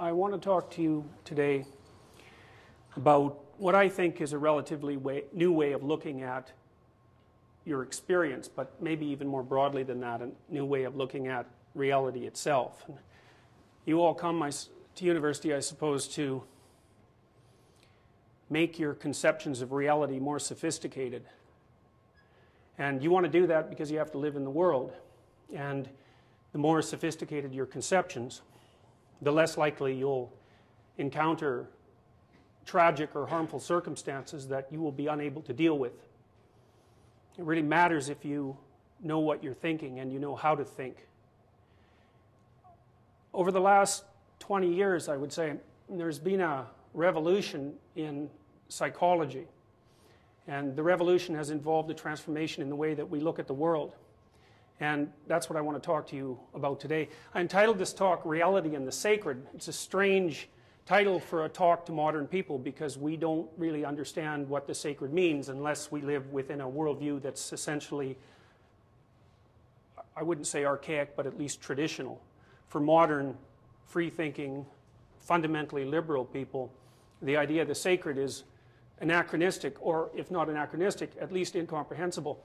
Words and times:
I 0.00 0.12
want 0.12 0.32
to 0.32 0.40
talk 0.40 0.70
to 0.76 0.82
you 0.82 1.04
today 1.26 1.66
about 2.96 3.38
what 3.58 3.74
I 3.74 3.90
think 3.90 4.22
is 4.22 4.32
a 4.32 4.38
relatively 4.38 4.96
way, 4.96 5.24
new 5.34 5.52
way 5.52 5.72
of 5.72 5.82
looking 5.82 6.22
at 6.22 6.50
your 7.66 7.82
experience, 7.82 8.48
but 8.48 8.80
maybe 8.80 9.04
even 9.04 9.28
more 9.28 9.42
broadly 9.42 9.82
than 9.82 10.00
that, 10.00 10.22
a 10.22 10.30
new 10.48 10.64
way 10.64 10.84
of 10.84 10.96
looking 10.96 11.28
at 11.28 11.44
reality 11.74 12.20
itself. 12.20 12.82
You 13.84 14.00
all 14.00 14.14
come 14.14 14.42
to 14.94 15.04
university, 15.04 15.52
I 15.52 15.60
suppose, 15.60 16.08
to 16.14 16.44
make 18.48 18.78
your 18.78 18.94
conceptions 18.94 19.60
of 19.60 19.70
reality 19.70 20.18
more 20.18 20.38
sophisticated. 20.38 21.24
And 22.78 23.02
you 23.02 23.10
want 23.10 23.26
to 23.26 23.30
do 23.30 23.46
that 23.48 23.68
because 23.68 23.90
you 23.90 23.98
have 23.98 24.12
to 24.12 24.18
live 24.18 24.34
in 24.34 24.44
the 24.44 24.50
world. 24.50 24.94
And 25.54 25.90
the 26.52 26.58
more 26.58 26.80
sophisticated 26.80 27.52
your 27.52 27.66
conceptions, 27.66 28.40
the 29.22 29.32
less 29.32 29.56
likely 29.56 29.94
you'll 29.94 30.32
encounter 30.98 31.68
tragic 32.66 33.16
or 33.16 33.26
harmful 33.26 33.58
circumstances 33.58 34.48
that 34.48 34.68
you 34.70 34.80
will 34.80 34.92
be 34.92 35.06
unable 35.06 35.42
to 35.42 35.52
deal 35.52 35.78
with. 35.78 35.92
It 37.38 37.44
really 37.44 37.62
matters 37.62 38.08
if 38.08 38.24
you 38.24 38.56
know 39.02 39.18
what 39.18 39.42
you're 39.42 39.54
thinking 39.54 40.00
and 40.00 40.12
you 40.12 40.18
know 40.18 40.36
how 40.36 40.54
to 40.54 40.64
think. 40.64 41.06
Over 43.32 43.50
the 43.50 43.60
last 43.60 44.04
20 44.40 44.72
years, 44.72 45.08
I 45.08 45.16
would 45.16 45.32
say, 45.32 45.54
there's 45.88 46.18
been 46.18 46.40
a 46.40 46.66
revolution 46.94 47.74
in 47.96 48.28
psychology. 48.68 49.46
And 50.46 50.74
the 50.74 50.82
revolution 50.82 51.34
has 51.34 51.50
involved 51.50 51.90
a 51.90 51.94
transformation 51.94 52.62
in 52.62 52.68
the 52.68 52.76
way 52.76 52.94
that 52.94 53.08
we 53.08 53.20
look 53.20 53.38
at 53.38 53.46
the 53.46 53.54
world. 53.54 53.94
And 54.80 55.12
that's 55.26 55.50
what 55.50 55.58
I 55.58 55.60
want 55.60 55.80
to 55.80 55.86
talk 55.86 56.06
to 56.08 56.16
you 56.16 56.40
about 56.54 56.80
today. 56.80 57.10
I 57.34 57.40
entitled 57.42 57.78
this 57.78 57.92
talk 57.92 58.24
Reality 58.24 58.74
and 58.74 58.88
the 58.88 58.92
Sacred. 58.92 59.46
It's 59.54 59.68
a 59.68 59.72
strange 59.74 60.48
title 60.86 61.20
for 61.20 61.44
a 61.44 61.48
talk 61.48 61.84
to 61.86 61.92
modern 61.92 62.26
people 62.26 62.58
because 62.58 62.96
we 62.96 63.16
don't 63.16 63.48
really 63.58 63.84
understand 63.84 64.48
what 64.48 64.66
the 64.66 64.74
sacred 64.74 65.12
means 65.12 65.50
unless 65.50 65.92
we 65.92 66.00
live 66.00 66.32
within 66.32 66.62
a 66.62 66.68
worldview 66.68 67.20
that's 67.20 67.52
essentially, 67.52 68.16
I 70.16 70.22
wouldn't 70.22 70.46
say 70.46 70.64
archaic, 70.64 71.14
but 71.14 71.26
at 71.26 71.38
least 71.38 71.60
traditional. 71.60 72.20
For 72.68 72.80
modern, 72.80 73.36
free 73.86 74.08
thinking, 74.08 74.64
fundamentally 75.18 75.84
liberal 75.84 76.24
people, 76.24 76.72
the 77.20 77.36
idea 77.36 77.62
of 77.62 77.68
the 77.68 77.74
sacred 77.74 78.16
is 78.16 78.44
anachronistic, 79.00 79.76
or 79.80 80.10
if 80.16 80.30
not 80.30 80.48
anachronistic, 80.48 81.12
at 81.20 81.30
least 81.30 81.54
incomprehensible. 81.54 82.42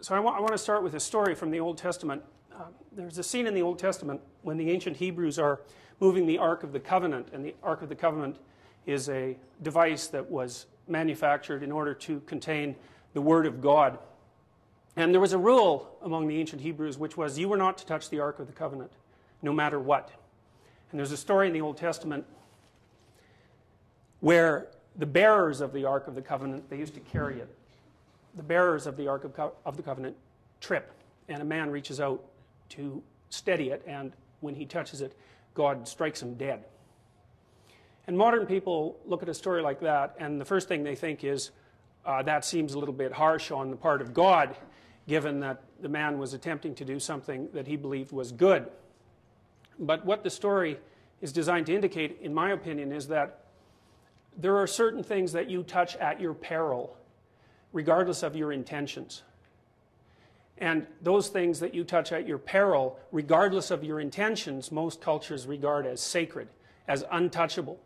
So 0.00 0.14
I, 0.14 0.18
I 0.18 0.40
want 0.40 0.52
to 0.52 0.58
start 0.58 0.84
with 0.84 0.94
a 0.94 1.00
story 1.00 1.34
from 1.34 1.50
the 1.50 1.58
Old 1.58 1.76
Testament. 1.76 2.22
Uh, 2.54 2.66
there's 2.92 3.18
a 3.18 3.22
scene 3.22 3.48
in 3.48 3.54
the 3.54 3.62
Old 3.62 3.80
Testament 3.80 4.20
when 4.42 4.56
the 4.56 4.70
ancient 4.70 4.96
Hebrews 4.96 5.40
are 5.40 5.60
moving 5.98 6.24
the 6.24 6.38
Ark 6.38 6.62
of 6.62 6.72
the 6.72 6.78
Covenant, 6.78 7.30
and 7.32 7.44
the 7.44 7.56
Ark 7.64 7.82
of 7.82 7.88
the 7.88 7.96
Covenant 7.96 8.36
is 8.86 9.08
a 9.08 9.36
device 9.60 10.06
that 10.08 10.30
was 10.30 10.66
manufactured 10.86 11.64
in 11.64 11.72
order 11.72 11.94
to 11.94 12.20
contain 12.20 12.76
the 13.12 13.20
Word 13.20 13.44
of 13.44 13.60
God. 13.60 13.98
And 14.94 15.12
there 15.12 15.20
was 15.20 15.32
a 15.32 15.38
rule 15.38 15.98
among 16.02 16.28
the 16.28 16.38
ancient 16.38 16.62
Hebrews 16.62 16.96
which 16.96 17.16
was 17.16 17.36
you 17.36 17.48
were 17.48 17.56
not 17.56 17.76
to 17.78 17.86
touch 17.86 18.08
the 18.08 18.20
Ark 18.20 18.38
of 18.38 18.46
the 18.46 18.52
Covenant, 18.52 18.92
no 19.42 19.52
matter 19.52 19.80
what. 19.80 20.12
And 20.92 20.98
there's 20.98 21.12
a 21.12 21.16
story 21.16 21.48
in 21.48 21.52
the 21.52 21.60
Old 21.60 21.76
Testament 21.76 22.24
where 24.20 24.68
the 24.96 25.06
bearers 25.06 25.60
of 25.60 25.72
the 25.72 25.84
Ark 25.84 26.06
of 26.06 26.14
the 26.14 26.22
Covenant, 26.22 26.70
they 26.70 26.78
used 26.78 26.94
to 26.94 27.00
carry 27.00 27.40
it. 27.40 27.57
The 28.38 28.44
bearers 28.44 28.86
of 28.86 28.96
the 28.96 29.08
Ark 29.08 29.24
of, 29.24 29.34
Co 29.34 29.52
of 29.66 29.76
the 29.76 29.82
Covenant 29.82 30.16
trip, 30.60 30.92
and 31.28 31.42
a 31.42 31.44
man 31.44 31.70
reaches 31.70 32.00
out 32.00 32.24
to 32.70 33.02
steady 33.30 33.70
it, 33.70 33.82
and 33.84 34.12
when 34.40 34.54
he 34.54 34.64
touches 34.64 35.00
it, 35.00 35.12
God 35.54 35.88
strikes 35.88 36.22
him 36.22 36.34
dead. 36.34 36.64
And 38.06 38.16
modern 38.16 38.46
people 38.46 38.96
look 39.04 39.24
at 39.24 39.28
a 39.28 39.34
story 39.34 39.60
like 39.60 39.80
that, 39.80 40.14
and 40.20 40.40
the 40.40 40.44
first 40.44 40.68
thing 40.68 40.84
they 40.84 40.94
think 40.94 41.24
is, 41.24 41.50
uh, 42.06 42.22
that 42.22 42.44
seems 42.44 42.74
a 42.74 42.78
little 42.78 42.94
bit 42.94 43.12
harsh 43.12 43.50
on 43.50 43.72
the 43.72 43.76
part 43.76 44.00
of 44.00 44.14
God, 44.14 44.56
given 45.08 45.40
that 45.40 45.64
the 45.82 45.88
man 45.88 46.16
was 46.16 46.32
attempting 46.32 46.76
to 46.76 46.84
do 46.84 47.00
something 47.00 47.48
that 47.52 47.66
he 47.66 47.74
believed 47.74 48.12
was 48.12 48.30
good. 48.30 48.68
But 49.80 50.06
what 50.06 50.22
the 50.22 50.30
story 50.30 50.78
is 51.20 51.32
designed 51.32 51.66
to 51.66 51.74
indicate, 51.74 52.18
in 52.22 52.32
my 52.32 52.52
opinion, 52.52 52.92
is 52.92 53.08
that 53.08 53.46
there 54.36 54.56
are 54.56 54.68
certain 54.68 55.02
things 55.02 55.32
that 55.32 55.50
you 55.50 55.64
touch 55.64 55.96
at 55.96 56.20
your 56.20 56.34
peril, 56.34 56.96
regardless 57.72 58.22
of 58.22 58.36
your 58.36 58.52
intentions. 58.52 59.22
And 60.58 60.86
those 61.02 61.28
things 61.28 61.60
that 61.60 61.74
you 61.74 61.84
touch 61.84 62.10
at 62.10 62.26
your 62.26 62.38
peril, 62.38 62.98
regardless 63.12 63.70
of 63.70 63.84
your 63.84 64.00
intentions, 64.00 64.72
most 64.72 65.00
cultures 65.00 65.46
regard 65.46 65.86
as 65.86 66.00
sacred, 66.00 66.48
as 66.88 67.04
untouchable. 67.10 67.78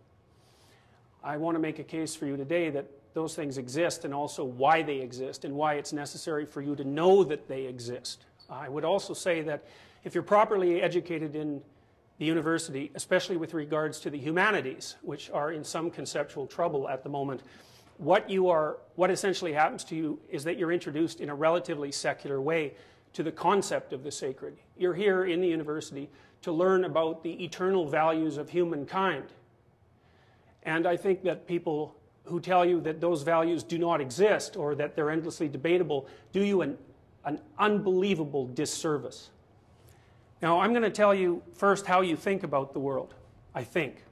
I 1.23 1.37
want 1.37 1.55
to 1.55 1.61
make 1.61 1.79
a 1.79 1.85
case 1.85 2.15
for 2.15 2.27
you 2.27 2.37
today 2.37 2.71
that 2.71 2.87
those 3.15 3.35
things 3.35 3.59
exist 3.59 4.05
and 4.05 4.15
also 4.15 4.43
why 4.43 4.83
they 4.83 4.99
exist 4.99 5.45
and 5.45 5.55
why 5.55 5.75
it's 5.75 5.93
necessary 5.93 6.47
for 6.47 6.63
you 6.63 6.75
to 6.77 6.85
know 6.85 7.23
that 7.25 7.47
they 7.47 7.67
exist. 7.67 8.25
I 8.49 8.69
would 8.69 8.85
also 8.85 9.13
say 9.13 9.43
that 9.43 9.65
if 10.05 10.15
you're 10.15 10.23
properly 10.23 10.81
educated 10.81 11.37
in 11.37 11.61
the 12.19 12.25
university, 12.25 12.91
especially 12.95 13.37
with 13.37 13.55
regards 13.55 14.01
to 14.01 14.11
the 14.11 14.19
humanities, 14.19 14.97
which 15.03 15.31
are 15.31 15.53
in 15.53 15.63
some 15.63 15.91
conceptual 15.91 16.47
trouble 16.47 16.89
at 16.89 17.03
the 17.03 17.09
moment, 17.09 17.43
what 18.03 18.29
you 18.29 18.49
are, 18.49 18.79
what 18.97 19.13
essentially 19.13 19.53
happens 19.53 19.85
to 19.85 19.95
you 19.95 20.19
is 20.29 20.43
that 20.45 20.59
you're 20.59 20.73
introduced 20.73 21.21
in 21.21 21.29
a 21.31 21.35
relatively 21.35 21.93
secular 21.93 22.41
way 22.41 22.75
to 23.13 23.23
the 23.23 23.31
concept 23.31 23.93
of 23.93 24.03
the 24.03 24.11
sacred. 24.11 24.57
You're 24.77 24.95
here 24.95 25.25
in 25.25 25.41
the 25.41 25.47
university 25.47 26.11
to 26.43 26.51
learn 26.51 26.85
about 26.85 27.23
the 27.23 27.45
eternal 27.45 27.87
values 27.87 28.39
of 28.39 28.51
humankind. 28.51 29.27
And 30.65 30.85
I 30.85 30.97
think 30.97 31.23
that 31.23 31.47
people 31.47 31.95
who 32.25 32.41
tell 32.41 32.65
you 32.65 32.81
that 32.81 33.01
those 33.01 33.23
values 33.23 33.63
do 33.63 33.79
not 33.79 34.01
exist 34.01 34.57
or 34.57 34.75
that 34.75 34.97
they're 34.97 35.11
endlessly 35.11 35.49
debatable 35.49 36.09
do 36.33 36.43
you 36.43 36.63
an, 36.63 36.79
an 37.25 37.41
unbelievable 37.59 38.47
disservice. 38.49 39.31
Now, 40.41 40.61
I'm 40.61 40.71
going 40.71 40.83
to 40.83 40.91
tell 40.91 41.15
you 41.15 41.41
first 41.55 41.87
how 41.87 42.01
you 42.01 42.17
think 42.17 42.43
about 42.43 42.73
the 42.73 42.81
world, 42.81 43.15
I 43.55 43.63
think. 43.63 44.03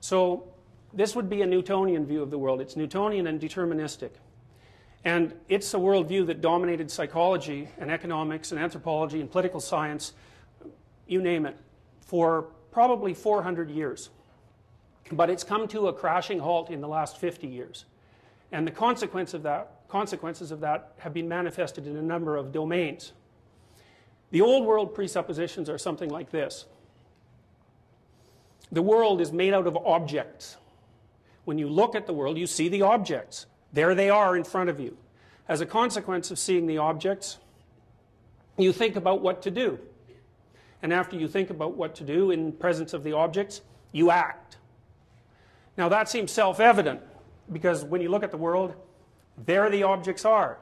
So, 0.00 0.48
this 0.96 1.14
would 1.14 1.28
be 1.28 1.42
a 1.42 1.46
Newtonian 1.46 2.06
view 2.06 2.22
of 2.22 2.30
the 2.30 2.38
world. 2.38 2.60
It's 2.60 2.74
Newtonian 2.74 3.26
and 3.26 3.38
deterministic. 3.38 4.10
And 5.04 5.34
it's 5.48 5.72
a 5.74 5.76
worldview 5.76 6.26
that 6.26 6.40
dominated 6.40 6.90
psychology 6.90 7.68
and 7.78 7.90
economics 7.90 8.50
and 8.50 8.60
anthropology 8.60 9.20
and 9.20 9.30
political 9.30 9.60
science, 9.60 10.14
you 11.06 11.20
name 11.22 11.46
it, 11.46 11.56
for 12.00 12.46
probably 12.72 13.14
400 13.14 13.70
years. 13.70 14.10
But 15.12 15.30
it's 15.30 15.44
come 15.44 15.68
to 15.68 15.88
a 15.88 15.92
crashing 15.92 16.40
halt 16.40 16.70
in 16.70 16.80
the 16.80 16.88
last 16.88 17.18
50 17.18 17.46
years. 17.46 17.84
And 18.50 18.66
the 18.66 18.72
consequence 18.72 19.34
of 19.34 19.42
that, 19.42 19.82
consequences 19.88 20.50
of 20.50 20.60
that 20.60 20.92
have 20.98 21.12
been 21.12 21.28
manifested 21.28 21.86
in 21.86 21.96
a 21.96 22.02
number 22.02 22.36
of 22.36 22.52
domains. 22.52 23.12
The 24.30 24.40
old 24.40 24.64
world 24.64 24.94
presuppositions 24.94 25.68
are 25.68 25.78
something 25.78 26.10
like 26.10 26.30
this. 26.30 26.64
The 28.72 28.82
world 28.82 29.20
is 29.20 29.30
made 29.30 29.54
out 29.54 29.66
of 29.66 29.76
objects. 29.76 30.56
When 31.46 31.58
you 31.58 31.68
look 31.68 31.94
at 31.94 32.08
the 32.08 32.12
world, 32.12 32.36
you 32.36 32.46
see 32.48 32.68
the 32.68 32.82
objects. 32.82 33.46
There 33.72 33.94
they 33.94 34.10
are 34.10 34.36
in 34.36 34.42
front 34.42 34.68
of 34.68 34.80
you. 34.80 34.98
As 35.48 35.60
a 35.60 35.66
consequence 35.66 36.32
of 36.32 36.40
seeing 36.40 36.66
the 36.66 36.78
objects, 36.78 37.38
you 38.58 38.72
think 38.72 38.96
about 38.96 39.22
what 39.22 39.42
to 39.42 39.52
do. 39.52 39.78
And 40.82 40.92
after 40.92 41.16
you 41.16 41.28
think 41.28 41.50
about 41.50 41.76
what 41.76 41.94
to 41.94 42.04
do 42.04 42.32
in 42.32 42.50
presence 42.50 42.92
of 42.92 43.04
the 43.04 43.12
objects, 43.12 43.60
you 43.92 44.10
act. 44.10 44.56
Now 45.78 45.88
that 45.88 46.08
seems 46.08 46.32
self-evident 46.32 47.00
because 47.52 47.84
when 47.84 48.00
you 48.00 48.08
look 48.08 48.24
at 48.24 48.32
the 48.32 48.36
world, 48.36 48.74
there 49.38 49.70
the 49.70 49.84
objects 49.84 50.24
are. 50.24 50.58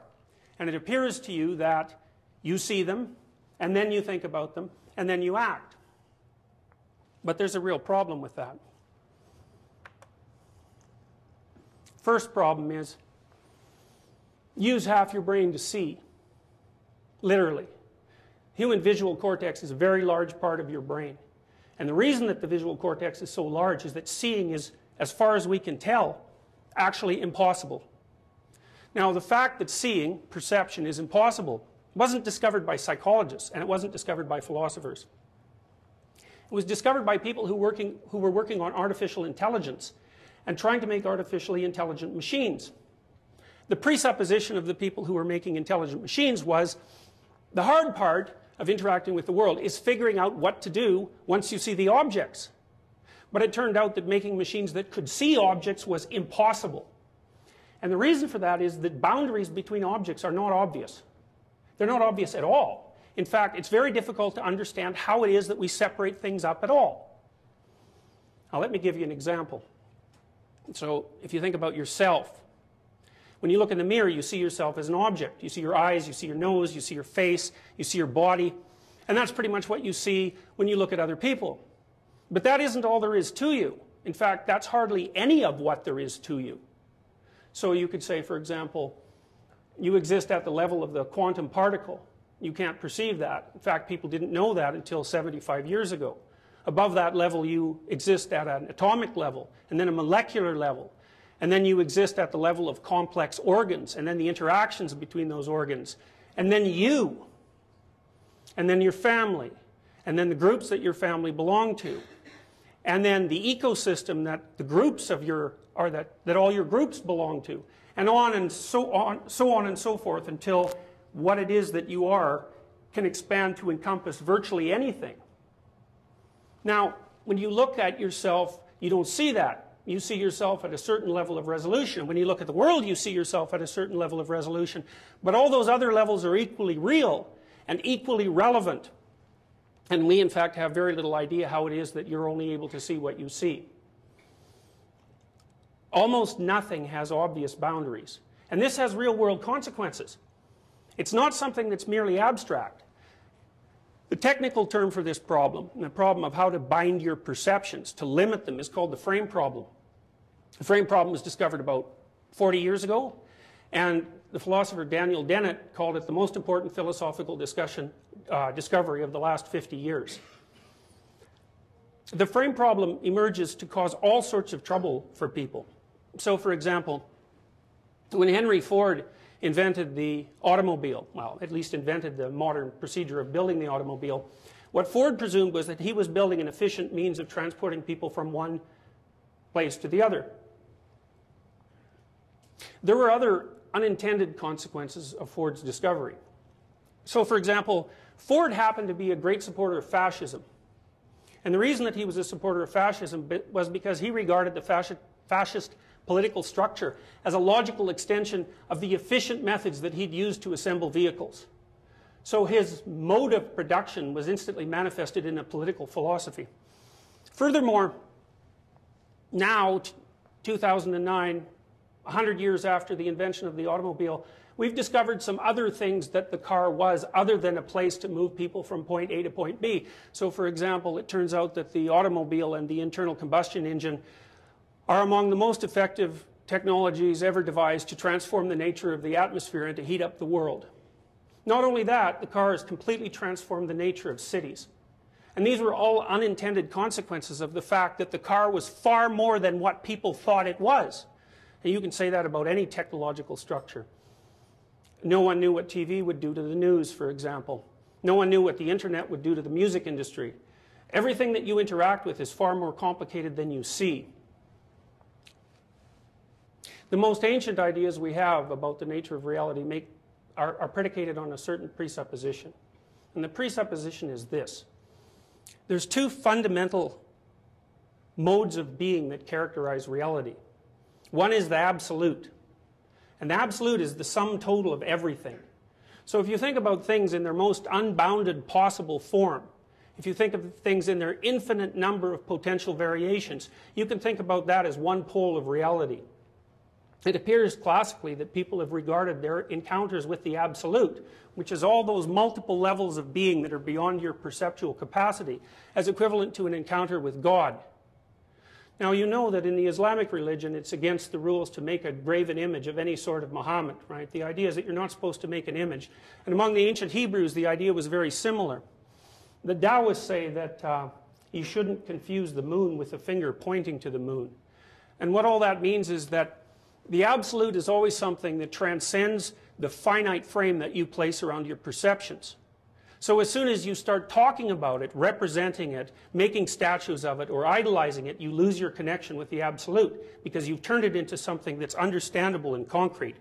And 0.59 0.69
it 0.69 0.75
appears 0.75 1.19
to 1.21 1.31
you 1.31 1.55
that 1.55 1.99
you 2.43 2.59
see 2.59 2.83
them, 2.83 3.15
and 3.59 3.75
then 3.75 3.91
you 3.91 4.01
think 4.01 4.23
about 4.23 4.53
them, 4.53 4.69
and 4.95 5.09
then 5.09 5.23
you 5.23 5.35
act. 5.35 5.77
But 7.23 7.39
there's 7.39 7.55
a 7.55 7.59
real 7.59 7.79
problem 7.79 8.21
with 8.21 8.35
that. 8.35 8.59
First 12.05 12.35
problem 12.35 12.69
is 12.69 12.97
use 14.55 14.85
half 14.85 15.11
your 15.11 15.23
brain 15.23 15.51
to 15.53 15.57
see, 15.57 15.99
literally. 17.23 17.65
Human 18.53 18.79
visual 18.79 19.15
cortex 19.15 19.63
is 19.63 19.71
a 19.71 19.75
very 19.75 20.05
large 20.05 20.39
part 20.39 20.59
of 20.59 20.69
your 20.69 20.81
brain. 20.81 21.17
And 21.79 21.89
the 21.89 21.95
reason 21.95 22.27
that 22.27 22.41
the 22.41 22.47
visual 22.47 22.77
cortex 22.77 23.23
is 23.23 23.31
so 23.31 23.43
large 23.43 23.85
is 23.85 23.93
that 23.93 24.07
seeing 24.07 24.51
is, 24.51 24.71
as 24.99 25.11
far 25.11 25.35
as 25.35 25.47
we 25.47 25.57
can 25.57 25.79
tell, 25.79 26.21
actually 26.77 27.21
impossible. 27.21 27.83
Now, 28.93 29.11
the 29.11 29.19
fact 29.19 29.57
that 29.57 29.71
seeing, 29.71 30.19
perception, 30.29 30.85
is 30.85 30.99
impossible 30.99 31.65
wasn't 31.95 32.23
discovered 32.23 32.67
by 32.67 32.75
psychologists 32.75 33.49
and 33.49 33.63
it 33.63 33.67
wasn't 33.67 33.91
discovered 33.91 34.29
by 34.29 34.41
philosophers. 34.41 35.07
It 36.19 36.53
was 36.53 36.65
discovered 36.65 37.03
by 37.03 37.17
people 37.17 37.47
who, 37.47 37.55
working, 37.55 37.95
who 38.09 38.19
were 38.19 38.29
working 38.29 38.61
on 38.61 38.73
artificial 38.73 39.25
intelligence 39.25 39.93
and 40.47 40.57
trying 40.57 40.79
to 40.81 40.87
make 40.87 41.05
artificially 41.05 41.63
intelligent 41.63 42.15
machines. 42.15 42.71
The 43.67 43.75
presupposition 43.75 44.57
of 44.57 44.65
the 44.65 44.75
people 44.75 45.05
who 45.05 45.13
were 45.13 45.23
making 45.23 45.55
intelligent 45.55 46.01
machines 46.01 46.43
was 46.43 46.77
the 47.53 47.63
hard 47.63 47.95
part 47.95 48.37
of 48.59 48.69
interacting 48.69 49.13
with 49.13 49.25
the 49.25 49.31
world 49.31 49.59
is 49.59 49.77
figuring 49.77 50.19
out 50.19 50.35
what 50.35 50.61
to 50.61 50.69
do 50.69 51.09
once 51.25 51.51
you 51.51 51.57
see 51.57 51.73
the 51.73 51.87
objects. 51.87 52.49
But 53.31 53.41
it 53.41 53.51
turned 53.51 53.75
out 53.75 53.95
that 53.95 54.07
making 54.07 54.37
machines 54.37 54.73
that 54.73 54.91
could 54.91 55.09
see 55.09 55.35
objects 55.35 55.85
was 55.85 56.05
impossible. 56.05 56.87
And 57.81 57.91
the 57.91 57.97
reason 57.97 58.29
for 58.29 58.39
that 58.39 58.61
is 58.61 58.79
that 58.79 59.01
boundaries 59.01 59.49
between 59.49 59.83
objects 59.83 60.23
are 60.23 60.31
not 60.31 60.51
obvious. 60.51 61.03
They're 61.77 61.87
not 61.87 62.01
obvious 62.01 62.35
at 62.35 62.43
all. 62.43 62.95
In 63.17 63.25
fact, 63.25 63.57
it's 63.57 63.69
very 63.69 63.91
difficult 63.91 64.35
to 64.35 64.43
understand 64.43 64.95
how 64.95 65.23
it 65.23 65.31
is 65.31 65.47
that 65.47 65.57
we 65.57 65.67
separate 65.67 66.21
things 66.21 66.45
up 66.45 66.63
at 66.63 66.69
all. 66.69 67.19
Now, 68.51 68.59
let 68.59 68.71
me 68.71 68.79
give 68.79 68.97
you 68.97 69.03
an 69.03 69.11
example. 69.11 69.63
So, 70.73 71.07
if 71.21 71.33
you 71.33 71.41
think 71.41 71.55
about 71.55 71.75
yourself, 71.75 72.41
when 73.39 73.51
you 73.51 73.59
look 73.59 73.71
in 73.71 73.77
the 73.77 73.83
mirror, 73.83 74.09
you 74.09 74.21
see 74.21 74.37
yourself 74.37 74.77
as 74.77 74.89
an 74.89 74.95
object. 74.95 75.43
You 75.43 75.49
see 75.49 75.61
your 75.61 75.75
eyes, 75.75 76.07
you 76.07 76.13
see 76.13 76.27
your 76.27 76.35
nose, 76.35 76.73
you 76.73 76.81
see 76.81 76.95
your 76.95 77.03
face, 77.03 77.51
you 77.77 77.83
see 77.83 77.97
your 77.97 78.07
body. 78.07 78.53
And 79.07 79.17
that's 79.17 79.31
pretty 79.31 79.49
much 79.49 79.69
what 79.69 79.85
you 79.85 79.93
see 79.93 80.35
when 80.55 80.67
you 80.67 80.77
look 80.77 80.91
at 80.91 80.99
other 80.99 81.15
people. 81.15 81.63
But 82.31 82.43
that 82.43 82.59
isn't 82.59 82.85
all 82.85 82.99
there 82.99 83.15
is 83.15 83.31
to 83.33 83.53
you. 83.53 83.79
In 84.03 84.13
fact, 84.13 84.47
that's 84.47 84.65
hardly 84.67 85.11
any 85.15 85.43
of 85.43 85.59
what 85.59 85.83
there 85.83 85.99
is 85.99 86.17
to 86.19 86.39
you. 86.39 86.59
So 87.53 87.73
you 87.73 87.87
could 87.87 88.03
say, 88.03 88.21
for 88.21 88.35
example, 88.35 89.01
you 89.79 89.95
exist 89.95 90.31
at 90.31 90.43
the 90.43 90.51
level 90.51 90.83
of 90.83 90.93
the 90.93 91.05
quantum 91.05 91.49
particle. 91.49 92.05
You 92.39 92.51
can't 92.51 92.79
perceive 92.79 93.19
that. 93.19 93.51
In 93.53 93.59
fact, 93.59 93.87
people 93.87 94.09
didn't 94.09 94.31
know 94.31 94.53
that 94.53 94.73
until 94.73 95.03
75 95.03 95.65
years 95.65 95.91
ago. 95.91 96.17
Above 96.67 96.95
that 96.95 97.15
level, 97.15 97.45
you 97.45 97.79
exist 97.89 98.33
at 98.33 98.47
an 98.47 98.67
atomic 98.69 99.15
level, 99.15 99.49
and 99.69 99.79
then 99.79 99.87
a 99.87 99.91
molecular 99.91 100.55
level. 100.55 100.91
And 101.41 101.51
then 101.51 101.65
you 101.65 101.79
exist 101.79 102.17
at 102.17 102.31
the 102.31 102.37
level 102.37 102.69
of 102.69 102.81
complex 102.81 103.39
organs, 103.39 103.95
and 103.95 104.07
then 104.07 104.17
the 104.17 104.27
interactions 104.27 104.93
between 104.93 105.27
those 105.27 105.47
organs. 105.47 105.97
And 106.37 106.51
then 106.51 106.65
you, 106.65 107.25
and 108.57 108.69
then 108.69 108.81
your 108.81 108.91
family, 108.91 109.51
and 110.05 110.17
then 110.17 110.29
the 110.29 110.35
groups 110.35 110.69
that 110.69 110.81
your 110.81 110.93
family 110.93 111.31
belong 111.31 111.75
to, 111.77 112.01
and 112.83 113.03
then 113.03 113.27
the 113.27 113.55
ecosystem 113.55 114.23
that 114.25 114.57
the 114.57 114.63
groups 114.63 115.09
of 115.09 115.23
your, 115.23 115.53
or 115.75 115.89
that, 115.89 116.13
that 116.25 116.37
all 116.37 116.51
your 116.51 116.63
groups 116.63 116.99
belong 116.99 117.41
to, 117.43 117.63
and 117.97 118.09
on 118.09 118.33
and 118.33 118.51
so 118.51 118.91
on, 118.93 119.27
so 119.27 119.53
on 119.53 119.67
and 119.67 119.77
so 119.77 119.97
forth 119.97 120.27
until 120.27 120.71
what 121.13 121.39
it 121.39 121.49
is 121.49 121.71
that 121.71 121.89
you 121.89 122.07
are 122.07 122.45
can 122.93 123.05
expand 123.05 123.57
to 123.57 123.71
encompass 123.71 124.19
virtually 124.19 124.71
anything. 124.71 125.15
Now, 126.65 126.95
when 127.23 127.37
you 127.37 127.49
look 127.49 127.79
at 127.79 127.99
yourself, 127.99 128.59
you 128.81 128.89
don't 128.89 129.07
see 129.07 129.31
that. 129.31 129.61
You 129.85 129.99
see 129.99 130.15
yourself 130.15 130.65
at 130.65 130.73
a 130.73 130.77
certain 130.77 131.09
level 131.09 131.37
of 131.37 131.47
resolution. 131.47 132.07
When 132.07 132.17
you 132.17 132.25
look 132.25 132.41
at 132.41 132.47
the 132.47 132.53
world, 132.53 132.85
you 132.85 132.95
see 132.95 133.11
yourself 133.11 133.53
at 133.53 133.61
a 133.61 133.67
certain 133.67 133.97
level 133.97 134.19
of 134.19 134.31
resolution. 134.31 134.83
But 135.23 135.35
all 135.35 135.49
those 135.49 135.69
other 135.69 135.93
levels 135.93 136.25
are 136.25 136.35
equally 136.35 136.77
real 136.77 137.29
and 137.67 137.79
equally 137.83 138.27
relevant. 138.27 138.89
And 139.91 140.07
we, 140.07 140.19
in 140.19 140.29
fact, 140.29 140.55
have 140.55 140.73
very 140.73 140.95
little 140.95 141.13
idea 141.13 141.47
how 141.47 141.67
it 141.67 141.73
is 141.73 141.91
that 141.91 142.07
you're 142.07 142.27
only 142.27 142.51
able 142.51 142.67
to 142.69 142.79
see 142.79 142.97
what 142.97 143.19
you 143.19 143.29
see. 143.29 143.67
Almost 145.93 146.39
nothing 146.39 146.87
has 146.87 147.11
obvious 147.11 147.53
boundaries. 147.53 148.19
And 148.49 148.59
this 148.59 148.77
has 148.77 148.95
real 148.95 149.15
world 149.15 149.43
consequences. 149.43 150.17
It's 150.97 151.13
not 151.13 151.35
something 151.35 151.69
that's 151.69 151.87
merely 151.87 152.17
abstract. 152.17 152.84
The 154.09 154.15
technical 154.15 154.65
term 154.67 154.91
for 154.91 155.01
this 155.01 155.17
problem, 155.17 155.69
the 155.75 155.89
problem 155.89 156.23
of 156.23 156.33
how 156.33 156.49
to 156.49 156.59
bind 156.59 157.01
your 157.01 157.15
perceptions, 157.15 157.91
to 157.93 158.05
limit 158.05 158.45
them, 158.45 158.59
is 158.59 158.69
called 158.69 158.91
the 158.91 158.97
frame 158.97 159.27
problem. 159.27 159.65
The 160.57 160.63
frame 160.63 160.85
problem 160.85 161.11
was 161.11 161.21
discovered 161.21 161.59
about 161.59 161.91
40 162.33 162.59
years 162.59 162.83
ago, 162.83 163.15
and 163.71 164.05
the 164.31 164.39
philosopher 164.39 164.85
Daniel 164.85 165.23
Dennett 165.23 165.73
called 165.73 165.97
it 165.97 166.05
the 166.05 166.13
most 166.13 166.35
important 166.35 166.73
philosophical 166.73 167.35
discussion 167.35 167.91
uh, 168.29 168.51
discovery 168.51 169.01
of 169.03 169.11
the 169.11 169.19
last 169.19 169.47
50 169.47 169.75
years. 169.75 170.19
The 172.11 172.25
frame 172.25 172.53
problem 172.53 172.99
emerges 173.01 173.55
to 173.55 173.65
cause 173.65 173.95
all 173.95 174.21
sorts 174.21 174.53
of 174.53 174.63
trouble 174.63 175.09
for 175.15 175.27
people. 175.27 175.65
So, 176.17 176.37
for 176.37 176.53
example, 176.53 177.09
when 178.11 178.29
Henry 178.29 178.61
Ford 178.61 179.05
invented 179.45 179.95
the 179.95 180.25
automobile, 180.41 181.07
well, 181.13 181.37
at 181.41 181.51
least 181.51 181.73
invented 181.73 182.17
the 182.17 182.29
modern 182.29 182.71
procedure 182.79 183.19
of 183.19 183.31
building 183.31 183.59
the 183.59 183.67
automobile, 183.67 184.29
what 184.71 184.87
Ford 184.87 185.17
presumed 185.17 185.53
was 185.53 185.67
that 185.67 185.79
he 185.79 185.93
was 185.93 186.07
building 186.07 186.41
an 186.41 186.47
efficient 186.47 186.93
means 186.93 187.19
of 187.19 187.29
transporting 187.29 187.81
people 187.81 188.09
from 188.09 188.31
one 188.31 188.59
place 189.53 189.77
to 189.77 189.87
the 189.87 190.01
other. 190.01 190.25
There 192.83 192.97
were 192.97 193.09
other 193.09 193.47
unintended 193.73 194.37
consequences 194.37 195.13
of 195.13 195.29
Ford's 195.29 195.61
discovery. 195.61 196.15
So, 197.05 197.23
for 197.23 197.37
example, 197.37 197.89
Ford 198.17 198.51
happened 198.51 198.87
to 198.87 198.93
be 198.93 199.11
a 199.11 199.15
great 199.15 199.43
supporter 199.43 199.77
of 199.77 199.89
fascism. 199.89 200.43
And 201.43 201.53
the 201.53 201.59
reason 201.59 201.85
that 201.85 201.95
he 201.95 202.05
was 202.05 202.17
a 202.17 202.23
supporter 202.23 202.63
of 202.63 202.71
fascism 202.71 203.29
was 203.51 203.69
because 203.69 203.99
he 203.99 204.11
regarded 204.11 204.55
the 204.55 204.61
fascist 205.27 205.75
political 206.05 206.43
structure 206.43 206.95
as 207.23 207.33
a 207.33 207.39
logical 207.39 207.89
extension 207.89 208.45
of 208.69 208.79
the 208.79 208.93
efficient 208.93 209.43
methods 209.43 209.81
that 209.81 209.93
he'd 209.93 210.13
used 210.13 210.41
to 210.43 210.53
assemble 210.53 210.89
vehicles. 210.89 211.47
So 212.23 212.45
his 212.45 212.81
mode 212.85 213.33
of 213.33 213.55
production 213.55 214.13
was 214.13 214.27
instantly 214.27 214.65
manifested 214.65 215.25
in 215.25 215.37
a 215.37 215.43
political 215.43 215.85
philosophy. 215.85 216.47
Furthermore, 217.33 217.93
now, 219.31 219.81
2009, 220.43 221.45
100 222.03 222.39
years 222.39 222.65
after 222.65 222.95
the 222.95 223.07
invention 223.07 223.47
of 223.47 223.55
the 223.55 223.65
automobile, 223.65 224.25
we've 224.57 224.75
discovered 224.75 225.21
some 225.21 225.39
other 225.43 225.69
things 225.69 226.07
that 226.09 226.31
the 226.31 226.37
car 226.37 226.71
was 226.71 227.03
other 227.13 227.37
than 227.37 227.57
a 227.57 227.61
place 227.61 227.97
to 227.97 228.07
move 228.07 228.35
people 228.35 228.63
from 228.63 228.83
point 228.83 229.11
A 229.11 229.21
to 229.23 229.29
point 229.29 229.59
B. 229.59 229.87
So, 230.11 230.31
for 230.31 230.47
example, 230.47 230.97
it 230.97 231.07
turns 231.07 231.33
out 231.33 231.55
that 231.55 231.73
the 231.73 231.89
automobile 231.89 232.55
and 232.55 232.67
the 232.69 232.79
internal 232.79 233.13
combustion 233.13 233.65
engine 233.65 234.01
are 234.87 235.01
among 235.01 235.29
the 235.29 235.35
most 235.35 235.63
effective 235.63 236.25
technologies 236.47 237.23
ever 237.23 237.41
devised 237.41 237.89
to 237.89 237.95
transform 237.95 238.47
the 238.47 238.55
nature 238.55 238.93
of 238.93 239.01
the 239.01 239.15
atmosphere 239.15 239.65
and 239.65 239.75
to 239.75 239.83
heat 239.83 240.01
up 240.01 240.19
the 240.19 240.25
world. 240.25 240.67
Not 241.45 241.63
only 241.63 241.83
that, 241.83 242.21
the 242.21 242.27
car 242.27 242.51
has 242.51 242.63
completely 242.63 243.09
transformed 243.09 243.69
the 243.69 243.73
nature 243.73 244.09
of 244.09 244.19
cities. 244.19 244.67
And 245.35 245.45
these 245.45 245.59
were 245.59 245.73
all 245.73 246.01
unintended 246.01 246.71
consequences 246.71 247.41
of 247.41 247.53
the 247.53 247.61
fact 247.61 247.97
that 247.97 248.11
the 248.11 248.19
car 248.19 248.49
was 248.49 248.69
far 248.69 249.09
more 249.09 249.37
than 249.37 249.59
what 249.59 249.83
people 249.83 250.13
thought 250.13 250.47
it 250.47 250.59
was. 250.59 251.05
And 251.63 251.73
you 251.73 251.81
can 251.81 251.91
say 251.91 252.09
that 252.09 252.25
about 252.25 252.47
any 252.47 252.65
technological 252.65 253.35
structure. 253.35 253.85
No 255.03 255.21
one 255.21 255.39
knew 255.39 255.51
what 255.51 255.67
TV 255.67 256.03
would 256.03 256.19
do 256.19 256.33
to 256.33 256.41
the 256.41 256.55
news, 256.55 256.91
for 256.91 257.09
example. 257.09 257.67
No 258.01 258.15
one 258.15 258.29
knew 258.29 258.41
what 258.41 258.57
the 258.57 258.69
internet 258.69 259.09
would 259.09 259.23
do 259.23 259.35
to 259.35 259.41
the 259.41 259.49
music 259.49 259.87
industry. 259.87 260.35
Everything 260.91 261.33
that 261.33 261.43
you 261.43 261.59
interact 261.59 262.05
with 262.05 262.21
is 262.21 262.31
far 262.31 262.55
more 262.55 262.71
complicated 262.71 263.35
than 263.35 263.51
you 263.51 263.63
see. 263.63 264.07
The 266.89 266.97
most 266.97 267.23
ancient 267.23 267.59
ideas 267.59 267.99
we 267.99 268.13
have 268.13 268.51
about 268.51 268.79
the 268.79 268.85
nature 268.85 269.15
of 269.15 269.25
reality 269.25 269.63
make, 269.63 269.87
are, 270.37 270.57
are 270.59 270.67
predicated 270.67 271.17
on 271.17 271.33
a 271.33 271.37
certain 271.37 271.69
presupposition. 271.69 272.53
And 273.15 273.23
the 273.23 273.29
presupposition 273.29 274.09
is 274.09 274.25
this 274.25 274.65
there's 275.67 275.85
two 275.85 276.09
fundamental 276.09 277.01
modes 278.17 278.57
of 278.57 278.77
being 278.77 279.09
that 279.09 279.25
characterize 279.25 279.87
reality. 279.87 280.35
One 281.11 281.33
is 281.33 281.49
the 281.49 281.57
absolute. 281.57 282.31
And 283.19 283.29
the 283.29 283.35
absolute 283.35 283.81
is 283.81 283.95
the 283.95 284.03
sum 284.03 284.39
total 284.39 284.73
of 284.73 284.83
everything. 284.83 285.39
So 286.05 286.19
if 286.19 286.27
you 286.27 286.37
think 286.37 286.57
about 286.57 286.85
things 286.85 287.13
in 287.13 287.23
their 287.23 287.33
most 287.33 287.65
unbounded 287.71 288.47
possible 288.47 288.99
form, 288.99 289.43
if 289.97 290.05
you 290.05 290.13
think 290.13 290.33
of 290.33 290.53
things 290.59 290.87
in 290.87 290.99
their 290.99 291.17
infinite 291.23 291.75
number 291.75 292.13
of 292.13 292.27
potential 292.27 292.73
variations, 292.73 293.49
you 293.75 293.85
can 293.85 293.97
think 293.97 294.19
about 294.19 294.47
that 294.47 294.65
as 294.65 294.77
one 294.77 295.03
pole 295.03 295.37
of 295.37 295.47
reality. 295.47 296.01
It 297.05 297.15
appears 297.15 297.55
classically 297.55 298.15
that 298.15 298.33
people 298.33 298.59
have 298.59 298.71
regarded 298.71 299.21
their 299.21 299.41
encounters 299.41 300.07
with 300.07 300.23
the 300.23 300.37
absolute, 300.37 301.07
which 301.35 301.51
is 301.51 301.63
all 301.63 301.83
those 301.83 302.07
multiple 302.07 302.59
levels 302.59 302.97
of 302.97 303.13
being 303.13 303.43
that 303.43 303.53
are 303.53 303.59
beyond 303.59 304.01
your 304.01 304.13
perceptual 304.13 304.73
capacity, 304.73 305.39
as 305.75 305.87
equivalent 305.87 306.33
to 306.35 306.47
an 306.47 306.53
encounter 306.55 306.99
with 306.99 307.21
God. 307.21 307.59
Now, 308.79 308.91
you 308.91 309.05
know 309.05 309.29
that 309.29 309.45
in 309.45 309.55
the 309.55 309.67
Islamic 309.67 310.11
religion, 310.11 310.55
it's 310.55 310.73
against 310.73 311.11
the 311.11 311.19
rules 311.19 311.49
to 311.51 311.61
make 311.61 311.85
a 311.85 311.91
graven 311.93 312.37
image 312.37 312.67
of 312.67 312.77
any 312.77 312.95
sort 312.95 313.23
of 313.23 313.31
Muhammad, 313.31 313.77
right? 313.87 314.11
The 314.11 314.23
idea 314.23 314.49
is 314.49 314.55
that 314.55 314.65
you're 314.65 314.73
not 314.73 314.91
supposed 314.91 315.21
to 315.21 315.27
make 315.27 315.47
an 315.47 315.55
image. 315.55 315.89
And 316.25 316.33
among 316.33 316.55
the 316.55 316.65
ancient 316.65 316.91
Hebrews, 316.91 317.33
the 317.33 317.47
idea 317.47 317.71
was 317.71 317.87
very 317.87 318.11
similar. 318.11 318.61
The 319.45 319.55
Taoists 319.55 320.05
say 320.05 320.29
that 320.29 320.65
uh, 320.65 320.89
you 321.31 321.43
shouldn't 321.43 321.85
confuse 321.85 322.33
the 322.33 322.41
moon 322.41 322.77
with 322.77 322.91
a 322.93 322.97
finger 322.97 323.31
pointing 323.31 323.79
to 323.79 323.89
the 323.89 323.99
moon. 323.99 324.31
And 324.99 325.13
what 325.13 325.23
all 325.23 325.39
that 325.39 325.61
means 325.61 325.89
is 325.89 326.07
that 326.07 326.44
the 326.89 327.03
absolute 327.03 327.55
is 327.55 327.67
always 327.67 327.95
something 327.95 328.37
that 328.37 328.51
transcends 328.51 329.33
the 329.57 329.69
finite 329.69 330.25
frame 330.25 330.59
that 330.59 330.75
you 330.75 330.85
place 330.85 331.23
around 331.23 331.47
your 331.47 331.55
perceptions. 331.55 332.35
So 332.99 333.19
as 333.19 333.29
soon 333.29 333.47
as 333.47 333.65
you 333.65 333.75
start 333.75 334.09
talking 334.09 334.51
about 334.51 334.81
it, 334.81 334.91
representing 334.93 335.73
it, 335.73 335.91
making 336.13 336.47
statues 336.47 337.05
of 337.05 337.19
it, 337.19 337.29
or 337.29 337.45
idolizing 337.45 338.07
it, 338.07 338.19
you 338.19 338.31
lose 338.31 338.59
your 338.59 338.71
connection 338.71 339.15
with 339.15 339.29
the 339.29 339.41
absolute 339.41 340.23
because 340.23 340.47
you've 340.47 340.61
turned 340.61 340.83
it 340.83 340.95
into 340.95 341.17
something 341.17 341.59
that's 341.59 341.75
understandable 341.75 342.55
and 342.55 342.67
concrete. 342.67 343.15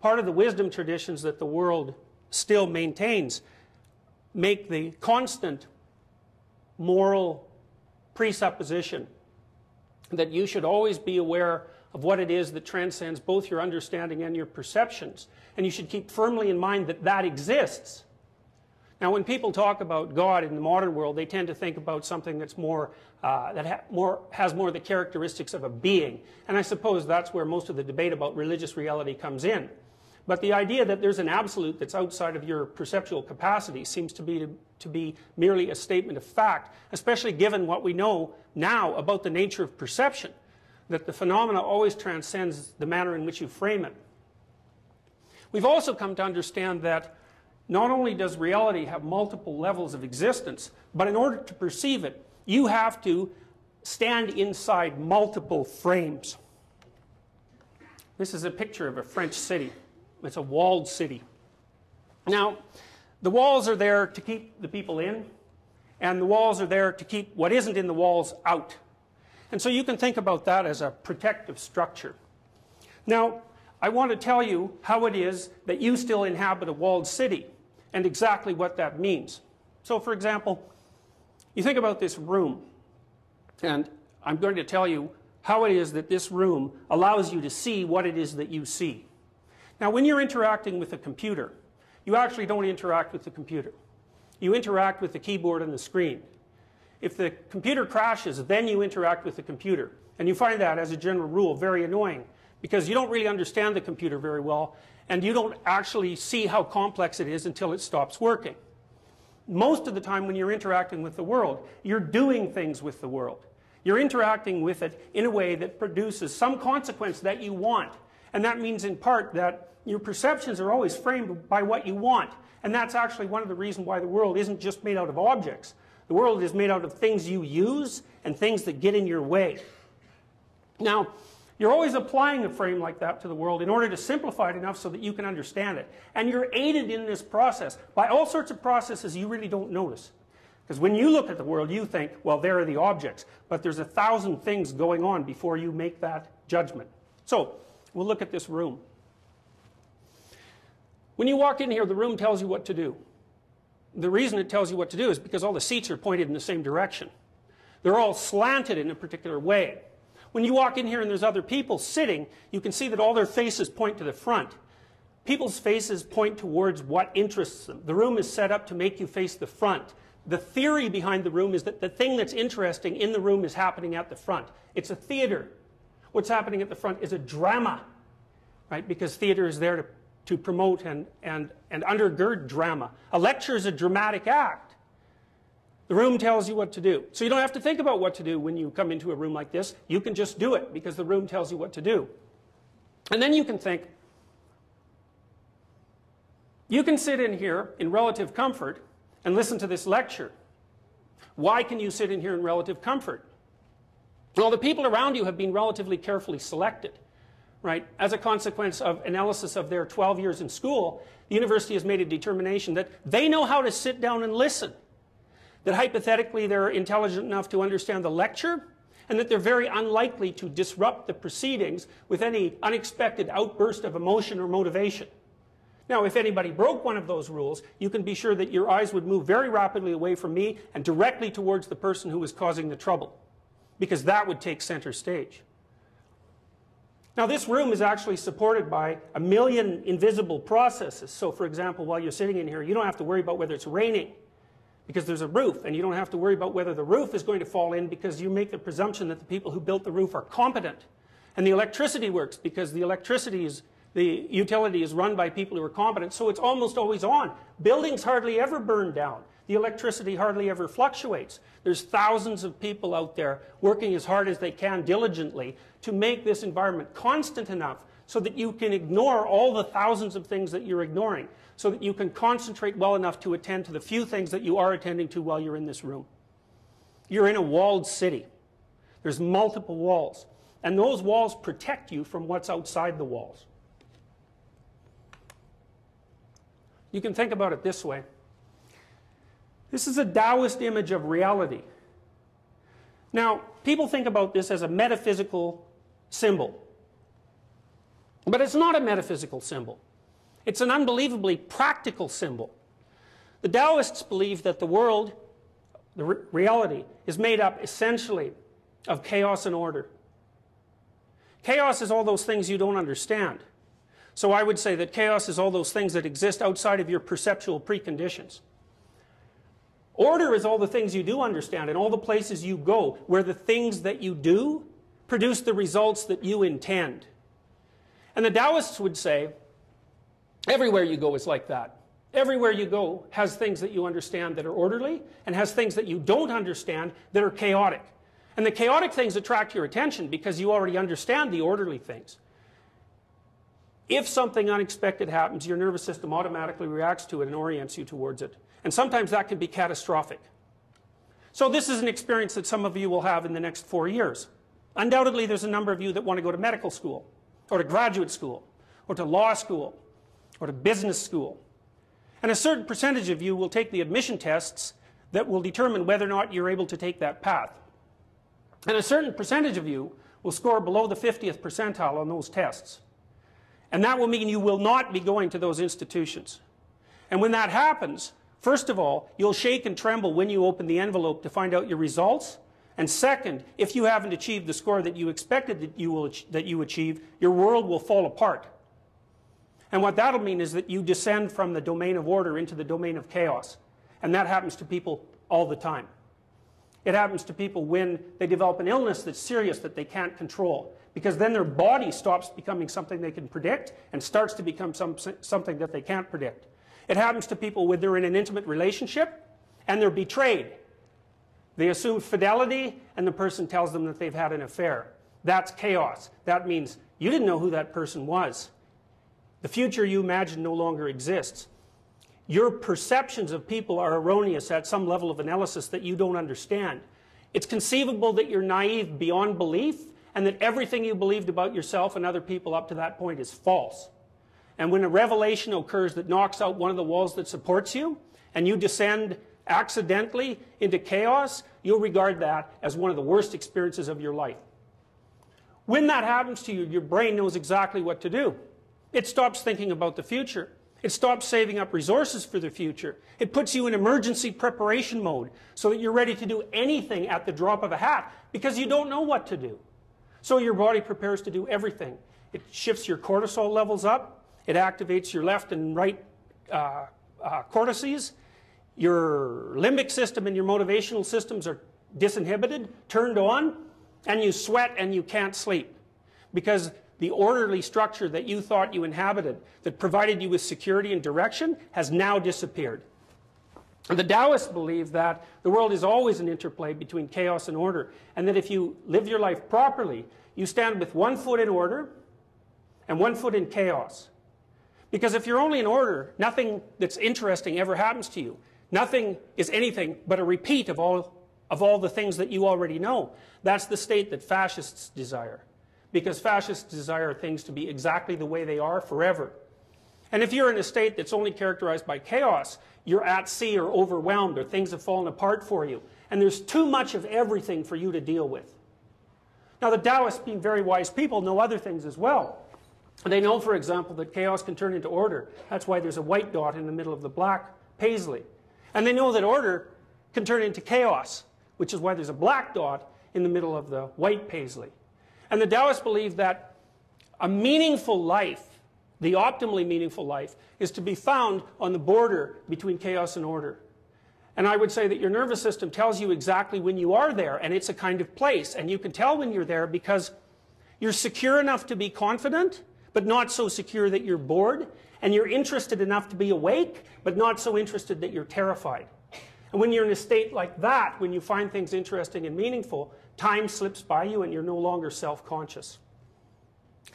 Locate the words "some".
116.34-116.58, 352.46-352.64, 404.72-404.96, 424.66-424.86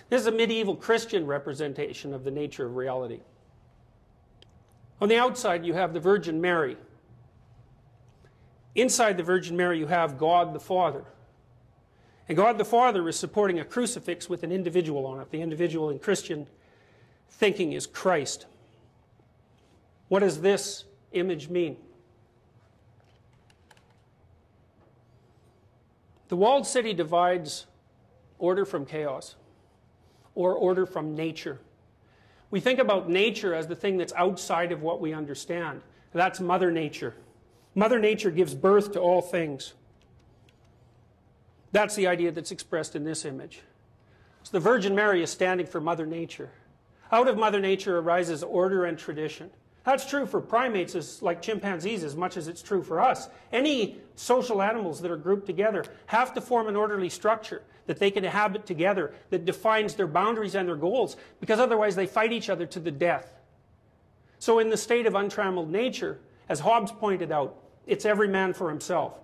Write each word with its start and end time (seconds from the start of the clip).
This 0.10 0.22
is 0.22 0.28
a 0.28 0.32
medieval 0.32 0.76
Christian 0.76 1.28
representation 1.28 2.14
of 2.14 2.24
the 2.24 2.32
nature 2.32 2.66
of 2.66 2.76
reality. 2.76 3.20
On 5.00 5.08
the 5.08 5.18
outside, 5.18 5.66
you 5.66 5.74
have 5.74 5.94
the 5.94 6.00
Virgin 6.00 6.42
Mary. 6.42 6.78
Inside 8.76 9.18
the 9.18 9.24
Virgin 9.24 9.56
Mary, 9.56 9.78
you 9.78 9.88
have 9.88 10.18
God 10.18 10.54
the 10.54 10.60
Father. 10.60 11.06
And 12.28 12.36
God 12.36 12.58
the 12.58 12.66
Father 12.66 13.08
is 13.08 13.18
supporting 13.18 13.60
a 13.60 13.66
crucifix 13.66 14.28
with 14.28 14.44
an 14.44 14.52
individual 14.52 15.06
on 15.06 15.20
it. 15.20 15.32
The 15.32 15.42
individual 15.42 15.90
in 15.90 16.00
Christian 16.00 16.48
thinking 17.30 17.74
is 17.74 17.86
Christ. 17.86 18.48
What 20.08 20.20
does 20.20 20.42
this 20.42 20.86
image 21.12 21.50
mean? 21.50 21.78
The 26.30 26.36
walled 26.36 26.68
city 26.68 26.94
divides 26.94 27.68
order 28.38 28.66
from 28.66 28.86
chaos 28.86 29.36
or 30.40 30.54
order 30.54 30.86
from 30.86 31.16
nature. 31.16 31.60
We 32.50 32.62
think 32.62 32.80
about 32.80 33.10
nature 33.10 33.54
as 33.54 33.68
the 33.68 33.76
thing 33.76 33.98
that's 33.98 34.14
outside 34.14 34.72
of 34.72 34.82
what 34.82 35.02
we 35.02 35.12
understand. 35.12 35.82
That's 36.14 36.40
Mother 36.40 36.72
Nature. 36.72 37.14
Mother 37.76 38.00
Nature 38.00 38.32
gives 38.32 38.56
birth 38.56 38.94
to 38.94 39.02
all 39.02 39.22
things. 39.22 39.74
That's 41.74 41.94
the 41.96 42.08
idea 42.08 42.32
that's 42.32 42.52
expressed 42.52 42.96
in 42.96 43.04
this 43.04 43.26
image. 43.26 43.60
So 44.44 44.52
the 44.54 44.62
Virgin 44.62 44.96
Mary 44.96 45.22
is 45.22 45.30
standing 45.30 45.68
for 45.68 45.82
Mother 45.82 46.06
Nature. 46.06 46.50
Out 47.12 47.28
of 47.28 47.38
Mother 47.38 47.60
Nature 47.60 48.00
arises 48.00 48.42
order 48.42 48.86
and 48.86 48.98
tradition. 48.98 49.50
That's 49.84 50.06
true 50.06 50.26
for 50.26 50.40
primates 50.40 50.96
as, 50.96 51.22
like 51.22 51.42
chimpanzees 51.42 52.06
as 52.06 52.16
much 52.16 52.38
as 52.38 52.48
it's 52.48 52.62
true 52.62 52.82
for 52.82 53.02
us. 53.02 53.28
Any 53.52 53.98
social 54.16 54.62
animals 54.62 55.02
that 55.02 55.12
are 55.12 55.18
grouped 55.18 55.48
together 55.48 55.84
have 56.06 56.34
to 56.36 56.42
form 56.42 56.70
an 56.70 56.78
orderly 56.78 57.10
structure 57.10 57.62
that 57.90 57.98
they 57.98 58.12
can 58.12 58.24
inhabit 58.24 58.68
together 58.68 59.12
that 59.32 59.46
defines 59.46 59.96
their 59.96 60.06
boundaries 60.06 60.54
and 60.54 60.70
their 60.70 60.76
goals 60.76 61.18
because 61.40 61.60
otherwise 61.60 61.96
they 61.96 62.06
fight 62.06 62.32
each 62.32 62.48
other 62.48 62.68
to 62.68 62.80
the 62.80 62.92
death. 62.92 63.34
So 64.38 64.60
in 64.60 64.70
the 64.70 64.78
state 64.78 65.08
of 65.08 65.16
untrammeled 65.16 65.72
nature, 65.72 66.20
as 66.50 66.60
Hobbes 66.60 66.92
pointed 66.92 67.32
out, 67.32 67.56
it's 67.88 68.06
every 68.06 68.28
man 68.28 68.54
for 68.54 68.70
himself. 68.70 69.18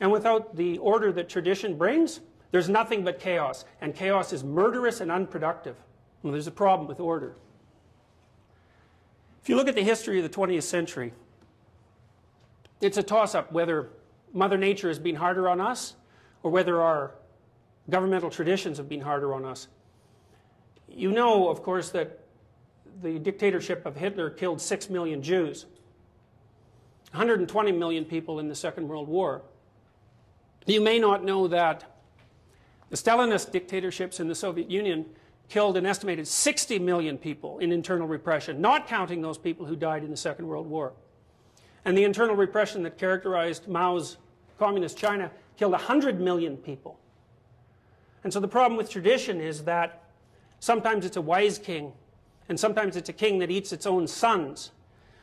And 0.00 0.12
without 0.12 0.54
the 0.54 0.78
order 0.78 1.10
that 1.10 1.28
tradition 1.28 1.76
brings, 1.76 2.20
there's 2.52 2.68
nothing 2.68 3.02
but 3.02 3.18
chaos. 3.18 3.64
And 3.80 3.92
chaos 3.96 4.32
is 4.32 4.44
murderous 4.44 5.00
and 5.00 5.10
unproductive. 5.10 5.74
Well, 6.22 6.32
there's 6.32 6.46
a 6.46 6.52
problem 6.52 6.86
with 6.86 7.00
order. 7.00 7.34
If 9.42 9.48
you 9.48 9.56
look 9.56 9.66
at 9.66 9.74
the 9.74 9.82
history 9.82 10.18
of 10.20 10.30
the 10.30 10.36
20th 10.36 10.62
century, 10.62 11.14
it's 12.80 12.96
a 12.96 13.02
toss-up 13.02 13.50
whether 13.50 13.88
Mother 14.32 14.56
Nature 14.56 14.86
has 14.86 15.00
been 15.00 15.16
harder 15.16 15.48
on 15.48 15.60
us 15.60 15.96
or 16.44 16.52
whether 16.52 16.80
our 16.80 17.17
governmental 17.90 18.30
traditions 18.30 18.78
have 18.78 18.88
been 18.88 19.00
harder 19.00 19.34
on 19.34 19.44
us. 19.44 19.68
You 20.88 21.10
know, 21.10 21.48
of 21.48 21.62
course, 21.62 21.90
that 21.90 22.20
the 23.02 23.18
dictatorship 23.18 23.86
of 23.86 23.96
Hitler 23.96 24.30
killed 24.30 24.60
6 24.60 24.90
million 24.90 25.22
Jews, 25.22 25.66
120 27.12 27.72
million 27.72 28.04
people 28.04 28.40
in 28.40 28.48
the 28.48 28.54
Second 28.54 28.88
World 28.88 29.08
War. 29.08 29.42
You 30.66 30.80
may 30.80 30.98
not 30.98 31.24
know 31.24 31.48
that 31.48 31.84
the 32.90 32.96
Stalinist 32.96 33.52
dictatorships 33.52 34.20
in 34.20 34.28
the 34.28 34.34
Soviet 34.34 34.70
Union 34.70 35.06
killed 35.48 35.76
an 35.76 35.86
estimated 35.86 36.26
60 36.26 36.78
million 36.78 37.16
people 37.16 37.58
in 37.58 37.72
internal 37.72 38.06
repression, 38.06 38.60
not 38.60 38.86
counting 38.86 39.22
those 39.22 39.38
people 39.38 39.64
who 39.64 39.76
died 39.76 40.04
in 40.04 40.10
the 40.10 40.16
Second 40.16 40.46
World 40.46 40.66
War. 40.66 40.92
And 41.84 41.96
the 41.96 42.04
internal 42.04 42.36
repression 42.36 42.82
that 42.82 42.98
characterized 42.98 43.66
Mao's 43.66 44.18
communist 44.58 44.98
China 44.98 45.30
killed 45.56 45.72
100 45.72 46.20
million 46.20 46.56
people. 46.56 46.98
And 48.24 48.32
so 48.32 48.40
the 48.40 48.48
problem 48.48 48.76
with 48.76 48.90
tradition 48.90 49.40
is 49.40 49.64
that 49.64 50.04
sometimes 50.60 51.06
it's 51.06 51.16
a 51.16 51.20
wise 51.20 51.58
king, 51.58 51.92
and 52.48 52.58
sometimes 52.58 52.96
it's 52.96 53.08
a 53.08 53.12
king 53.12 53.38
that 53.38 53.50
eats 53.50 53.72
its 53.72 53.86
own 53.86 54.06
sons, 54.06 54.72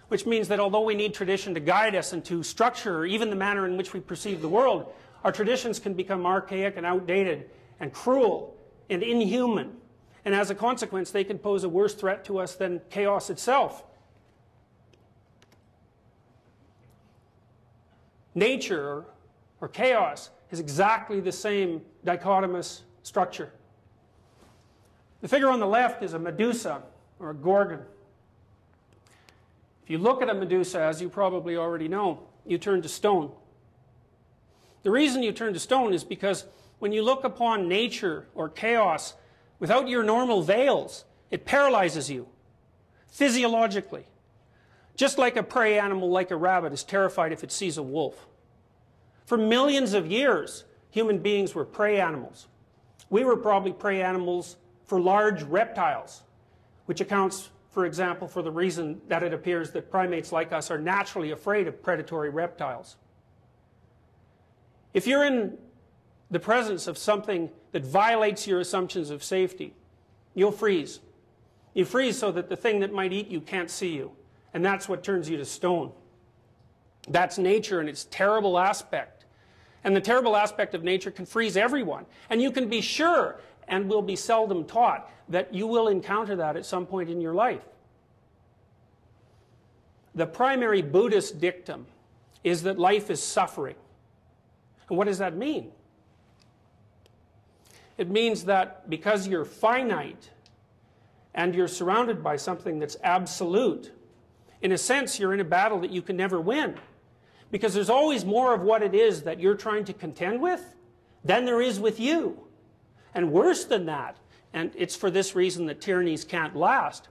which 0.08 0.26
means 0.26 0.48
that 0.48 0.60
although 0.60 0.82
we 0.82 0.96
need 0.96 1.14
tradition 1.14 1.54
to 1.54 1.60
guide 1.60 1.96
us 1.96 2.14
and 2.14 2.24
to 2.26 2.44
structure 2.44 3.06
even 3.06 3.30
the 3.30 3.36
manner 3.36 3.66
in 3.66 3.78
which 3.78 3.94
we 3.94 4.00
perceive 4.00 4.42
the 4.42 4.50
world, 4.50 4.92
our 5.24 5.32
traditions 5.32 5.80
can 5.80 5.94
become 5.94 6.26
archaic 6.26 6.78
and 6.78 6.86
outdated 6.86 7.50
and 7.80 7.92
cruel 7.92 8.56
and 8.90 9.04
inhuman 9.04 9.76
and 10.26 10.34
as 10.34 10.50
a 10.50 10.56
consequence, 10.56 11.12
they 11.12 11.24
can 11.24 11.38
pose 11.38 11.64
a 11.64 11.70
worse 11.70 11.94
threat 11.94 12.26
to 12.26 12.40
us 12.40 12.56
than 12.56 12.82
chaos 12.90 13.30
itself. 13.30 13.84
Nature, 18.34 19.06
or 19.62 19.68
chaos, 19.68 20.32
is 20.52 20.60
exactly 20.60 21.20
the 21.20 21.32
same 21.32 21.82
dichotomous 22.06 22.82
structure. 23.04 23.52
The 25.22 25.28
figure 25.28 25.50
on 25.50 25.60
the 25.60 25.68
left 25.68 26.04
is 26.04 26.14
a 26.14 26.20
Medusa, 26.20 26.84
or 27.20 27.32
a 27.32 27.34
Gorgon. 27.34 27.80
If 29.84 29.90
you 29.90 29.98
look 29.98 30.22
at 30.22 30.30
a 30.30 30.34
Medusa, 30.34 30.80
as 30.80 31.02
you 31.02 31.10
probably 31.10 31.56
already 31.56 31.88
know, 31.88 32.24
you 32.46 32.58
turn 32.58 32.82
to 32.82 32.90
stone. 32.90 33.32
The 34.84 34.92
reason 34.92 35.24
you 35.24 35.32
turn 35.32 35.54
to 35.54 35.60
stone 35.60 35.94
is 35.94 36.04
because 36.04 36.46
when 36.80 36.92
you 36.92 37.04
look 37.04 37.24
upon 37.24 37.68
nature 37.68 38.28
or 38.36 38.50
chaos 38.50 39.16
without 39.60 39.88
your 39.88 40.04
normal 40.04 40.42
veils, 40.42 41.06
it 41.32 41.46
paralyzes 41.46 42.10
you 42.10 42.28
physiologically. 43.08 44.06
Just 44.96 45.18
like 45.18 45.38
a 45.38 45.44
prey 45.44 45.80
animal 45.80 46.10
like 46.10 46.32
a 46.32 46.36
rabbit 46.36 46.74
is 46.74 46.84
terrified 46.84 47.32
if 47.32 47.44
it 47.44 47.52
sees 47.52 47.78
a 47.78 47.84
wolf. 47.84 48.28
For 49.26 49.38
millions 49.38 49.94
of 49.94 50.06
years, 50.08 50.66
human 50.90 51.20
beings 51.20 51.56
were 51.56 51.66
prey 51.66 52.00
animals. 52.00 52.48
We 53.10 53.24
were 53.24 53.38
probably 53.38 53.74
prey 53.74 54.02
animals 54.02 54.58
for 54.86 55.00
large 55.00 55.44
reptiles, 55.44 56.24
which 56.86 57.02
accounts, 57.02 57.50
for 57.72 57.86
example, 57.86 58.28
for 58.28 58.42
the 58.42 58.52
reason 58.52 59.02
that 59.08 59.24
it 59.24 59.34
appears 59.34 59.72
that 59.72 59.90
primates 59.90 60.32
like 60.32 60.54
us 60.54 60.70
are 60.70 60.78
naturally 60.78 61.32
afraid 61.32 61.68
of 61.68 61.82
predatory 61.82 62.30
reptiles. 62.30 62.98
If 64.94 65.08
you're 65.08 65.26
in 65.26 65.58
the 66.32 66.40
presence 66.40 66.88
of 66.88 66.98
something 66.98 67.50
that 67.72 67.86
violates 67.86 68.48
your 68.48 68.60
assumptions 68.60 69.10
of 69.10 69.24
safety, 69.24 69.74
you'll 70.34 70.52
freeze. 70.52 71.00
You 71.74 71.84
freeze 71.84 72.18
so 72.18 72.32
that 72.32 72.48
the 72.48 72.56
thing 72.56 72.80
that 72.80 72.94
might 72.94 73.12
eat 73.12 73.28
you 73.28 73.42
can't 73.42 73.70
see 73.70 73.94
you. 73.94 74.12
And 74.54 74.64
that's 74.64 74.88
what 74.88 75.04
turns 75.04 75.30
you 75.30 75.38
to 75.38 75.46
stone. 75.46 75.92
That's 77.10 77.38
nature 77.38 77.80
and 77.80 77.90
its 77.90 78.06
terrible 78.06 78.58
aspect. 78.58 79.15
And 79.86 79.96
the 79.96 80.02
terrible 80.02 80.36
aspect 80.36 80.74
of 80.74 80.84
nature 80.84 81.12
can 81.12 81.28
freeze 81.28 81.56
everyone. 81.56 82.08
And 82.32 82.42
you 82.42 82.52
can 82.52 82.68
be 82.68 82.82
sure, 82.82 83.40
and 83.68 83.88
will 83.88 84.02
be 84.02 84.16
seldom 84.16 84.66
taught, 84.66 85.10
that 85.30 85.54
you 85.54 85.68
will 85.68 85.88
encounter 85.88 86.36
that 86.38 86.58
at 86.58 86.66
some 86.66 86.88
point 86.88 87.10
in 87.10 87.22
your 87.22 87.36
life. 87.36 87.62
The 90.16 90.26
primary 90.26 90.82
Buddhist 90.82 91.40
dictum 91.40 91.86
is 92.44 92.64
that 92.64 92.80
life 92.80 93.12
is 93.12 93.22
suffering. 93.22 93.76
And 94.90 94.98
what 94.98 95.06
does 95.06 95.20
that 95.20 95.38
mean? 95.38 95.72
It 98.00 98.10
means 98.10 98.46
that 98.46 98.90
because 98.90 99.28
you're 99.28 99.46
finite 99.46 100.32
and 101.36 101.54
you're 101.54 101.68
surrounded 101.68 102.24
by 102.24 102.38
something 102.38 102.80
that's 102.80 102.98
absolute, 103.04 103.92
in 104.62 104.72
a 104.72 104.78
sense, 104.80 105.20
you're 105.20 105.34
in 105.34 105.42
a 105.42 105.46
battle 105.46 105.80
that 105.82 105.92
you 105.92 106.02
can 106.02 106.18
never 106.18 106.42
win. 106.42 106.76
Because 107.52 107.74
there's 107.74 107.90
always 107.90 108.26
more 108.26 108.54
of 108.54 108.62
what 108.62 108.82
it 108.82 108.94
is 108.94 109.24
that 109.24 109.40
you're 109.40 109.56
trying 109.56 109.86
to 109.86 109.94
contend 109.94 110.42
with 110.42 110.76
than 111.24 111.46
there 111.46 111.62
is 111.62 111.80
with 111.80 112.00
you. 112.00 112.40
And 113.14 113.32
worse 113.32 113.66
than 113.66 113.86
that, 113.86 114.18
and 114.54 114.72
it's 114.76 114.96
for 114.96 115.10
this 115.10 115.36
reason 115.36 115.66
that 115.68 115.82
tyrannies 115.82 116.26
can't 116.26 116.56
last, 116.56 117.08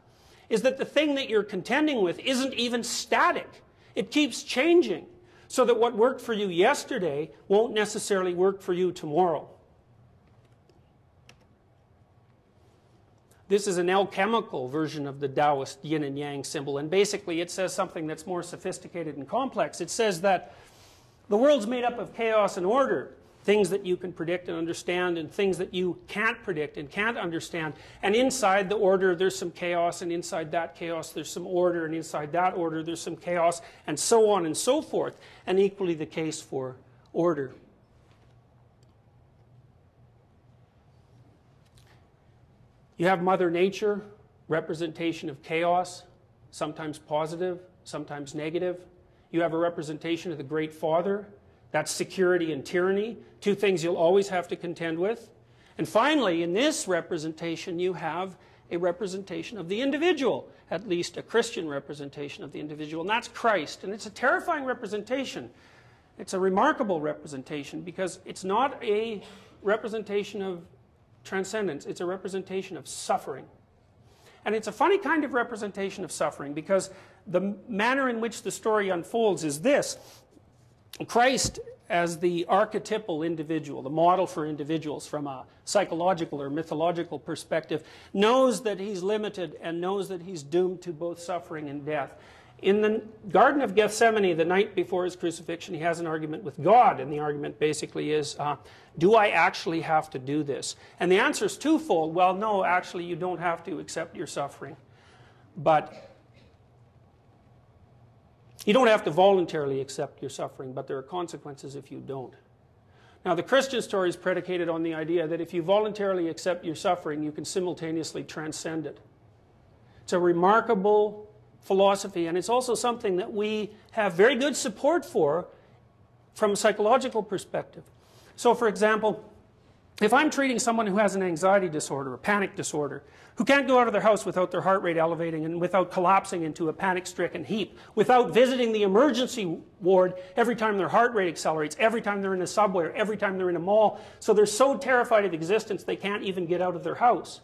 is 0.49 0.63
that 0.63 0.79
the 0.79 0.85
thing 0.85 1.15
that 1.15 1.29
you're 1.29 1.43
contending 1.43 2.03
with 2.03 2.19
isn't 2.21 2.55
even 2.55 2.85
static. 2.85 3.63
It 3.95 4.11
keeps 4.11 4.43
changing. 4.43 5.07
So 5.49 5.65
that 5.65 5.79
what 5.79 5.97
worked 5.97 6.21
for 6.21 6.33
you 6.33 6.49
yesterday 6.49 7.31
won't 7.49 7.75
necessarily 7.75 8.35
work 8.35 8.61
for 8.61 8.73
you 8.73 8.93
tomorrow. 8.93 9.49
This 13.47 13.67
is 13.67 13.77
an 13.77 13.91
alchemical 13.91 14.69
version 14.69 15.07
of 15.07 15.21
the 15.21 15.29
Taoist 15.29 15.85
yin 15.85 16.03
and 16.03 16.19
yang 16.19 16.45
symbol, 16.45 16.79
and 16.79 16.91
basically 16.91 17.43
it 17.43 17.51
says 17.51 17.75
something 17.75 18.07
that's 18.07 18.27
more 18.27 18.43
sophisticated 18.43 19.17
and 19.19 19.29
complex. 19.29 19.83
It 19.83 19.91
says 19.91 20.23
that 20.23 20.55
the 21.29 21.37
world's 21.37 21.67
made 21.67 21.85
up 21.85 21.99
of 21.99 22.15
chaos 22.15 22.57
and 22.57 22.65
order, 22.65 23.15
things 23.43 23.69
that 23.69 23.85
you 23.85 23.99
can 23.99 24.13
predict 24.13 24.49
and 24.49 24.57
understand, 24.57 25.19
and 25.19 25.31
things 25.31 25.59
that 25.59 25.75
you 25.75 25.99
can't 26.09 26.43
predict 26.43 26.79
and 26.79 26.91
can't 26.91 27.19
understand. 27.19 27.75
And 28.03 28.15
inside 28.15 28.71
the 28.71 28.77
order, 28.77 29.15
there's 29.15 29.37
some 29.37 29.51
chaos, 29.51 30.01
and 30.01 30.11
inside 30.11 30.51
that 30.53 30.75
chaos, 30.75 31.11
there's 31.11 31.31
some 31.31 31.47
order, 31.47 31.85
and 31.85 31.95
inside 31.95 32.33
that 32.33 32.55
order, 32.55 32.83
there's 32.83 33.03
some 33.03 33.17
chaos, 33.17 33.61
and 33.87 33.99
so 33.99 34.31
on 34.31 34.47
and 34.47 34.57
so 34.57 34.81
forth. 34.81 35.19
And 35.47 35.61
equally 35.61 35.93
the 35.93 36.07
case 36.07 36.41
for 36.41 36.77
order. 37.13 37.53
You 43.05 43.11
have 43.11 43.23
Mother 43.23 43.51
Nature, 43.51 44.01
representation 44.49 45.29
of 45.29 45.43
chaos, 45.43 46.05
sometimes 46.51 46.99
positive, 46.99 47.61
sometimes 47.85 48.35
negative. 48.35 48.87
You 49.31 49.43
have 49.43 49.53
a 49.53 49.59
representation 49.59 50.33
of 50.33 50.39
the 50.39 50.43
Great 50.43 50.73
Father, 50.73 51.29
that's 51.71 51.91
security 51.93 52.51
and 52.51 52.65
tyranny, 52.65 53.19
two 53.43 53.55
things 53.55 53.85
you'll 53.85 53.99
always 53.99 54.29
have 54.31 54.49
to 54.49 54.57
contend 54.57 54.99
with. 54.99 55.29
And 55.77 55.87
finally, 55.87 56.43
in 56.43 56.55
this 56.55 56.89
representation, 56.89 57.79
you 57.79 57.93
have 57.93 58.39
a 58.71 58.79
representation 58.79 59.59
of 59.59 59.69
the 59.69 59.83
individual, 59.83 60.49
at 60.71 60.89
least 60.89 61.19
a 61.19 61.23
Christian 61.23 61.69
representation 61.69 62.43
of 62.43 62.53
the 62.53 62.59
individual, 62.59 63.03
and 63.03 63.11
that's 63.11 63.29
Christ. 63.29 63.85
And 63.85 63.93
it's 63.93 64.07
a 64.07 64.11
terrifying 64.11 64.65
representation. 64.65 65.51
It's 66.19 66.33
a 66.33 66.41
remarkable 66.41 67.03
representation 67.03 67.83
because 67.83 68.21
it's 68.25 68.45
not 68.45 68.83
a 68.83 69.23
representation 69.61 70.41
of 70.41 70.63
transcendence. 71.25 71.87
It's 71.87 72.01
a 72.01 72.07
representation 72.07 72.77
of 72.77 72.87
suffering. 72.87 73.47
And 74.45 74.55
it's 74.55 74.69
a 74.69 74.73
funny 74.73 74.99
kind 74.99 75.25
of 75.25 75.33
representation 75.33 76.05
of 76.05 76.13
suffering 76.13 76.53
because 76.53 76.91
the 77.27 77.57
manner 77.69 78.09
in 78.09 78.21
which 78.21 78.43
the 78.43 78.51
story 78.51 78.91
unfolds 78.91 79.43
is 79.43 79.63
this. 79.63 79.99
Christ 81.07 81.59
as 81.91 82.19
the 82.19 82.47
archetypal 82.49 83.23
individual, 83.23 83.83
the 83.83 83.91
model 83.91 84.27
for 84.27 84.47
individuals 84.47 85.07
from 85.07 85.27
a 85.27 85.45
psychological 85.65 86.41
or 86.41 86.49
mythological 86.49 87.19
perspective, 87.19 87.85
knows 88.13 88.63
that 88.63 88.81
he's 88.81 89.03
limited 89.03 89.57
and 89.61 89.81
knows 89.81 90.09
that 90.09 90.23
he's 90.23 90.43
doomed 90.43 90.81
to 90.83 90.93
both 90.93 91.21
suffering 91.21 91.69
and 91.69 91.85
death. 91.85 92.15
In 92.63 92.81
the 92.81 93.03
Garden 93.29 93.61
of 93.61 93.75
Gethsemane, 93.75 94.37
the 94.37 94.45
night 94.45 94.75
before 94.75 95.05
his 95.05 95.17
crucifixion, 95.17 95.75
he 95.75 95.81
has 95.81 96.01
an 96.01 96.07
argument 96.07 96.45
with 96.45 96.63
God, 96.63 96.99
and 96.99 97.13
the 97.13 97.19
argument 97.19 97.59
basically 97.59 98.13
is 98.13 98.37
uh, 98.39 98.57
Do 98.97 99.15
I 99.15 99.29
actually 99.29 99.83
have 99.83 100.09
to 100.11 100.19
do 100.19 100.43
this? 100.43 100.77
And 100.99 101.13
the 101.13 101.19
answer 101.19 101.45
is 101.45 101.59
twofold. 101.59 102.15
Well, 102.15 102.33
no, 102.35 102.65
actually, 102.65 103.05
you 103.05 103.17
don't 103.17 103.41
have 103.41 103.65
to 103.65 103.81
accept 103.81 104.17
your 104.17 104.27
suffering. 104.27 104.77
But 105.57 106.11
you 108.65 108.73
don't 108.73 108.87
have 108.87 109.05
to 109.05 109.11
voluntarily 109.11 109.81
accept 109.81 110.23
your 110.23 110.31
suffering, 110.31 110.73
but 110.73 110.87
there 110.87 110.97
are 110.97 111.03
consequences 111.03 111.77
if 111.77 111.93
you 111.93 112.01
don't. 112.01 112.33
Now, 113.25 113.35
the 113.35 113.43
Christian 113.43 113.81
story 113.83 114.09
is 114.09 114.17
predicated 114.17 114.69
on 114.69 114.83
the 114.83 114.95
idea 114.95 115.27
that 115.27 115.41
if 115.41 115.55
you 115.55 115.63
voluntarily 115.63 116.29
accept 116.29 116.65
your 116.65 116.75
suffering, 116.75 117.23
you 117.23 117.33
can 117.33 117.45
simultaneously 117.45 118.23
transcend 118.23 118.87
it. 118.87 119.01
It's 120.03 120.13
a 120.13 120.19
remarkable 120.19 121.31
philosophy, 121.65 122.27
and 122.27 122.39
it's 122.39 122.49
also 122.49 122.75
something 122.75 123.17
that 123.17 123.33
we 123.33 123.71
have 123.93 124.15
very 124.15 124.37
good 124.37 124.55
support 124.55 125.05
for 125.05 125.47
from 126.35 126.53
a 126.53 126.57
psychological 126.57 127.23
perspective. 127.23 127.83
So, 128.37 128.55
for 128.55 128.69
example, 128.69 129.25
if 130.01 130.13
I'm 130.13 130.29
treating 130.29 130.59
someone 130.59 130.87
who 130.87 130.99
has 130.99 131.15
an 131.15 131.23
anxiety 131.23 131.69
disorder, 131.69 132.15
a 132.15 132.19
panic 132.19 132.57
disorder, 132.57 133.03
who 133.37 133.45
can't 133.45 133.67
go 133.67 133.79
out 133.79 133.87
of 133.87 133.93
their 133.93 134.03
house 134.03 134.25
without 134.25 134.51
their 134.51 134.61
heart 134.61 134.83
rate 134.83 134.97
elevating 134.97 135.45
and 135.45 135.61
without 135.61 135.91
collapsing 135.91 136.43
into 136.43 136.69
a 136.69 136.73
panic 136.73 137.07
stricken 137.07 137.45
heap, 137.45 137.79
without 137.95 138.33
visiting 138.33 138.73
the 138.73 138.83
emergency 138.83 139.59
ward 139.81 140.15
every 140.37 140.55
time 140.55 140.77
their 140.77 140.89
heart 140.89 141.15
rate 141.15 141.29
accelerates, 141.29 141.77
every 141.79 142.03
time 142.03 142.21
they're 142.23 142.35
in 142.35 142.43
a 142.43 142.47
subway, 142.47 142.85
or 142.85 142.93
every 142.93 143.17
time 143.17 143.39
they're 143.39 143.51
in 143.51 143.57
a 143.57 143.61
mall, 143.61 144.01
so 144.21 144.35
they're 144.35 144.47
so 144.47 144.77
terrified 144.77 145.25
of 145.25 145.33
existence 145.33 145.83
they 145.83 145.97
can't 145.97 146.23
even 146.23 146.47
get 146.47 146.61
out 146.61 146.77
of 146.77 146.85
their 146.85 146.97
house. 146.97 147.41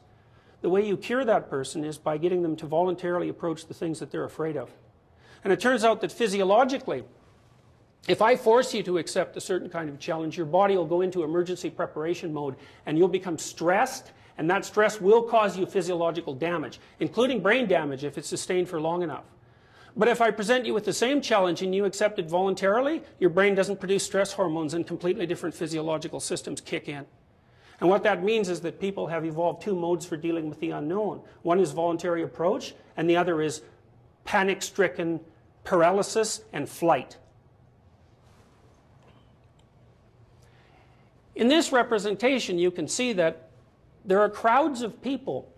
The 0.63 0.69
way 0.69 0.87
you 0.87 0.97
cure 0.97 1.25
that 1.25 1.49
person 1.49 1.85
is 1.85 1.99
by 1.99 2.19
getting 2.19 2.43
them 2.43 2.57
to 2.57 2.67
voluntarily 2.67 3.29
approach 3.29 3.67
the 3.67 3.75
things 3.75 3.99
that 4.01 4.11
they're 4.11 4.25
afraid 4.25 4.57
of. 4.57 4.71
And 5.43 5.53
it 5.53 5.61
turns 5.61 5.85
out 5.85 6.01
that 6.03 6.13
physiologically, 6.13 7.05
if 8.09 8.21
I 8.21 8.37
force 8.37 8.75
you 8.75 8.83
to 8.83 8.99
accept 8.99 9.37
a 9.37 9.41
certain 9.41 9.71
kind 9.71 9.89
of 9.89 9.99
challenge, 9.99 10.37
your 10.37 10.47
body 10.47 10.77
will 10.77 10.87
go 10.87 11.01
into 11.01 11.23
emergency 11.23 11.71
preparation 11.71 12.33
mode 12.33 12.57
and 12.87 12.99
you'll 12.99 13.09
become 13.09 13.39
stressed, 13.39 14.13
and 14.37 14.51
that 14.51 14.65
stress 14.65 15.01
will 15.01 15.23
cause 15.23 15.57
you 15.57 15.67
physiological 15.67 16.35
damage, 16.35 16.81
including 16.99 17.41
brain 17.41 17.67
damage 17.67 18.05
if 18.05 18.19
it's 18.19 18.29
sustained 18.29 18.69
for 18.69 18.81
long 18.81 19.03
enough. 19.03 19.25
But 19.97 20.09
if 20.09 20.21
I 20.21 20.31
present 20.31 20.67
you 20.67 20.75
with 20.75 20.85
the 20.85 20.93
same 20.93 21.21
challenge 21.21 21.63
and 21.63 21.75
you 21.75 21.85
accept 21.85 22.19
it 22.19 22.29
voluntarily, 22.29 23.03
your 23.19 23.31
brain 23.31 23.55
doesn't 23.55 23.81
produce 23.81 24.05
stress 24.05 24.33
hormones 24.33 24.75
and 24.75 24.87
completely 24.87 25.27
different 25.27 25.55
physiological 25.55 26.21
systems 26.21 26.61
kick 26.61 26.89
in. 26.89 27.07
And 27.81 27.89
what 27.89 28.03
that 28.03 28.23
means 28.23 28.49
is 28.49 28.61
that 28.61 28.79
people 28.79 29.07
have 29.07 29.25
evolved 29.25 29.63
two 29.63 29.75
modes 29.75 30.05
for 30.05 30.17
dealing 30.17 30.49
with 30.49 30.61
the 30.61 30.71
unknown. 30.71 31.23
One 31.43 31.59
is 31.59 31.73
voluntary 31.73 32.23
approach, 32.23 32.75
and 32.97 33.09
the 33.09 33.17
other 33.17 33.41
is 33.41 33.63
panic 34.25 34.61
stricken 34.63 35.21
paralysis 35.65 36.43
and 36.53 36.69
flight. 36.69 37.17
In 41.35 41.49
this 41.49 41.73
representation, 41.73 42.59
you 42.59 42.71
can 42.71 42.87
see 42.87 43.15
that 43.15 43.49
there 44.05 44.21
are 44.21 44.29
crowds 44.29 44.83
of 44.83 45.01
people 45.01 45.51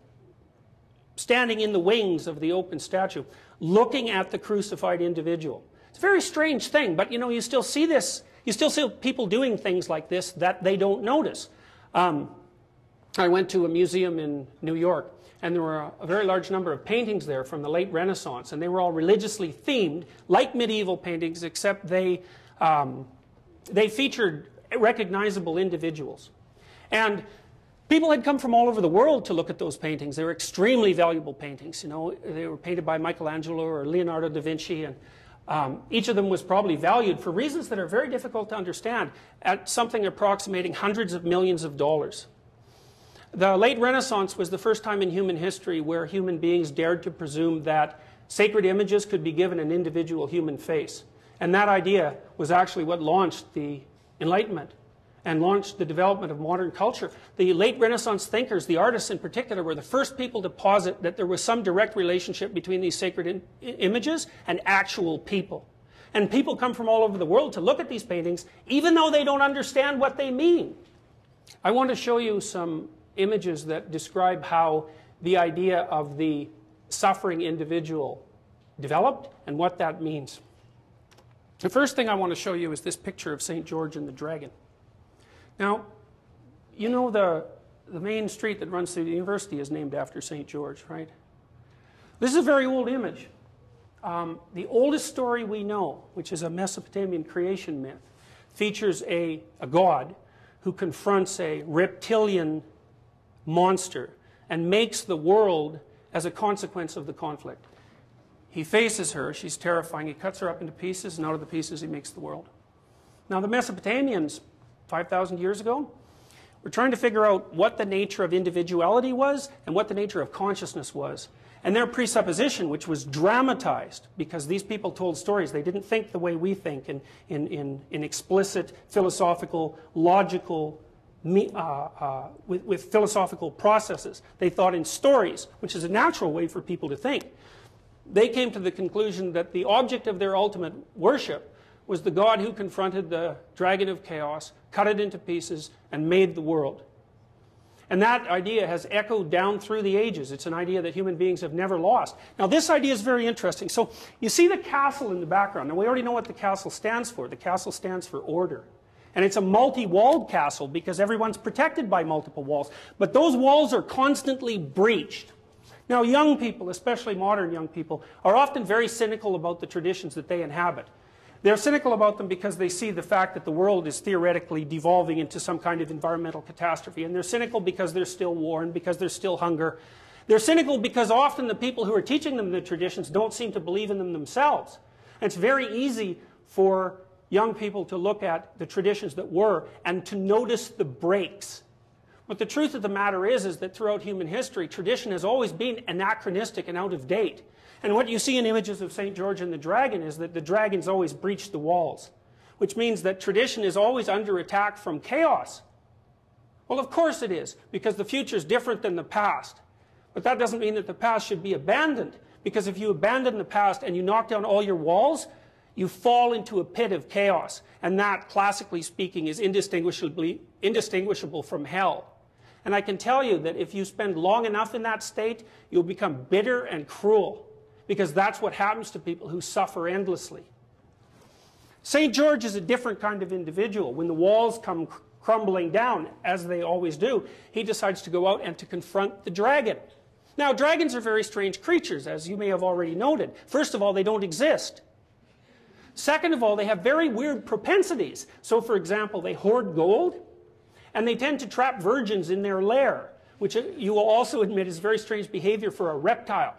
standing 1.17 1.61
in 1.61 1.73
the 1.73 1.79
wings 1.81 2.29
of 2.29 2.39
the 2.39 2.53
open 2.53 2.79
statue, 2.79 3.25
looking 3.59 4.11
at 4.11 4.31
the 4.31 4.39
crucified 4.39 5.03
individual. 5.03 5.65
It's 5.89 5.99
a 5.99 6.01
very 6.01 6.21
strange 6.21 6.69
thing, 6.69 6.95
but 6.95 7.11
you 7.11 7.19
know, 7.19 7.31
you 7.31 7.41
still 7.41 7.63
see 7.63 7.85
this, 7.85 8.23
you 8.45 8.53
still 8.53 8.71
see 8.71 8.89
people 8.89 9.27
doing 9.27 9.59
things 9.59 9.89
like 9.89 10.09
this 10.09 10.33
that 10.33 10.63
they 10.63 10.77
don't 10.77 11.03
notice. 11.03 11.49
Um, 11.95 12.31
I 13.19 13.29
went 13.29 13.51
to 13.51 13.67
a 13.67 13.69
museum 13.69 14.19
in 14.19 14.47
New 14.63 14.75
York, 14.75 15.13
and 15.43 15.55
there 15.55 15.63
were 15.63 15.91
a, 16.01 16.07
very 16.07 16.25
large 16.25 16.51
number 16.51 16.73
of 16.73 16.85
paintings 16.85 17.27
there 17.27 17.45
from 17.45 17.61
the 17.61 17.69
late 17.69 17.93
Renaissance, 17.93 18.53
and 18.53 18.63
they 18.63 18.69
were 18.69 18.81
all 18.81 18.93
religiously 18.93 19.53
themed, 19.53 20.05
like 20.29 20.55
medieval 20.55 20.97
paintings, 20.97 21.43
except 21.43 21.87
they, 21.87 22.23
um, 22.61 23.07
they 23.71 23.89
featured 23.89 24.47
recognizable 24.79 25.59
individuals. 25.59 26.31
And 26.91 27.23
people 27.89 28.11
had 28.11 28.25
come 28.25 28.39
from 28.39 28.55
all 28.55 28.69
over 28.69 28.81
the 28.81 28.89
world 28.89 29.27
to 29.27 29.35
look 29.35 29.51
at 29.51 29.59
those 29.59 29.77
paintings. 29.77 30.17
They 30.17 30.25
were 30.25 30.33
extremely 30.33 30.95
valuable 30.95 31.35
paintings. 31.35 31.83
You 31.83 31.91
know, 31.91 32.17
they 32.25 32.47
were 32.47 32.57
painted 32.57 32.87
by 32.87 32.97
Michelangelo 32.97 33.65
or 33.65 33.85
Leonardo 33.85 34.31
da 34.31 34.41
Vinci, 34.41 34.85
and 34.85 34.97
um, 35.53 35.83
each 35.91 36.09
of 36.09 36.17
them 36.17 36.31
was 36.31 36.43
probably 36.43 36.77
valued 36.77 37.21
for 37.21 37.31
reasons 37.31 37.69
that 37.69 37.79
are 37.79 37.87
very 37.87 38.09
difficult 38.09 38.49
to 38.49 38.57
understand 38.57 39.11
at 39.43 39.69
something 39.69 40.07
approximating 40.07 40.73
hundreds 40.73 41.13
of 41.13 41.27
millions 41.27 41.63
of 41.63 41.77
dollars. 41.77 42.27
The 43.35 43.55
late 43.55 43.79
Renaissance 43.79 44.39
was 44.39 44.49
the 44.49 44.57
first 44.57 44.83
time 44.83 45.03
in 45.03 45.11
human 45.11 45.37
history 45.37 45.83
where 45.83 46.07
human 46.07 46.39
beings 46.39 46.71
dared 46.71 47.03
to 47.03 47.11
presume 47.11 47.65
that 47.65 48.01
sacred 48.29 48.65
images 48.65 49.05
could 49.05 49.23
be 49.23 49.31
given 49.31 49.61
an 49.61 49.71
individual 49.71 50.27
human 50.27 50.57
face. 50.57 51.05
And 51.39 51.55
that 51.55 51.69
idea 51.69 52.15
was 52.39 52.51
actually 52.51 52.85
what 52.85 53.03
launched 53.03 53.53
the 53.53 53.83
Enlightenment 54.23 54.71
and 55.25 55.41
launched 55.41 55.79
the 55.79 55.85
development 55.85 56.33
of 56.33 56.41
modern 56.41 56.71
culture. 56.71 57.11
The 57.37 57.53
late 57.53 57.79
Renaissance 57.79 58.27
thinkers, 58.27 58.67
the 58.67 58.77
artists 58.77 59.11
in 59.11 59.19
particular, 59.19 59.63
were 59.63 59.75
the 59.75 59.83
first 59.83 60.19
people 60.19 60.43
to 60.43 60.51
posit 60.51 61.03
that 61.03 61.17
there 61.17 61.27
was 61.27 61.43
some 61.43 61.63
direct 61.63 61.97
relationship 61.97 62.53
between 62.53 62.81
these 62.81 62.97
sacred 62.97 63.43
images 63.61 64.27
and 64.47 64.61
actual 64.67 65.19
people. 65.19 65.67
And 66.15 66.31
people 66.31 66.57
come 66.57 66.75
from 66.75 66.89
all 66.89 67.05
over 67.05 67.17
the 67.19 67.27
world 67.27 67.53
to 67.55 67.61
look 67.61 67.81
at 67.81 67.89
these 67.89 68.03
paintings, 68.03 68.47
even 68.67 68.95
though 68.95 69.11
they 69.11 69.25
don't 69.25 69.43
understand 69.43 70.01
what 70.01 70.17
they 70.17 70.31
mean. 70.31 70.75
I 71.65 71.71
want 71.71 71.91
to 71.91 71.97
show 71.97 72.19
you 72.19 72.41
some 72.41 72.89
images 73.17 73.67
that 73.67 73.91
describe 73.91 74.45
how 74.45 74.87
the 75.23 75.37
idea 75.37 75.83
of 75.83 76.17
the 76.17 76.49
suffering 76.89 77.41
individual 77.43 78.27
developed 78.81 79.33
and 79.47 79.57
what 79.57 79.79
that 79.79 80.03
means. 80.03 80.41
The 81.61 81.71
first 81.71 81.95
thing 81.95 82.09
I 82.09 82.15
want 82.15 82.33
to 82.33 82.37
show 82.37 82.55
you 82.55 82.73
is 82.73 82.81
this 82.81 82.97
picture 82.97 83.33
of 83.33 83.41
St. 83.41 83.65
George 83.65 83.95
and 83.97 84.07
the 84.07 84.13
Dragon. 84.13 84.51
Now, 85.59 85.87
you 86.77 86.89
know 86.89 87.11
the, 87.11 87.45
the 87.89 88.01
main 88.01 88.29
street 88.29 88.61
that 88.61 88.71
runs 88.71 88.95
through 88.95 89.05
the 89.05 89.11
university 89.11 89.61
is 89.61 89.71
named 89.71 89.95
after 89.95 90.21
St. 90.21 90.47
George, 90.47 90.85
right? 90.89 91.09
This 92.19 92.31
is 92.31 92.37
a 92.37 92.43
very 92.43 92.67
old 92.67 92.89
image. 92.89 93.29
Um, 94.03 94.41
the 94.55 94.67
oldest 94.67 95.07
story 95.07 95.45
we 95.45 95.63
know, 95.63 96.05
which 96.15 96.33
is 96.33 96.43
a 96.43 96.51
Mesopotamian 96.51 97.25
creation 97.25 97.83
myth, 97.83 98.01
features 98.53 99.03
a, 99.07 99.43
a 99.61 99.67
god 99.67 100.15
who 100.61 100.73
confronts 100.73 101.39
a 101.41 101.63
reptilian 101.67 102.63
monster 103.47 104.11
and 104.49 104.69
makes 104.69 105.03
the 105.03 105.17
world 105.17 105.81
as 106.13 106.25
a 106.27 106.31
consequence 106.31 106.97
of 106.97 107.07
the 107.07 107.13
conflict. 107.13 107.65
He 108.51 108.65
faces 108.65 109.13
her, 109.13 109.33
she's 109.33 109.57
terrifying, 109.57 110.07
he 110.07 110.15
cuts 110.15 110.41
her 110.41 110.51
up 110.51 110.61
into 110.61 110.73
pieces, 110.73 111.17
and 111.17 111.27
out 111.27 111.35
of 111.35 111.41
the 111.41 111.47
pieces 111.47 111.81
he 111.81 111.87
makes 111.87 112.11
the 112.11 112.21
world. 112.21 112.49
Now, 113.31 113.41
the 113.41 113.49
Mesopotamians, 113.49 114.41
5,000 114.89 115.39
years 115.39 115.61
ago, 115.61 115.91
We're 116.63 116.71
trying 116.71 116.93
to 116.93 116.97
figure 116.97 117.27
out 117.27 117.55
what 117.55 117.77
the 117.77 117.85
nature 117.85 118.23
of 118.23 118.33
individuality 118.33 119.13
was 119.13 119.49
and 119.67 119.75
what 119.75 119.89
the 119.89 119.95
nature 119.95 120.21
of 120.21 120.33
consciousness 120.33 120.95
was. 120.95 121.29
And 121.65 121.75
their 121.77 121.87
presupposition, 121.87 122.69
which 122.69 122.89
was 122.89 123.05
dramatized, 123.05 124.07
because 124.17 124.47
these 124.47 124.63
people 124.63 124.91
told 124.91 125.17
stories, 125.17 125.53
they 125.53 125.63
didn't 125.63 125.85
think 125.85 126.11
the 126.11 126.19
way 126.19 126.35
we 126.35 126.55
think 126.55 126.89
in, 126.89 127.01
in, 127.29 127.47
in, 127.49 127.81
in 127.91 128.05
explicit, 128.05 128.77
philosophical, 128.89 129.79
logical, 129.95 130.81
uh, 131.25 131.59
uh, 131.59 132.29
with, 132.49 132.65
with 132.65 132.85
philosophical 132.91 133.51
processes. 133.51 134.23
They 134.39 134.51
thought 134.51 134.75
in 134.75 134.85
stories, 134.85 135.47
which 135.61 135.77
is 135.77 135.85
a 135.85 135.89
natural 135.89 136.33
way 136.33 136.49
for 136.49 136.61
people 136.61 136.89
to 136.89 136.97
think 136.97 137.27
they 138.11 138.29
came 138.29 138.51
to 138.51 138.59
the 138.59 138.71
conclusion 138.71 139.33
that 139.33 139.53
the 139.53 139.65
object 139.65 140.07
of 140.07 140.19
their 140.19 140.37
ultimate 140.37 140.75
worship 140.97 141.55
was 141.87 142.03
the 142.03 142.11
God 142.11 142.41
who 142.41 142.53
confronted 142.53 143.11
the 143.11 143.37
dragon 143.57 143.89
of 143.89 144.03
chaos, 144.05 144.53
cut 144.73 144.89
it 144.89 144.99
into 144.99 145.19
pieces, 145.19 145.71
and 145.93 146.09
made 146.09 146.35
the 146.35 146.41
world. 146.41 146.83
And 147.91 148.01
that 148.01 148.27
idea 148.29 148.67
has 148.67 148.87
echoed 148.91 149.31
down 149.31 149.61
through 149.61 149.83
the 149.83 149.97
ages. 149.97 150.33
It's 150.33 150.47
an 150.47 150.55
idea 150.55 150.81
that 150.81 150.95
human 150.95 151.17
beings 151.17 151.43
have 151.43 151.53
never 151.53 151.79
lost. 151.79 152.17
Now, 152.39 152.47
this 152.47 152.71
idea 152.71 152.95
is 152.95 153.03
very 153.03 153.27
interesting. 153.27 153.69
So, 153.69 153.91
you 154.19 154.31
see 154.31 154.49
the 154.49 154.57
castle 154.57 155.13
in 155.13 155.21
the 155.21 155.27
background. 155.27 155.69
Now, 155.69 155.75
we 155.75 155.85
already 155.85 156.01
know 156.01 156.13
what 156.13 156.25
the 156.25 156.33
castle 156.33 156.71
stands 156.71 157.11
for. 157.11 157.29
The 157.29 157.37
castle 157.37 157.71
stands 157.71 158.07
for 158.07 158.21
order. 158.21 158.65
And 159.15 159.27
it's 159.27 159.37
a 159.37 159.43
multi 159.43 159.85
walled 159.85 160.31
castle 160.31 160.67
because 160.67 161.01
everyone's 161.01 161.37
protected 161.37 161.91
by 161.91 162.03
multiple 162.03 162.45
walls. 162.45 162.71
But 162.99 163.13
those 163.13 163.37
walls 163.37 163.75
are 163.75 163.83
constantly 163.83 164.57
breached. 164.57 165.33
Now, 165.89 166.03
young 166.03 166.39
people, 166.39 166.71
especially 166.71 167.15
modern 167.15 167.53
young 167.53 167.69
people, 167.69 168.03
are 168.25 168.35
often 168.35 168.65
very 168.65 168.89
cynical 168.89 169.35
about 169.35 169.61
the 169.61 169.67
traditions 169.67 170.15
that 170.15 170.29
they 170.29 170.43
inhabit. 170.43 170.87
They're 171.43 171.57
cynical 171.57 171.93
about 171.93 172.19
them 172.19 172.29
because 172.29 172.57
they 172.57 172.69
see 172.69 172.93
the 172.93 173.03
fact 173.03 173.35
that 173.35 173.45
the 173.45 173.51
world 173.51 173.89
is 173.89 173.99
theoretically 174.01 174.65
devolving 174.65 175.19
into 175.19 175.41
some 175.41 175.59
kind 175.59 175.81
of 175.81 175.91
environmental 175.91 176.43
catastrophe. 176.43 177.05
And 177.05 177.15
they're 177.15 177.25
cynical 177.25 177.61
because 177.61 177.93
there's 177.93 178.13
still 178.13 178.35
war 178.35 178.63
and 178.63 178.73
because 178.73 178.97
there's 178.97 179.13
still 179.13 179.37
hunger. 179.37 179.79
They're 180.29 180.39
cynical 180.39 180.79
because 180.79 181.11
often 181.11 181.49
the 181.49 181.55
people 181.55 181.85
who 181.85 181.95
are 181.95 182.03
teaching 182.03 182.37
them 182.37 182.51
the 182.51 182.61
traditions 182.61 183.11
don't 183.11 183.35
seem 183.35 183.53
to 183.53 183.61
believe 183.61 183.91
in 183.91 183.99
them 183.99 184.13
themselves. 184.13 184.79
And 185.21 185.27
it's 185.27 185.37
very 185.37 185.67
easy 185.77 186.19
for 186.47 187.01
young 187.29 187.55
people 187.55 187.85
to 187.87 187.97
look 187.97 188.23
at 188.23 188.57
the 188.59 188.67
traditions 188.67 189.15
that 189.15 189.33
were 189.33 189.65
and 189.85 190.07
to 190.07 190.17
notice 190.17 190.69
the 190.69 190.85
breaks 190.85 191.63
but 192.33 192.39
the 192.39 192.47
truth 192.47 192.75
of 192.75 192.81
the 192.81 192.89
matter 192.89 193.27
is, 193.27 193.45
is 193.45 193.59
that 193.59 193.75
throughout 193.75 194.03
human 194.03 194.27
history, 194.27 194.69
tradition 194.69 195.13
has 195.13 195.23
always 195.23 195.53
been 195.53 195.83
anachronistic 195.89 196.67
and 196.67 196.79
out 196.79 196.93
of 196.95 197.07
date. 197.07 197.43
And 197.83 197.95
what 197.95 198.09
you 198.09 198.19
see 198.19 198.39
in 198.39 198.47
images 198.47 198.81
of 198.81 198.93
St. 198.93 199.17
George 199.17 199.41
and 199.41 199.53
the 199.53 199.59
dragon 199.59 200.03
is 200.03 200.19
that 200.19 200.35
the 200.35 200.41
dragon's 200.41 200.87
always 200.87 201.13
breach 201.13 201.51
the 201.51 201.59
walls, 201.59 202.11
which 202.59 202.77
means 202.77 203.03
that 203.03 203.21
tradition 203.21 203.65
is 203.65 203.77
always 203.77 204.09
under 204.09 204.39
attack 204.39 204.79
from 204.79 205.01
chaos. 205.01 205.63
Well, 206.69 206.79
of 206.79 206.91
course 206.91 207.23
it 207.23 207.33
is, 207.33 207.57
because 207.73 207.97
the 207.97 208.05
future 208.05 208.37
is 208.37 208.45
different 208.45 208.83
than 208.83 208.95
the 208.95 209.03
past. 209.03 209.61
But 210.15 210.23
that 210.25 210.39
doesn't 210.39 210.61
mean 210.61 210.75
that 210.75 210.87
the 210.87 210.95
past 210.95 211.27
should 211.27 211.43
be 211.43 211.55
abandoned, 211.55 212.17
because 212.45 212.67
if 212.69 212.79
you 212.79 212.91
abandon 212.91 213.37
the 213.37 213.45
past 213.45 213.83
and 213.83 213.97
you 213.97 214.03
knock 214.03 214.29
down 214.29 214.45
all 214.45 214.63
your 214.63 214.77
walls, 214.77 215.27
you 215.75 215.89
fall 215.89 216.33
into 216.33 216.61
a 216.61 216.65
pit 216.65 216.93
of 216.93 217.09
chaos. 217.09 217.63
And 217.83 217.99
that, 217.99 218.29
classically 218.29 218.83
speaking, 218.83 219.27
is 219.27 219.41
indistinguishably, 219.41 220.41
indistinguishable 220.61 221.43
from 221.43 221.65
hell. 221.65 222.13
And 222.65 222.75
I 222.75 222.81
can 222.81 222.97
tell 222.97 223.25
you 223.25 223.39
that 223.39 223.57
if 223.57 223.75
you 223.75 223.85
spend 223.85 224.17
long 224.17 224.47
enough 224.47 224.75
in 224.75 224.83
that 224.83 225.03
state, 225.03 225.45
you'll 225.71 225.83
become 225.83 226.27
bitter 226.31 226.63
and 226.63 226.87
cruel 226.87 227.49
because 227.87 228.13
that's 228.13 228.41
what 228.41 228.53
happens 228.55 228.91
to 228.93 228.99
people 228.99 229.29
who 229.29 229.41
suffer 229.41 229.89
endlessly. 229.89 230.45
St. 231.83 232.15
George 232.15 232.45
is 232.45 232.55
a 232.55 232.61
different 232.61 233.01
kind 233.01 233.23
of 233.23 233.33
individual. 233.33 233.93
When 233.93 234.07
the 234.07 234.15
walls 234.15 234.59
come 234.59 234.89
crumbling 235.21 235.71
down, 235.71 236.09
as 236.25 236.47
they 236.47 236.63
always 236.63 236.97
do, 236.97 237.27
he 237.51 237.63
decides 237.63 238.03
to 238.03 238.11
go 238.11 238.27
out 238.27 238.41
and 238.45 238.57
to 238.59 238.67
confront 238.67 239.25
the 239.25 239.31
dragon. 239.31 239.77
Now, 240.37 240.53
dragons 240.53 240.95
are 240.95 241.01
very 241.01 241.23
strange 241.25 241.61
creatures, 241.61 242.07
as 242.07 242.29
you 242.29 242.37
may 242.37 242.49
have 242.49 242.63
already 242.63 242.95
noted. 242.95 243.33
First 243.47 243.75
of 243.75 243.83
all, 243.83 243.93
they 243.93 244.03
don't 244.03 244.25
exist. 244.25 244.81
Second 245.95 246.33
of 246.33 246.43
all, 246.43 246.57
they 246.57 246.65
have 246.65 246.81
very 246.81 247.09
weird 247.09 247.45
propensities. 247.45 248.27
So, 248.41 248.61
for 248.61 248.77
example, 248.77 249.21
they 249.21 249.35
hoard 249.35 249.75
gold, 249.75 250.25
and 250.95 251.07
they 251.07 251.15
tend 251.15 251.41
to 251.41 251.47
trap 251.47 251.83
virgins 251.83 252.31
in 252.31 252.43
their 252.43 252.63
lair, 252.63 253.11
which 253.39 253.57
uh, 253.57 253.63
you 253.77 253.93
will 253.93 254.09
also 254.09 254.43
admit 254.43 254.67
is 254.67 254.79
very 254.79 254.99
strange 254.99 255.31
behavior 255.31 255.71
for 255.71 255.91
a 255.91 255.97
reptile. 255.97 256.57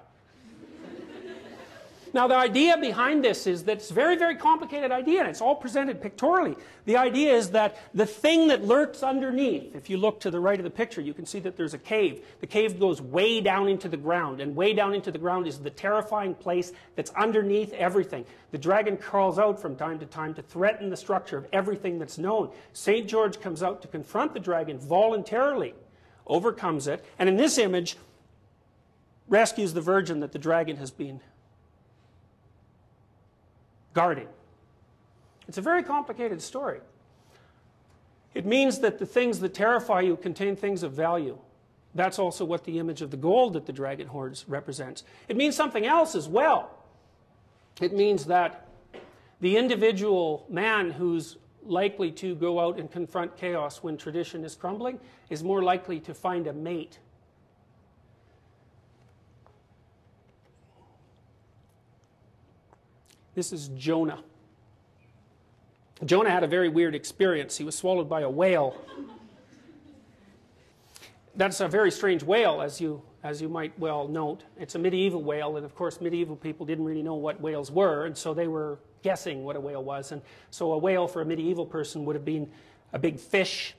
Now, 2.13 2.28
the 2.28 2.36
idea 2.36 2.78
behind 2.78 3.23
this 3.23 3.47
is 3.47 3.63
that 3.63 3.78
it's 3.78 3.89
a 3.89 3.93
very, 3.93 4.15
very 4.15 4.36
complicated 4.36 4.91
idea, 4.91 5.21
and 5.21 5.30
it's 5.30 5.41
all 5.41 5.56
presented 5.56 5.99
pictorially. 5.99 6.56
The 6.86 6.95
idea 6.95 7.34
is 7.34 7.49
that 7.52 7.80
the 7.95 8.06
thing 8.06 8.49
that 8.49 8.63
lurks 8.63 9.02
underneath, 9.02 9.76
if 9.76 9.89
you 9.89 9.97
look 9.97 10.19
to 10.19 10.30
the 10.30 10.39
right 10.39 10.60
of 10.60 10.63
the 10.63 10.69
picture, 10.69 11.02
you 11.02 11.15
can 11.15 11.26
see 11.26 11.39
that 11.39 11.58
there's 11.58 11.73
a 11.73 11.80
cave. 11.80 12.23
The 12.39 12.45
cave 12.45 12.80
goes 12.80 13.02
way 13.02 13.41
down 13.41 13.67
into 13.67 13.89
the 13.89 13.97
ground, 13.97 14.41
and 14.41 14.56
way 14.56 14.73
down 14.73 14.93
into 14.93 15.12
the 15.12 15.17
ground 15.17 15.47
is 15.47 15.58
the 15.58 15.71
terrifying 15.71 16.36
place 16.36 16.71
that's 16.95 17.10
underneath 17.12 17.73
everything. 17.73 18.26
The 18.52 18.60
dragon 18.60 18.95
crawls 18.95 19.39
out 19.39 19.60
from 19.60 19.76
time 19.76 19.97
to 19.97 20.06
time 20.06 20.36
to 20.36 20.43
threaten 20.43 20.91
the 20.91 20.97
structure 20.97 21.39
of 21.39 21.47
everything 21.52 21.97
that's 21.97 22.19
known. 22.19 22.52
St. 22.73 23.08
George 23.08 23.41
comes 23.41 23.63
out 23.63 23.82
to 23.82 23.88
confront 23.88 24.36
the 24.36 24.39
dragon 24.39 24.78
voluntarily, 24.78 25.73
overcomes 26.28 26.86
it, 26.86 27.04
and 27.17 27.28
in 27.28 27.38
this 27.38 27.58
image, 27.58 27.97
rescues 29.28 29.73
the 29.73 29.82
virgin 29.82 30.19
that 30.19 30.32
the 30.32 30.38
dragon 30.38 30.78
has 30.78 30.91
been 30.91 31.19
guarding. 33.93 34.27
It's 35.47 35.58
a 35.58 35.62
very 35.62 35.84
complicated 35.84 36.41
story. 36.41 36.79
It 38.34 38.45
means 38.45 38.79
that 38.79 38.97
the 38.97 39.06
things 39.06 39.39
that 39.39 39.53
terrify 39.53 40.01
you 40.01 40.17
contain 40.17 40.56
things 40.56 40.84
of 40.84 40.93
value. 40.93 41.38
That's 41.95 42.17
also 42.17 42.43
what 42.45 42.63
the 42.63 42.79
image 42.79 43.01
of 43.01 43.12
the 43.12 43.17
gold 43.17 43.53
that 43.53 43.65
the 43.65 43.73
dragon 43.73 44.08
hoards 44.08 44.45
represents. 44.47 45.03
It 45.27 45.38
means 45.38 45.56
something 45.56 45.86
else 45.86 46.15
as 46.15 46.27
well. 46.27 46.71
It 47.79 47.93
means 47.93 48.25
that 48.25 48.67
the 49.41 49.58
individual 49.58 50.45
man 50.49 50.91
who's 50.91 51.38
likely 51.65 52.12
to 52.12 52.36
go 52.36 52.60
out 52.60 52.79
and 52.79 52.91
confront 52.91 53.38
chaos 53.38 53.84
when 53.84 53.97
tradition 53.97 54.43
is 54.43 54.56
crumbling 54.56 54.99
is 55.29 55.43
more 55.43 55.62
likely 55.62 55.99
to 55.99 56.13
find 56.13 56.47
a 56.47 56.53
mate 56.53 56.99
This 63.35 63.51
is 63.51 63.69
Jonah. 63.69 64.23
Jonah 66.05 66.29
had 66.29 66.43
a 66.43 66.47
very 66.47 66.69
weird 66.69 66.93
experience. 66.93 67.57
He 67.57 67.63
was 67.63 67.75
swallowed 67.75 68.07
by 68.07 68.21
a 68.21 68.29
whale. 68.29 68.79
That's 71.35 71.59
a 71.59 71.67
very 71.67 71.89
strange 71.89 72.21
whale, 72.21 72.61
as 72.61 72.79
you, 72.79 73.01
as 73.23 73.41
you 73.41 73.49
might 73.49 73.77
well 73.79 74.07
note. 74.07 74.43
It's 74.59 74.75
a 74.75 74.79
medieval 74.79 75.23
whale, 75.23 75.57
and 75.57 75.65
of 75.65 75.73
course, 75.73 75.99
medieval 75.99 76.35
people 76.35 76.65
didn't 76.65 76.85
really 76.85 77.01
know 77.01 77.15
what 77.15 77.41
whales 77.41 77.71
were, 77.71 78.05
and 78.05 78.15
so 78.15 78.35
they 78.35 78.47
were 78.47 78.77
guessing 79.01 79.43
what 79.43 79.55
a 79.55 79.59
whale 79.59 79.83
was. 79.83 80.11
And 80.11 80.21
so, 80.51 80.73
a 80.73 80.77
whale 80.77 81.07
for 81.07 81.21
a 81.21 81.25
medieval 81.25 81.65
person 81.65 82.05
would 82.05 82.15
have 82.15 82.25
been 82.25 82.51
a 82.91 82.99
big 82.99 83.19
fish, 83.19 83.73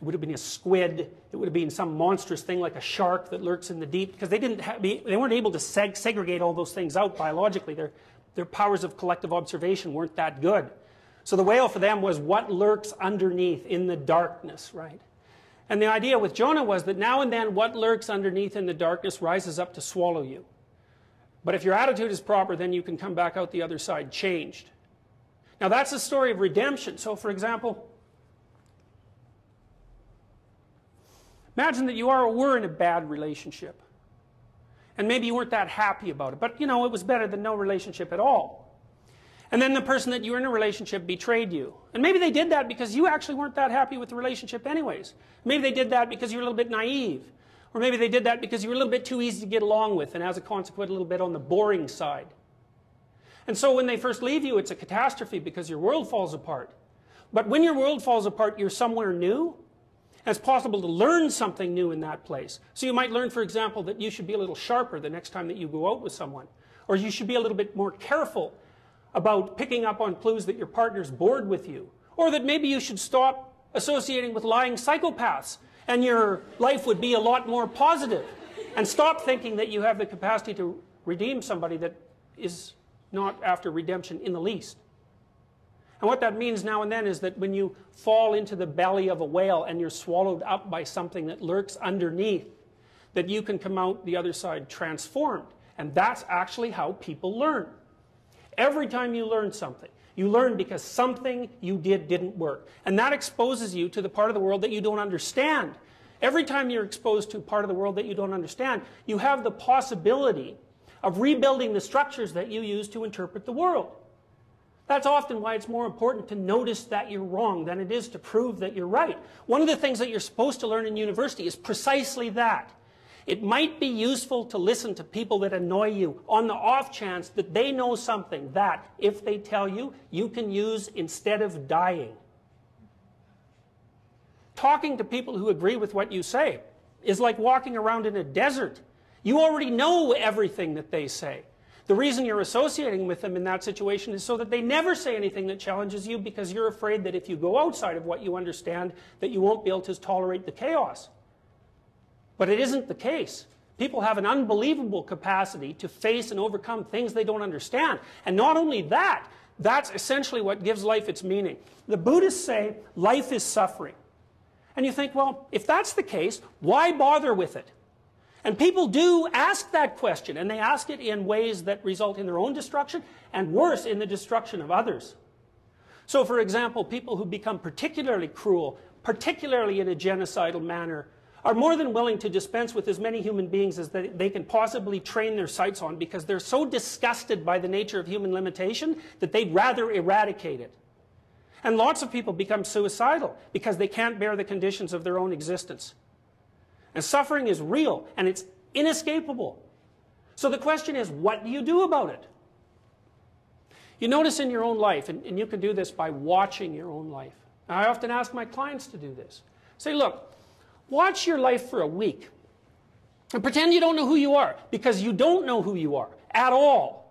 it 0.00 0.04
would 0.04 0.14
have 0.14 0.20
been 0.20 0.34
a 0.34 0.38
squid, 0.38 1.10
it 1.32 1.36
would 1.36 1.46
have 1.46 1.52
been 1.52 1.70
some 1.70 1.96
monstrous 1.96 2.42
thing 2.42 2.60
like 2.60 2.76
a 2.76 2.80
shark 2.80 3.30
that 3.30 3.42
lurks 3.42 3.70
in 3.70 3.80
the 3.80 3.86
deep, 3.86 4.12
because 4.12 4.28
they, 4.28 4.38
didn't 4.38 4.60
have, 4.60 4.80
they 4.80 5.16
weren't 5.16 5.32
able 5.32 5.50
to 5.50 5.58
seg 5.58 5.96
segregate 5.96 6.40
all 6.40 6.52
those 6.52 6.72
things 6.72 6.96
out 6.96 7.16
biologically. 7.16 7.74
They're, 7.74 7.90
their 8.34 8.44
powers 8.44 8.84
of 8.84 8.96
collective 8.96 9.32
observation 9.32 9.94
weren't 9.94 10.16
that 10.16 10.40
good. 10.40 10.70
So 11.24 11.36
the 11.36 11.44
whale 11.44 11.68
for 11.68 11.78
them 11.78 12.02
was 12.02 12.18
what 12.18 12.50
lurks 12.50 12.92
underneath 13.00 13.64
in 13.66 13.86
the 13.86 13.96
darkness, 13.96 14.72
right? 14.74 15.00
And 15.68 15.80
the 15.80 15.86
idea 15.86 16.18
with 16.18 16.34
Jonah 16.34 16.62
was 16.62 16.84
that 16.84 16.98
now 16.98 17.22
and 17.22 17.32
then 17.32 17.54
what 17.54 17.74
lurks 17.74 18.10
underneath 18.10 18.56
in 18.56 18.66
the 18.66 18.74
darkness 18.74 19.22
rises 19.22 19.58
up 19.58 19.72
to 19.74 19.80
swallow 19.80 20.22
you. 20.22 20.44
But 21.44 21.54
if 21.54 21.64
your 21.64 21.74
attitude 21.74 22.10
is 22.10 22.20
proper, 22.20 22.56
then 22.56 22.72
you 22.72 22.82
can 22.82 22.96
come 22.96 23.14
back 23.14 23.36
out 23.36 23.50
the 23.50 23.62
other 23.62 23.78
side 23.78 24.10
changed. 24.10 24.68
Now 25.60 25.68
that's 25.68 25.92
a 25.92 25.98
story 25.98 26.30
of 26.30 26.40
redemption. 26.40 26.98
So, 26.98 27.16
for 27.16 27.30
example, 27.30 27.88
imagine 31.56 31.86
that 31.86 31.94
you 31.94 32.10
are 32.10 32.24
or 32.24 32.34
were 32.34 32.56
in 32.56 32.64
a 32.64 32.68
bad 32.68 33.08
relationship. 33.08 33.80
And 34.96 35.08
maybe 35.08 35.26
you 35.26 35.34
weren't 35.34 35.50
that 35.50 35.68
happy 35.68 36.10
about 36.10 36.34
it, 36.34 36.40
but 36.40 36.60
you 36.60 36.66
know, 36.66 36.84
it 36.84 36.92
was 36.92 37.02
better 37.02 37.26
than 37.26 37.42
no 37.42 37.54
relationship 37.54 38.12
at 38.12 38.20
all. 38.20 38.64
And 39.50 39.60
then 39.60 39.74
the 39.74 39.82
person 39.82 40.10
that 40.12 40.24
you 40.24 40.32
were 40.32 40.38
in 40.38 40.44
a 40.44 40.50
relationship 40.50 41.06
betrayed 41.06 41.52
you. 41.52 41.74
And 41.92 42.02
maybe 42.02 42.18
they 42.18 42.30
did 42.30 42.50
that 42.50 42.66
because 42.66 42.96
you 42.96 43.06
actually 43.06 43.36
weren't 43.36 43.54
that 43.54 43.70
happy 43.70 43.96
with 43.96 44.08
the 44.08 44.16
relationship 44.16 44.66
anyways. 44.66 45.14
Maybe 45.44 45.62
they 45.62 45.72
did 45.72 45.90
that 45.90 46.08
because 46.08 46.32
you 46.32 46.38
were 46.38 46.42
a 46.42 46.44
little 46.44 46.56
bit 46.56 46.70
naive. 46.70 47.22
Or 47.72 47.80
maybe 47.80 47.96
they 47.96 48.08
did 48.08 48.24
that 48.24 48.40
because 48.40 48.62
you 48.62 48.70
were 48.70 48.74
a 48.74 48.78
little 48.78 48.90
bit 48.90 49.04
too 49.04 49.20
easy 49.20 49.40
to 49.40 49.46
get 49.46 49.62
along 49.62 49.96
with 49.96 50.14
and 50.14 50.24
as 50.24 50.36
a 50.36 50.40
consequence 50.40 50.88
a 50.88 50.92
little 50.92 51.06
bit 51.06 51.20
on 51.20 51.32
the 51.32 51.38
boring 51.38 51.88
side. 51.88 52.28
And 53.46 53.58
so 53.58 53.74
when 53.74 53.86
they 53.86 53.96
first 53.96 54.22
leave 54.22 54.44
you, 54.44 54.58
it's 54.58 54.70
a 54.70 54.74
catastrophe 54.74 55.38
because 55.38 55.68
your 55.68 55.78
world 55.78 56.08
falls 56.08 56.34
apart. 56.34 56.70
But 57.32 57.48
when 57.48 57.62
your 57.62 57.74
world 57.74 58.02
falls 58.02 58.26
apart, 58.26 58.58
you're 58.58 58.70
somewhere 58.70 59.12
new, 59.12 59.56
and 60.26 60.34
it's 60.34 60.44
possible 60.44 60.80
to 60.80 60.86
learn 60.86 61.30
something 61.30 61.74
new 61.74 61.90
in 61.90 62.00
that 62.00 62.24
place. 62.24 62.60
So 62.72 62.86
you 62.86 62.94
might 62.94 63.10
learn, 63.10 63.28
for 63.28 63.42
example, 63.42 63.82
that 63.84 64.00
you 64.00 64.10
should 64.10 64.26
be 64.26 64.32
a 64.32 64.38
little 64.38 64.54
sharper 64.54 64.98
the 64.98 65.10
next 65.10 65.30
time 65.30 65.48
that 65.48 65.58
you 65.58 65.68
go 65.68 65.90
out 65.90 66.00
with 66.00 66.12
someone. 66.12 66.46
Or 66.88 66.96
you 66.96 67.10
should 67.10 67.26
be 67.26 67.34
a 67.34 67.40
little 67.40 67.56
bit 67.56 67.76
more 67.76 67.90
careful 67.90 68.54
about 69.14 69.58
picking 69.58 69.84
up 69.84 70.00
on 70.00 70.16
clues 70.16 70.46
that 70.46 70.56
your 70.56 70.66
partner's 70.66 71.10
bored 71.10 71.48
with 71.48 71.68
you. 71.68 71.90
Or 72.16 72.30
that 72.30 72.44
maybe 72.44 72.68
you 72.68 72.80
should 72.80 72.98
stop 72.98 73.52
associating 73.74 74.32
with 74.32 74.44
lying 74.44 74.74
psychopaths 74.74 75.58
and 75.88 76.02
your 76.02 76.42
life 76.58 76.86
would 76.86 77.00
be 77.00 77.12
a 77.12 77.20
lot 77.20 77.48
more 77.48 77.66
positive. 77.66 78.24
And 78.76 78.88
stop 78.88 79.20
thinking 79.20 79.56
that 79.56 79.68
you 79.68 79.82
have 79.82 79.98
the 79.98 80.06
capacity 80.06 80.54
to 80.54 80.80
redeem 81.04 81.42
somebody 81.42 81.76
that 81.78 81.94
is 82.36 82.72
not 83.12 83.42
after 83.44 83.70
redemption 83.70 84.20
in 84.20 84.32
the 84.32 84.40
least. 84.40 84.78
And 86.00 86.08
what 86.08 86.20
that 86.20 86.36
means 86.36 86.64
now 86.64 86.82
and 86.82 86.90
then 86.90 87.06
is 87.06 87.20
that 87.20 87.38
when 87.38 87.54
you 87.54 87.76
fall 87.92 88.34
into 88.34 88.56
the 88.56 88.66
belly 88.66 89.08
of 89.08 89.20
a 89.20 89.24
whale 89.24 89.64
and 89.64 89.80
you're 89.80 89.90
swallowed 89.90 90.42
up 90.42 90.70
by 90.70 90.84
something 90.84 91.26
that 91.26 91.40
lurks 91.40 91.76
underneath, 91.76 92.46
that 93.14 93.28
you 93.28 93.42
can 93.42 93.58
come 93.58 93.78
out 93.78 94.04
the 94.04 94.16
other 94.16 94.32
side 94.32 94.68
transformed. 94.68 95.46
And 95.78 95.94
that's 95.94 96.24
actually 96.28 96.70
how 96.70 96.92
people 96.92 97.38
learn. 97.38 97.68
Every 98.58 98.86
time 98.86 99.14
you 99.14 99.26
learn 99.26 99.52
something, 99.52 99.88
you 100.16 100.28
learn 100.28 100.56
because 100.56 100.82
something 100.82 101.48
you 101.60 101.76
did 101.76 102.06
didn't 102.06 102.36
work. 102.36 102.68
And 102.84 102.98
that 102.98 103.12
exposes 103.12 103.74
you 103.74 103.88
to 103.90 104.02
the 104.02 104.08
part 104.08 104.30
of 104.30 104.34
the 104.34 104.40
world 104.40 104.62
that 104.62 104.70
you 104.70 104.80
don't 104.80 105.00
understand. 105.00 105.74
Every 106.22 106.44
time 106.44 106.70
you're 106.70 106.84
exposed 106.84 107.30
to 107.32 107.40
part 107.40 107.64
of 107.64 107.68
the 107.68 107.74
world 107.74 107.96
that 107.96 108.04
you 108.04 108.14
don't 108.14 108.32
understand, 108.32 108.82
you 109.06 109.18
have 109.18 109.42
the 109.42 109.50
possibility 109.50 110.56
of 111.02 111.18
rebuilding 111.18 111.72
the 111.72 111.80
structures 111.80 112.32
that 112.34 112.48
you 112.48 112.62
use 112.62 112.88
to 112.88 113.04
interpret 113.04 113.44
the 113.44 113.52
world. 113.52 113.92
That's 114.86 115.06
often 115.06 115.40
why 115.40 115.54
it's 115.54 115.68
more 115.68 115.86
important 115.86 116.28
to 116.28 116.34
notice 116.34 116.84
that 116.84 117.10
you're 117.10 117.24
wrong 117.24 117.64
than 117.64 117.80
it 117.80 117.90
is 117.90 118.08
to 118.08 118.18
prove 118.18 118.60
that 118.60 118.76
you're 118.76 118.86
right. 118.86 119.18
One 119.46 119.62
of 119.62 119.68
the 119.68 119.76
things 119.76 119.98
that 119.98 120.10
you're 120.10 120.20
supposed 120.20 120.60
to 120.60 120.66
learn 120.66 120.86
in 120.86 120.96
university 120.96 121.46
is 121.46 121.56
precisely 121.56 122.28
that. 122.30 122.70
It 123.26 123.42
might 123.42 123.80
be 123.80 123.86
useful 123.86 124.44
to 124.46 124.58
listen 124.58 124.94
to 124.96 125.04
people 125.04 125.38
that 125.40 125.54
annoy 125.54 125.88
you 125.92 126.20
on 126.28 126.46
the 126.46 126.54
off 126.54 126.92
chance 126.92 127.30
that 127.30 127.54
they 127.54 127.72
know 127.72 127.96
something 127.96 128.52
that, 128.52 128.86
if 128.98 129.24
they 129.24 129.38
tell 129.38 129.66
you, 129.66 129.94
you 130.10 130.28
can 130.28 130.50
use 130.50 130.88
instead 130.88 131.40
of 131.40 131.66
dying. 131.66 132.12
Talking 134.54 134.98
to 134.98 135.04
people 135.04 135.38
who 135.38 135.48
agree 135.48 135.76
with 135.76 135.94
what 135.94 136.12
you 136.12 136.22
say 136.22 136.60
is 137.02 137.18
like 137.18 137.38
walking 137.38 137.76
around 137.76 138.04
in 138.04 138.16
a 138.16 138.24
desert. 138.24 138.80
You 139.22 139.40
already 139.40 139.70
know 139.70 140.12
everything 140.12 140.74
that 140.74 140.90
they 140.90 141.08
say. 141.08 141.44
The 141.86 141.94
reason 141.94 142.24
you're 142.24 142.40
associating 142.40 143.06
with 143.06 143.20
them 143.20 143.36
in 143.36 143.44
that 143.44 143.62
situation 143.62 144.14
is 144.14 144.24
so 144.24 144.38
that 144.38 144.48
they 144.50 144.62
never 144.62 144.94
say 144.94 145.16
anything 145.16 145.46
that 145.48 145.60
challenges 145.60 146.06
you 146.06 146.16
because 146.18 146.52
you're 146.52 146.68
afraid 146.68 147.04
that 147.04 147.14
if 147.14 147.28
you 147.28 147.36
go 147.36 147.58
outside 147.58 147.96
of 147.96 148.06
what 148.06 148.22
you 148.22 148.36
understand, 148.36 148.92
that 149.20 149.30
you 149.30 149.42
won't 149.42 149.64
be 149.64 149.70
able 149.70 149.82
to 149.82 149.94
tolerate 149.94 150.46
the 150.46 150.52
chaos. 150.52 151.10
But 152.38 152.48
it 152.48 152.58
isn't 152.58 152.88
the 152.88 152.94
case. 152.94 153.44
People 153.76 154.00
have 154.00 154.18
an 154.18 154.24
unbelievable 154.24 155.02
capacity 155.02 155.74
to 155.74 155.88
face 155.88 156.30
and 156.30 156.40
overcome 156.40 156.84
things 156.84 157.12
they 157.12 157.24
don't 157.24 157.42
understand. 157.42 157.98
And 158.24 158.34
not 158.34 158.56
only 158.56 158.82
that, 158.82 159.26
that's 159.58 159.90
essentially 159.90 160.40
what 160.40 160.64
gives 160.64 160.84
life 160.84 161.08
its 161.08 161.22
meaning. 161.22 161.56
The 161.86 161.96
Buddhists 161.96 162.44
say 162.44 162.76
life 162.96 163.30
is 163.30 163.42
suffering. 163.42 163.94
And 164.76 164.86
you 164.86 164.92
think, 164.92 165.14
well, 165.14 165.48
if 165.52 165.66
that's 165.66 165.92
the 165.92 166.02
case, 166.02 166.40
why 166.60 166.92
bother 166.92 167.34
with 167.34 167.56
it? 167.56 167.70
And 168.44 168.58
people 168.58 168.88
do 168.88 169.26
ask 169.32 169.72
that 169.72 169.96
question, 169.96 170.36
and 170.36 170.50
they 170.50 170.58
ask 170.58 170.90
it 170.90 171.00
in 171.00 171.24
ways 171.24 171.64
that 171.64 171.82
result 171.82 172.18
in 172.18 172.26
their 172.26 172.38
own 172.38 172.52
destruction, 172.52 173.02
and 173.32 173.52
worse, 173.52 173.86
in 173.86 173.98
the 173.98 174.06
destruction 174.06 174.60
of 174.60 174.70
others. 174.70 175.16
So, 176.06 176.26
for 176.26 176.38
example, 176.40 176.84
people 176.84 177.16
who 177.16 177.24
become 177.24 177.58
particularly 177.58 178.28
cruel, 178.28 178.78
particularly 179.02 179.80
in 179.80 179.88
a 179.88 179.94
genocidal 179.94 180.62
manner, 180.62 181.08
are 181.42 181.54
more 181.54 181.76
than 181.76 181.92
willing 181.92 182.18
to 182.18 182.28
dispense 182.28 182.74
with 182.74 182.88
as 182.88 182.98
many 182.98 183.20
human 183.20 183.46
beings 183.48 183.78
as 183.78 183.90
they, 183.90 184.30
can 184.30 184.44
possibly 184.44 184.98
train 185.00 185.36
their 185.36 185.46
sights 185.46 185.82
on 185.82 185.96
because 185.96 186.24
they're 186.24 186.40
so 186.40 186.64
disgusted 186.64 187.44
by 187.44 187.58
the 187.58 187.68
nature 187.68 188.00
of 188.00 188.06
human 188.06 188.32
limitation 188.32 188.96
that 189.20 189.32
they'd 189.32 189.52
rather 189.52 189.90
eradicate 189.90 190.60
it. 190.60 190.72
And 191.62 191.76
lots 191.76 192.02
of 192.02 192.12
people 192.12 192.32
become 192.32 192.64
suicidal 192.64 193.36
because 193.52 193.76
they 193.76 193.88
can't 193.88 194.18
bear 194.18 194.36
the 194.36 194.44
conditions 194.44 194.92
of 194.92 195.04
their 195.04 195.18
own 195.18 195.32
existence. 195.32 195.94
And 196.94 197.02
suffering 197.02 197.48
is 197.48 197.60
real 197.60 198.06
and 198.16 198.28
it's 198.28 198.44
inescapable. 198.74 199.62
So 200.36 200.48
the 200.48 200.58
question 200.58 200.96
is, 200.96 201.10
what 201.10 201.44
do 201.44 201.50
you 201.50 201.62
do 201.62 201.82
about 201.82 202.10
it? 202.10 202.26
You 204.00 204.08
notice 204.08 204.40
in 204.40 204.50
your 204.50 204.64
own 204.64 204.78
life, 204.78 205.08
and, 205.08 205.24
and 205.24 205.38
you 205.38 205.46
can 205.46 205.60
do 205.60 205.72
this 205.72 205.90
by 205.90 206.10
watching 206.10 206.74
your 206.74 206.90
own 206.90 207.10
life. 207.10 207.34
I 207.68 207.86
often 207.86 208.10
ask 208.10 208.34
my 208.34 208.44
clients 208.44 208.88
to 208.88 208.96
do 208.96 209.14
this. 209.14 209.42
Say, 209.78 209.94
look, 209.94 210.34
Watch 210.88 211.26
your 211.26 211.38
life 211.38 211.70
for 211.70 211.80
a 211.80 211.86
week 211.86 212.28
and 213.32 213.42
pretend 213.42 213.72
you 213.72 213.80
don't 213.80 213.96
know 213.96 214.06
who 214.06 214.16
you 214.16 214.34
are 214.34 214.56
because 214.70 215.02
you 215.02 215.12
don't 215.12 215.46
know 215.46 215.62
who 215.62 215.74
you 215.74 215.96
are 215.96 216.10
at 216.32 216.52
all. 216.52 217.02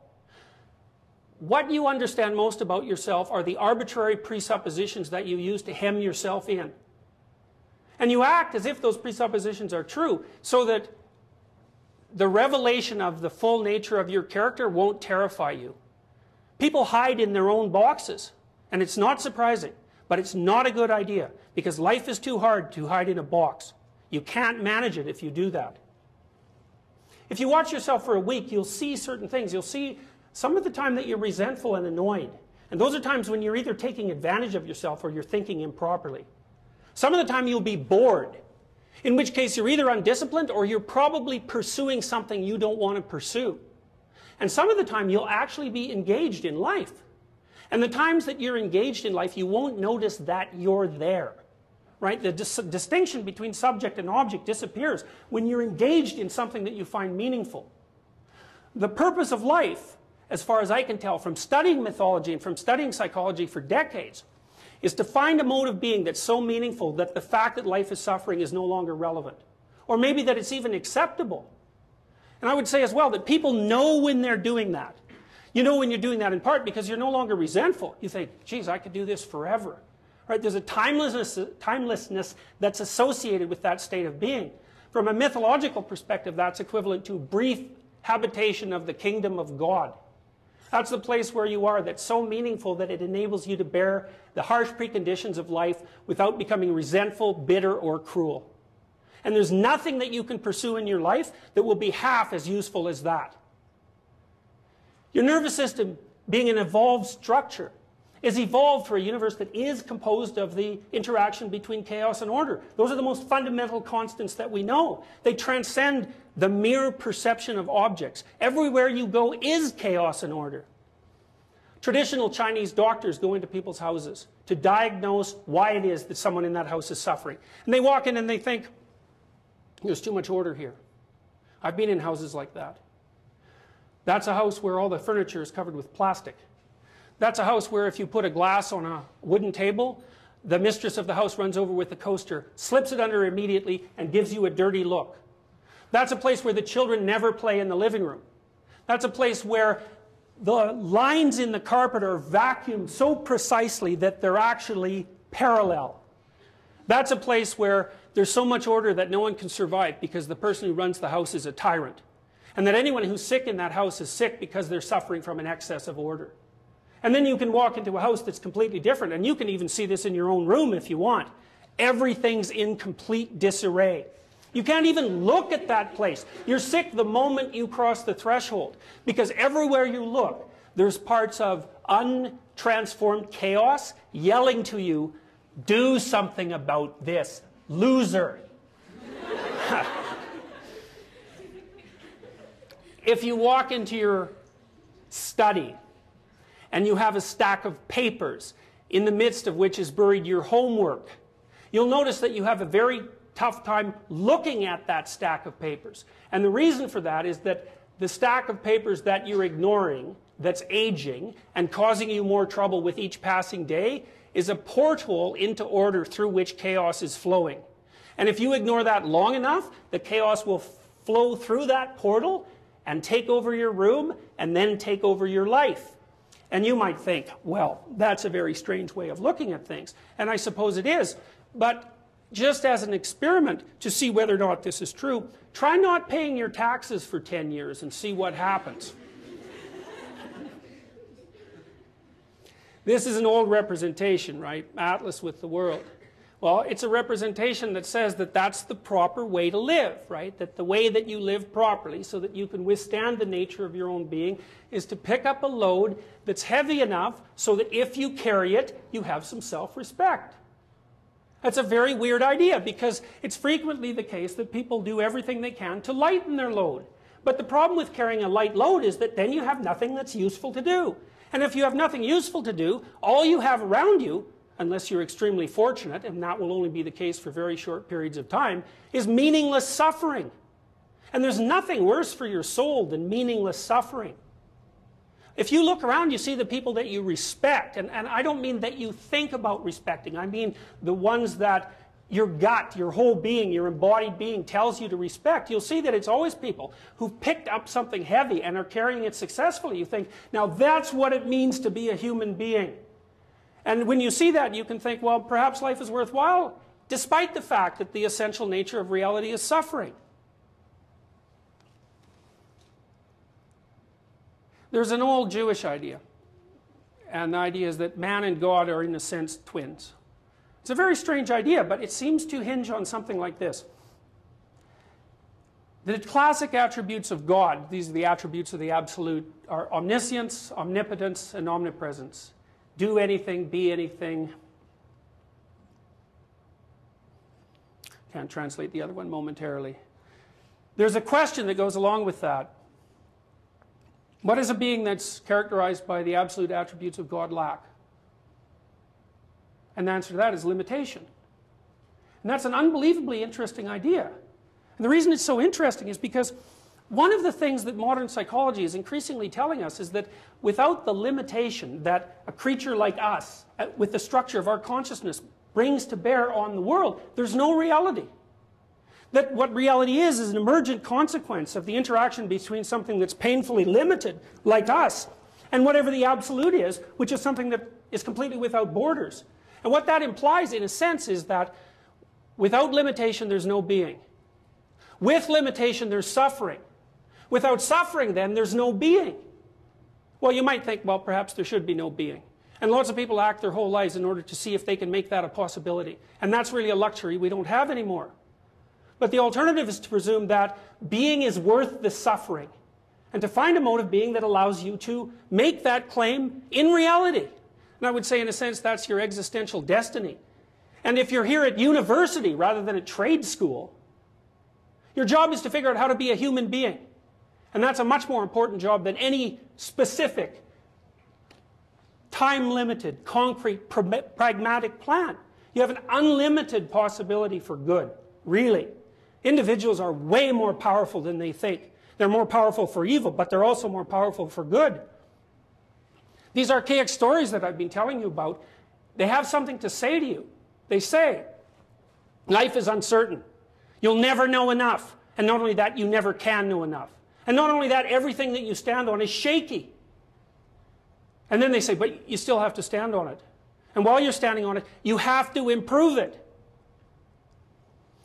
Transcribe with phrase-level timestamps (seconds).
[1.40, 6.00] What you understand most about yourself are the arbitrary presuppositions that you use to hem
[6.00, 6.72] yourself in.
[8.00, 10.90] And you act as if those presuppositions are true so that
[12.14, 15.76] the revelation of the full nature of your character won't terrify you.
[16.60, 18.32] People hide in their own boxes,
[18.72, 19.74] and it's not surprising.
[20.08, 23.24] But it's not a good idea because life is too hard to hide in a
[23.24, 23.74] box.
[24.10, 25.78] You can't manage it if you do that.
[27.30, 29.54] If you watch yourself for a week, you'll see certain things.
[29.54, 29.98] You'll see
[30.34, 32.32] some of the time that you're resentful and annoyed.
[32.70, 36.26] And those are times when you're either taking advantage of yourself or you're thinking improperly.
[36.94, 38.38] Some of the time you'll be bored,
[39.04, 43.02] in which case you're either undisciplined or you're probably pursuing something you don't want to
[43.02, 43.60] pursue.
[44.40, 46.94] And some of the time you'll actually be engaged in life.
[47.72, 51.34] And the times that you're engaged in life, you won't notice that you're there.
[52.00, 52.22] Right?
[52.22, 56.84] The dis distinction between subject and object disappears when you're engaged in something that you
[56.86, 57.72] find meaningful.
[58.76, 59.98] The purpose of life,
[60.30, 64.24] as far as I can tell from studying mythology and from studying psychology for decades,
[64.84, 67.92] is to find a mode of being that's so meaningful that the fact that life
[67.92, 69.38] is suffering is no longer relevant.
[69.88, 71.50] Or maybe that it's even acceptable.
[72.42, 74.98] And I would say as well that people know when they're doing that.
[75.54, 77.96] You know when you're doing that in part because you're no longer resentful.
[78.02, 79.78] You think, geez, I could do this forever.
[80.28, 80.42] Right?
[80.42, 84.52] There's a timelessness, timelessness that's associated with that state of being.
[84.92, 87.62] From a mythological perspective, that's equivalent to brief
[88.02, 89.94] habitation of the kingdom of God.
[90.74, 94.10] That's the place where you are that's so meaningful that it enables you to bear
[94.34, 98.52] the harsh preconditions of life without becoming resentful, bitter, or cruel.
[99.24, 102.50] And there's nothing that you can pursue in your life that will be half as
[102.50, 103.36] useful as that.
[105.14, 107.72] Your nervous system, being an evolved structure,
[108.24, 112.62] is evolved for a universe that is composed of the interaction between chaos and order.
[112.78, 115.04] Those are the most fundamental constants that we know.
[115.24, 118.24] They transcend the mere perception of objects.
[118.40, 120.64] Everywhere you go is chaos and order.
[121.82, 126.54] Traditional Chinese doctors go into people's houses to diagnose why it is that someone in
[126.54, 127.38] that house is suffering.
[127.66, 128.68] And they walk in and they think,
[129.84, 130.76] there's too much order here.
[131.62, 132.78] I've been in houses like that.
[134.06, 136.38] That's a house where all the furniture is covered with plastic.
[137.24, 140.04] That's a house where if you put a glass on a wooden table,
[140.44, 144.12] the mistress of the house runs over with the coaster, slips it under immediately, and
[144.12, 145.16] gives you a dirty look.
[145.92, 148.20] That's a place where the children never play in the living room.
[148.88, 149.82] That's a place where
[150.42, 156.02] the lines in the carpet are vacuumed so precisely that they're actually parallel.
[156.88, 160.36] That's a place where there's so much order that no one can survive because the
[160.36, 162.02] person who runs the house is a tyrant
[162.58, 165.48] and that anyone who's sick in that house is sick because they're suffering from an
[165.48, 166.34] excess of order.
[167.04, 169.68] And then you can walk into a house that's completely different, and you can even
[169.68, 171.28] see this in your own room if you want.
[171.78, 174.06] Everything's in complete disarray.
[174.54, 176.26] You can't even look at that place.
[176.46, 181.68] You're sick the moment you cross the threshold because everywhere you look, there's parts of
[181.90, 185.14] untransformed chaos yelling to you,
[185.66, 188.40] do something about this, loser.
[193.06, 194.32] if you walk into your
[195.10, 195.76] study
[196.74, 198.56] and you have a stack of papers
[198.90, 201.08] in the midst of which is buried your homework,
[201.72, 203.04] you'll notice that you have a very
[203.36, 206.06] tough time looking at that stack of papers.
[206.32, 207.70] And the reason for that is that
[208.00, 212.98] the stack of papers that you're ignoring, that's aging and causing you more trouble with
[212.98, 214.04] each passing day,
[214.34, 217.60] is a porthole into order through which chaos is flowing.
[218.18, 220.64] And if you ignore that long enough, the chaos will
[221.06, 222.48] flow through that portal
[222.88, 225.92] and take over your room and then take over your life.
[226.54, 229.96] And you might think, well, that's a very strange way of looking at things.
[230.20, 231.16] And I suppose it is.
[231.56, 231.98] But
[232.32, 236.38] just as an experiment to see whether or not this is true, try not paying
[236.38, 238.94] your taxes for 10 years and see what happens.
[242.86, 244.68] this is an old representation, right?
[244.78, 245.84] Atlas with the world.
[246.44, 250.38] Well, it's a representation that says that that's the proper way to live, right?
[250.40, 253.78] That the way that you live properly so that you can withstand the nature of
[253.78, 254.40] your own being
[254.70, 258.84] is to pick up a load that's heavy enough so that if you carry it,
[258.92, 260.36] you have some self-respect.
[261.42, 265.52] That's a very weird idea because it's frequently the case that people do everything they
[265.52, 266.86] can to lighten their load.
[267.24, 270.14] But the problem with carrying a light load is that then you have nothing that's
[270.14, 270.98] useful to do.
[271.32, 274.28] And if you have nothing useful to do, all you have around you
[274.60, 278.18] unless you're extremely fortunate, and that will only be the case for very short periods
[278.18, 280.32] of time, is meaningless suffering.
[281.12, 284.16] And there's nothing worse for your soul than meaningless suffering.
[285.36, 288.42] If you look around, you see the people that you respect, and, and I don't
[288.42, 291.74] mean that you think about respecting, I mean the ones that
[292.10, 295.96] your gut, your whole being, your embodied being tells you to respect, you'll see that
[295.96, 299.80] it's always people who've picked up something heavy and are carrying it successfully.
[299.80, 302.74] You think, now that's what it means to be a human being.
[303.66, 306.60] And when you see that, you can think, well, perhaps life is worthwhile,
[306.90, 309.94] despite the fact that the essential nature of reality is suffering.
[314.72, 316.00] There's an old Jewish idea,
[317.10, 319.94] and the idea is that man and God are, in a sense, twins.
[320.62, 323.66] It's a very strange idea, but it seems to hinge on something like this.
[325.86, 331.34] The classic attributes of God, these are the attributes of the absolute, are omniscience, omnipotence,
[331.34, 332.32] and omnipresence
[332.78, 334.30] do anything, be anything.
[338.12, 339.78] Can't translate the other one momentarily.
[340.76, 342.54] There's a question that goes along with that.
[344.22, 347.62] What is a being that's characterized by the absolute attributes of God lack?
[349.76, 351.06] And the answer to that is limitation.
[352.24, 354.10] And that's an unbelievably interesting idea.
[354.78, 356.34] And the reason it's so interesting is because
[356.90, 360.08] one of the things that modern psychology is increasingly telling us is that
[360.42, 365.22] without the limitation that a creature like us, uh, with the structure of our consciousness,
[365.54, 368.06] brings to bear on the world, there's no reality.
[369.12, 373.64] That what reality is is an emergent consequence of the interaction between something that's painfully
[373.64, 375.08] limited, like us,
[375.52, 379.24] and whatever the absolute is, which is something that is completely without borders.
[379.64, 381.56] And what that implies, in a sense, is that
[382.38, 384.00] without limitation, there's no being.
[385.00, 386.60] With limitation, there's suffering.
[387.34, 389.16] Without suffering, then, there's no being.
[390.22, 392.22] Well, you might think, well, perhaps there should be no being.
[392.62, 394.92] And lots of people act their whole lives in order to see if they can
[394.92, 395.98] make that a possibility.
[396.22, 398.12] And that's really a luxury we don't have anymore.
[399.00, 402.50] But the alternative is to presume that being is worth the suffering.
[403.14, 406.68] And to find a mode of being that allows you to make that claim in
[406.68, 407.28] reality.
[407.80, 410.20] And I would say, in a sense, that's your existential destiny.
[410.84, 413.74] And if you're here at university rather than at trade school,
[414.96, 416.78] your job is to figure out how to be a human being.
[417.54, 420.42] And that's a much more important job than any specific,
[422.12, 425.18] time-limited, concrete, pragmatic plan.
[425.54, 427.92] You have an unlimited possibility for good,
[428.26, 428.68] really.
[429.24, 431.72] Individuals are way more powerful than they think.
[431.98, 434.82] They're more powerful for evil, but they're also more powerful for good.
[436.34, 438.44] These archaic stories that I've been telling you about,
[438.96, 440.26] they have something to say to you.
[440.70, 441.24] They say,
[442.28, 443.24] life is uncertain.
[443.80, 444.96] You'll never know enough.
[445.20, 446.90] And not only that, you never can know enough.
[447.26, 449.70] And not only that, everything that you stand on is shaky.
[451.30, 453.20] And then they say, but you still have to stand on it.
[453.76, 456.20] And while you're standing on it, you have to improve it.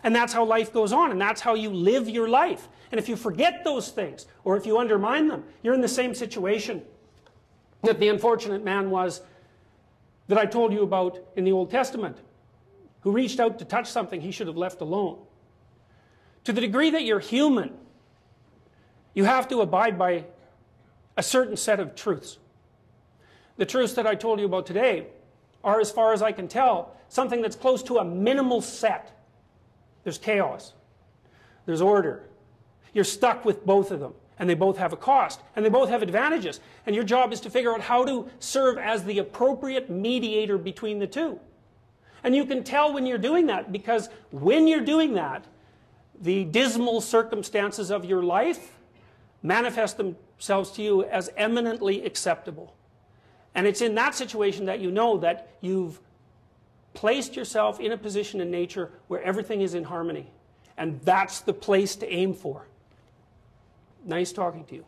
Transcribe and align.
And 0.03 0.15
that's 0.15 0.33
how 0.33 0.45
life 0.45 0.73
goes 0.73 0.93
on, 0.93 1.11
and 1.11 1.21
that's 1.21 1.41
how 1.41 1.55
you 1.55 1.71
live 1.71 2.09
your 2.09 2.29
life. 2.29 2.69
And 2.91 2.99
if 2.99 3.09
you 3.09 3.17
forget 3.17 3.65
those 3.65 3.91
things, 3.91 4.27
or 4.45 4.57
if 4.57 4.65
you 4.65 4.79
undermine 4.79 5.29
them, 5.29 5.45
you're 5.63 5.75
in 5.75 5.81
the 5.81 5.89
same 5.89 6.15
situation 6.15 6.83
that 7.83 7.99
the 7.99 8.09
unfortunate 8.09 8.65
man 8.65 8.91
was 8.91 9.21
that 10.29 10.39
I 10.39 10.47
told 10.47 10.73
you 10.73 10.83
about 10.83 11.19
in 11.37 11.45
the 11.45 11.53
Old 11.53 11.71
Testament, 11.71 12.17
who 13.01 13.11
reached 13.11 13.41
out 13.41 13.59
to 13.59 13.65
touch 13.65 13.89
something 13.89 14.21
he 14.21 14.31
should 14.31 14.47
have 14.47 14.57
left 14.57 14.81
alone. 14.81 15.19
To 16.45 16.53
the 16.53 16.61
degree 16.61 16.91
that 16.91 17.05
you're 17.05 17.21
human, 17.21 17.75
you 19.19 19.25
have 19.25 19.49
to 19.49 19.63
abide 19.63 19.99
by 19.99 20.25
a 21.17 21.25
certain 21.25 21.57
set 21.57 21.81
of 21.81 21.97
truths. 21.97 22.39
The 23.57 23.67
truths 23.67 23.95
that 23.95 24.07
I 24.07 24.15
told 24.15 24.39
you 24.39 24.47
about 24.47 24.65
today 24.65 25.09
are, 25.65 25.81
as 25.81 25.91
far 25.91 26.13
as 26.13 26.23
I 26.23 26.31
can 26.31 26.47
tell, 26.47 26.95
something 27.09 27.43
that's 27.43 27.57
close 27.57 27.83
to 27.83 27.99
a 27.99 28.05
minimal 28.05 28.61
set. 28.61 29.21
There's 30.05 30.19
chaos. 30.19 30.73
There's 31.67 31.81
order. 31.81 32.29
You're 32.95 33.03
stuck 33.03 33.45
with 33.45 33.67
both 33.67 33.91
of 33.91 33.99
them. 33.99 34.15
And 34.39 34.49
they 34.49 34.55
both 34.55 34.77
have 34.77 34.93
a 34.93 34.97
cost. 34.97 35.41
And 35.57 35.65
they 35.65 35.69
both 35.69 35.89
have 35.89 36.03
advantages. 36.03 36.61
And 36.87 36.95
your 36.95 37.05
job 37.05 37.33
is 37.33 37.41
to 37.41 37.51
figure 37.51 37.73
out 37.73 37.81
how 37.81 38.05
to 38.05 38.31
serve 38.39 38.79
as 38.79 39.03
the 39.03 39.19
appropriate 39.19 39.91
mediator 39.91 40.59
between 40.59 41.01
the 41.01 41.09
two. 41.09 41.41
And 42.23 42.37
you 42.37 42.45
can 42.45 42.63
tell 42.63 42.93
when 42.93 43.05
you're 43.05 43.19
doing 43.19 43.47
that 43.47 43.73
because 43.73 44.11
when 44.31 44.69
you're 44.69 44.81
doing 44.81 45.15
that, 45.15 45.45
the 46.21 46.45
dismal 46.45 47.01
circumstances 47.01 47.91
of 47.91 48.05
your 48.05 48.23
life 48.23 48.78
manifest 49.43 49.97
themselves 49.97 50.71
to 50.73 50.83
you 50.83 51.05
as 51.05 51.31
eminently 51.37 52.05
acceptable. 52.05 52.75
And 53.55 53.67
it's 53.67 53.81
in 53.81 53.95
that 53.97 54.15
situation 54.15 54.67
that 54.67 54.81
you 54.81 54.91
know 54.91 55.19
that 55.19 55.49
you've 55.61 56.01
placed 56.95 57.37
yourself 57.37 57.81
in 57.81 57.93
a 57.93 57.97
position 57.97 58.41
in 58.41 58.51
nature 58.51 58.91
where 59.09 59.23
everything 59.23 59.61
is 59.61 59.75
in 59.75 59.85
harmony. 59.85 60.31
And 60.77 61.01
that's 61.03 61.41
the 61.41 61.53
place 61.53 61.97
to 61.97 62.13
aim 62.13 62.35
for. 62.35 62.67
Nice 64.05 64.33
talking 64.33 64.65
to 64.67 64.77
you. 64.77 64.85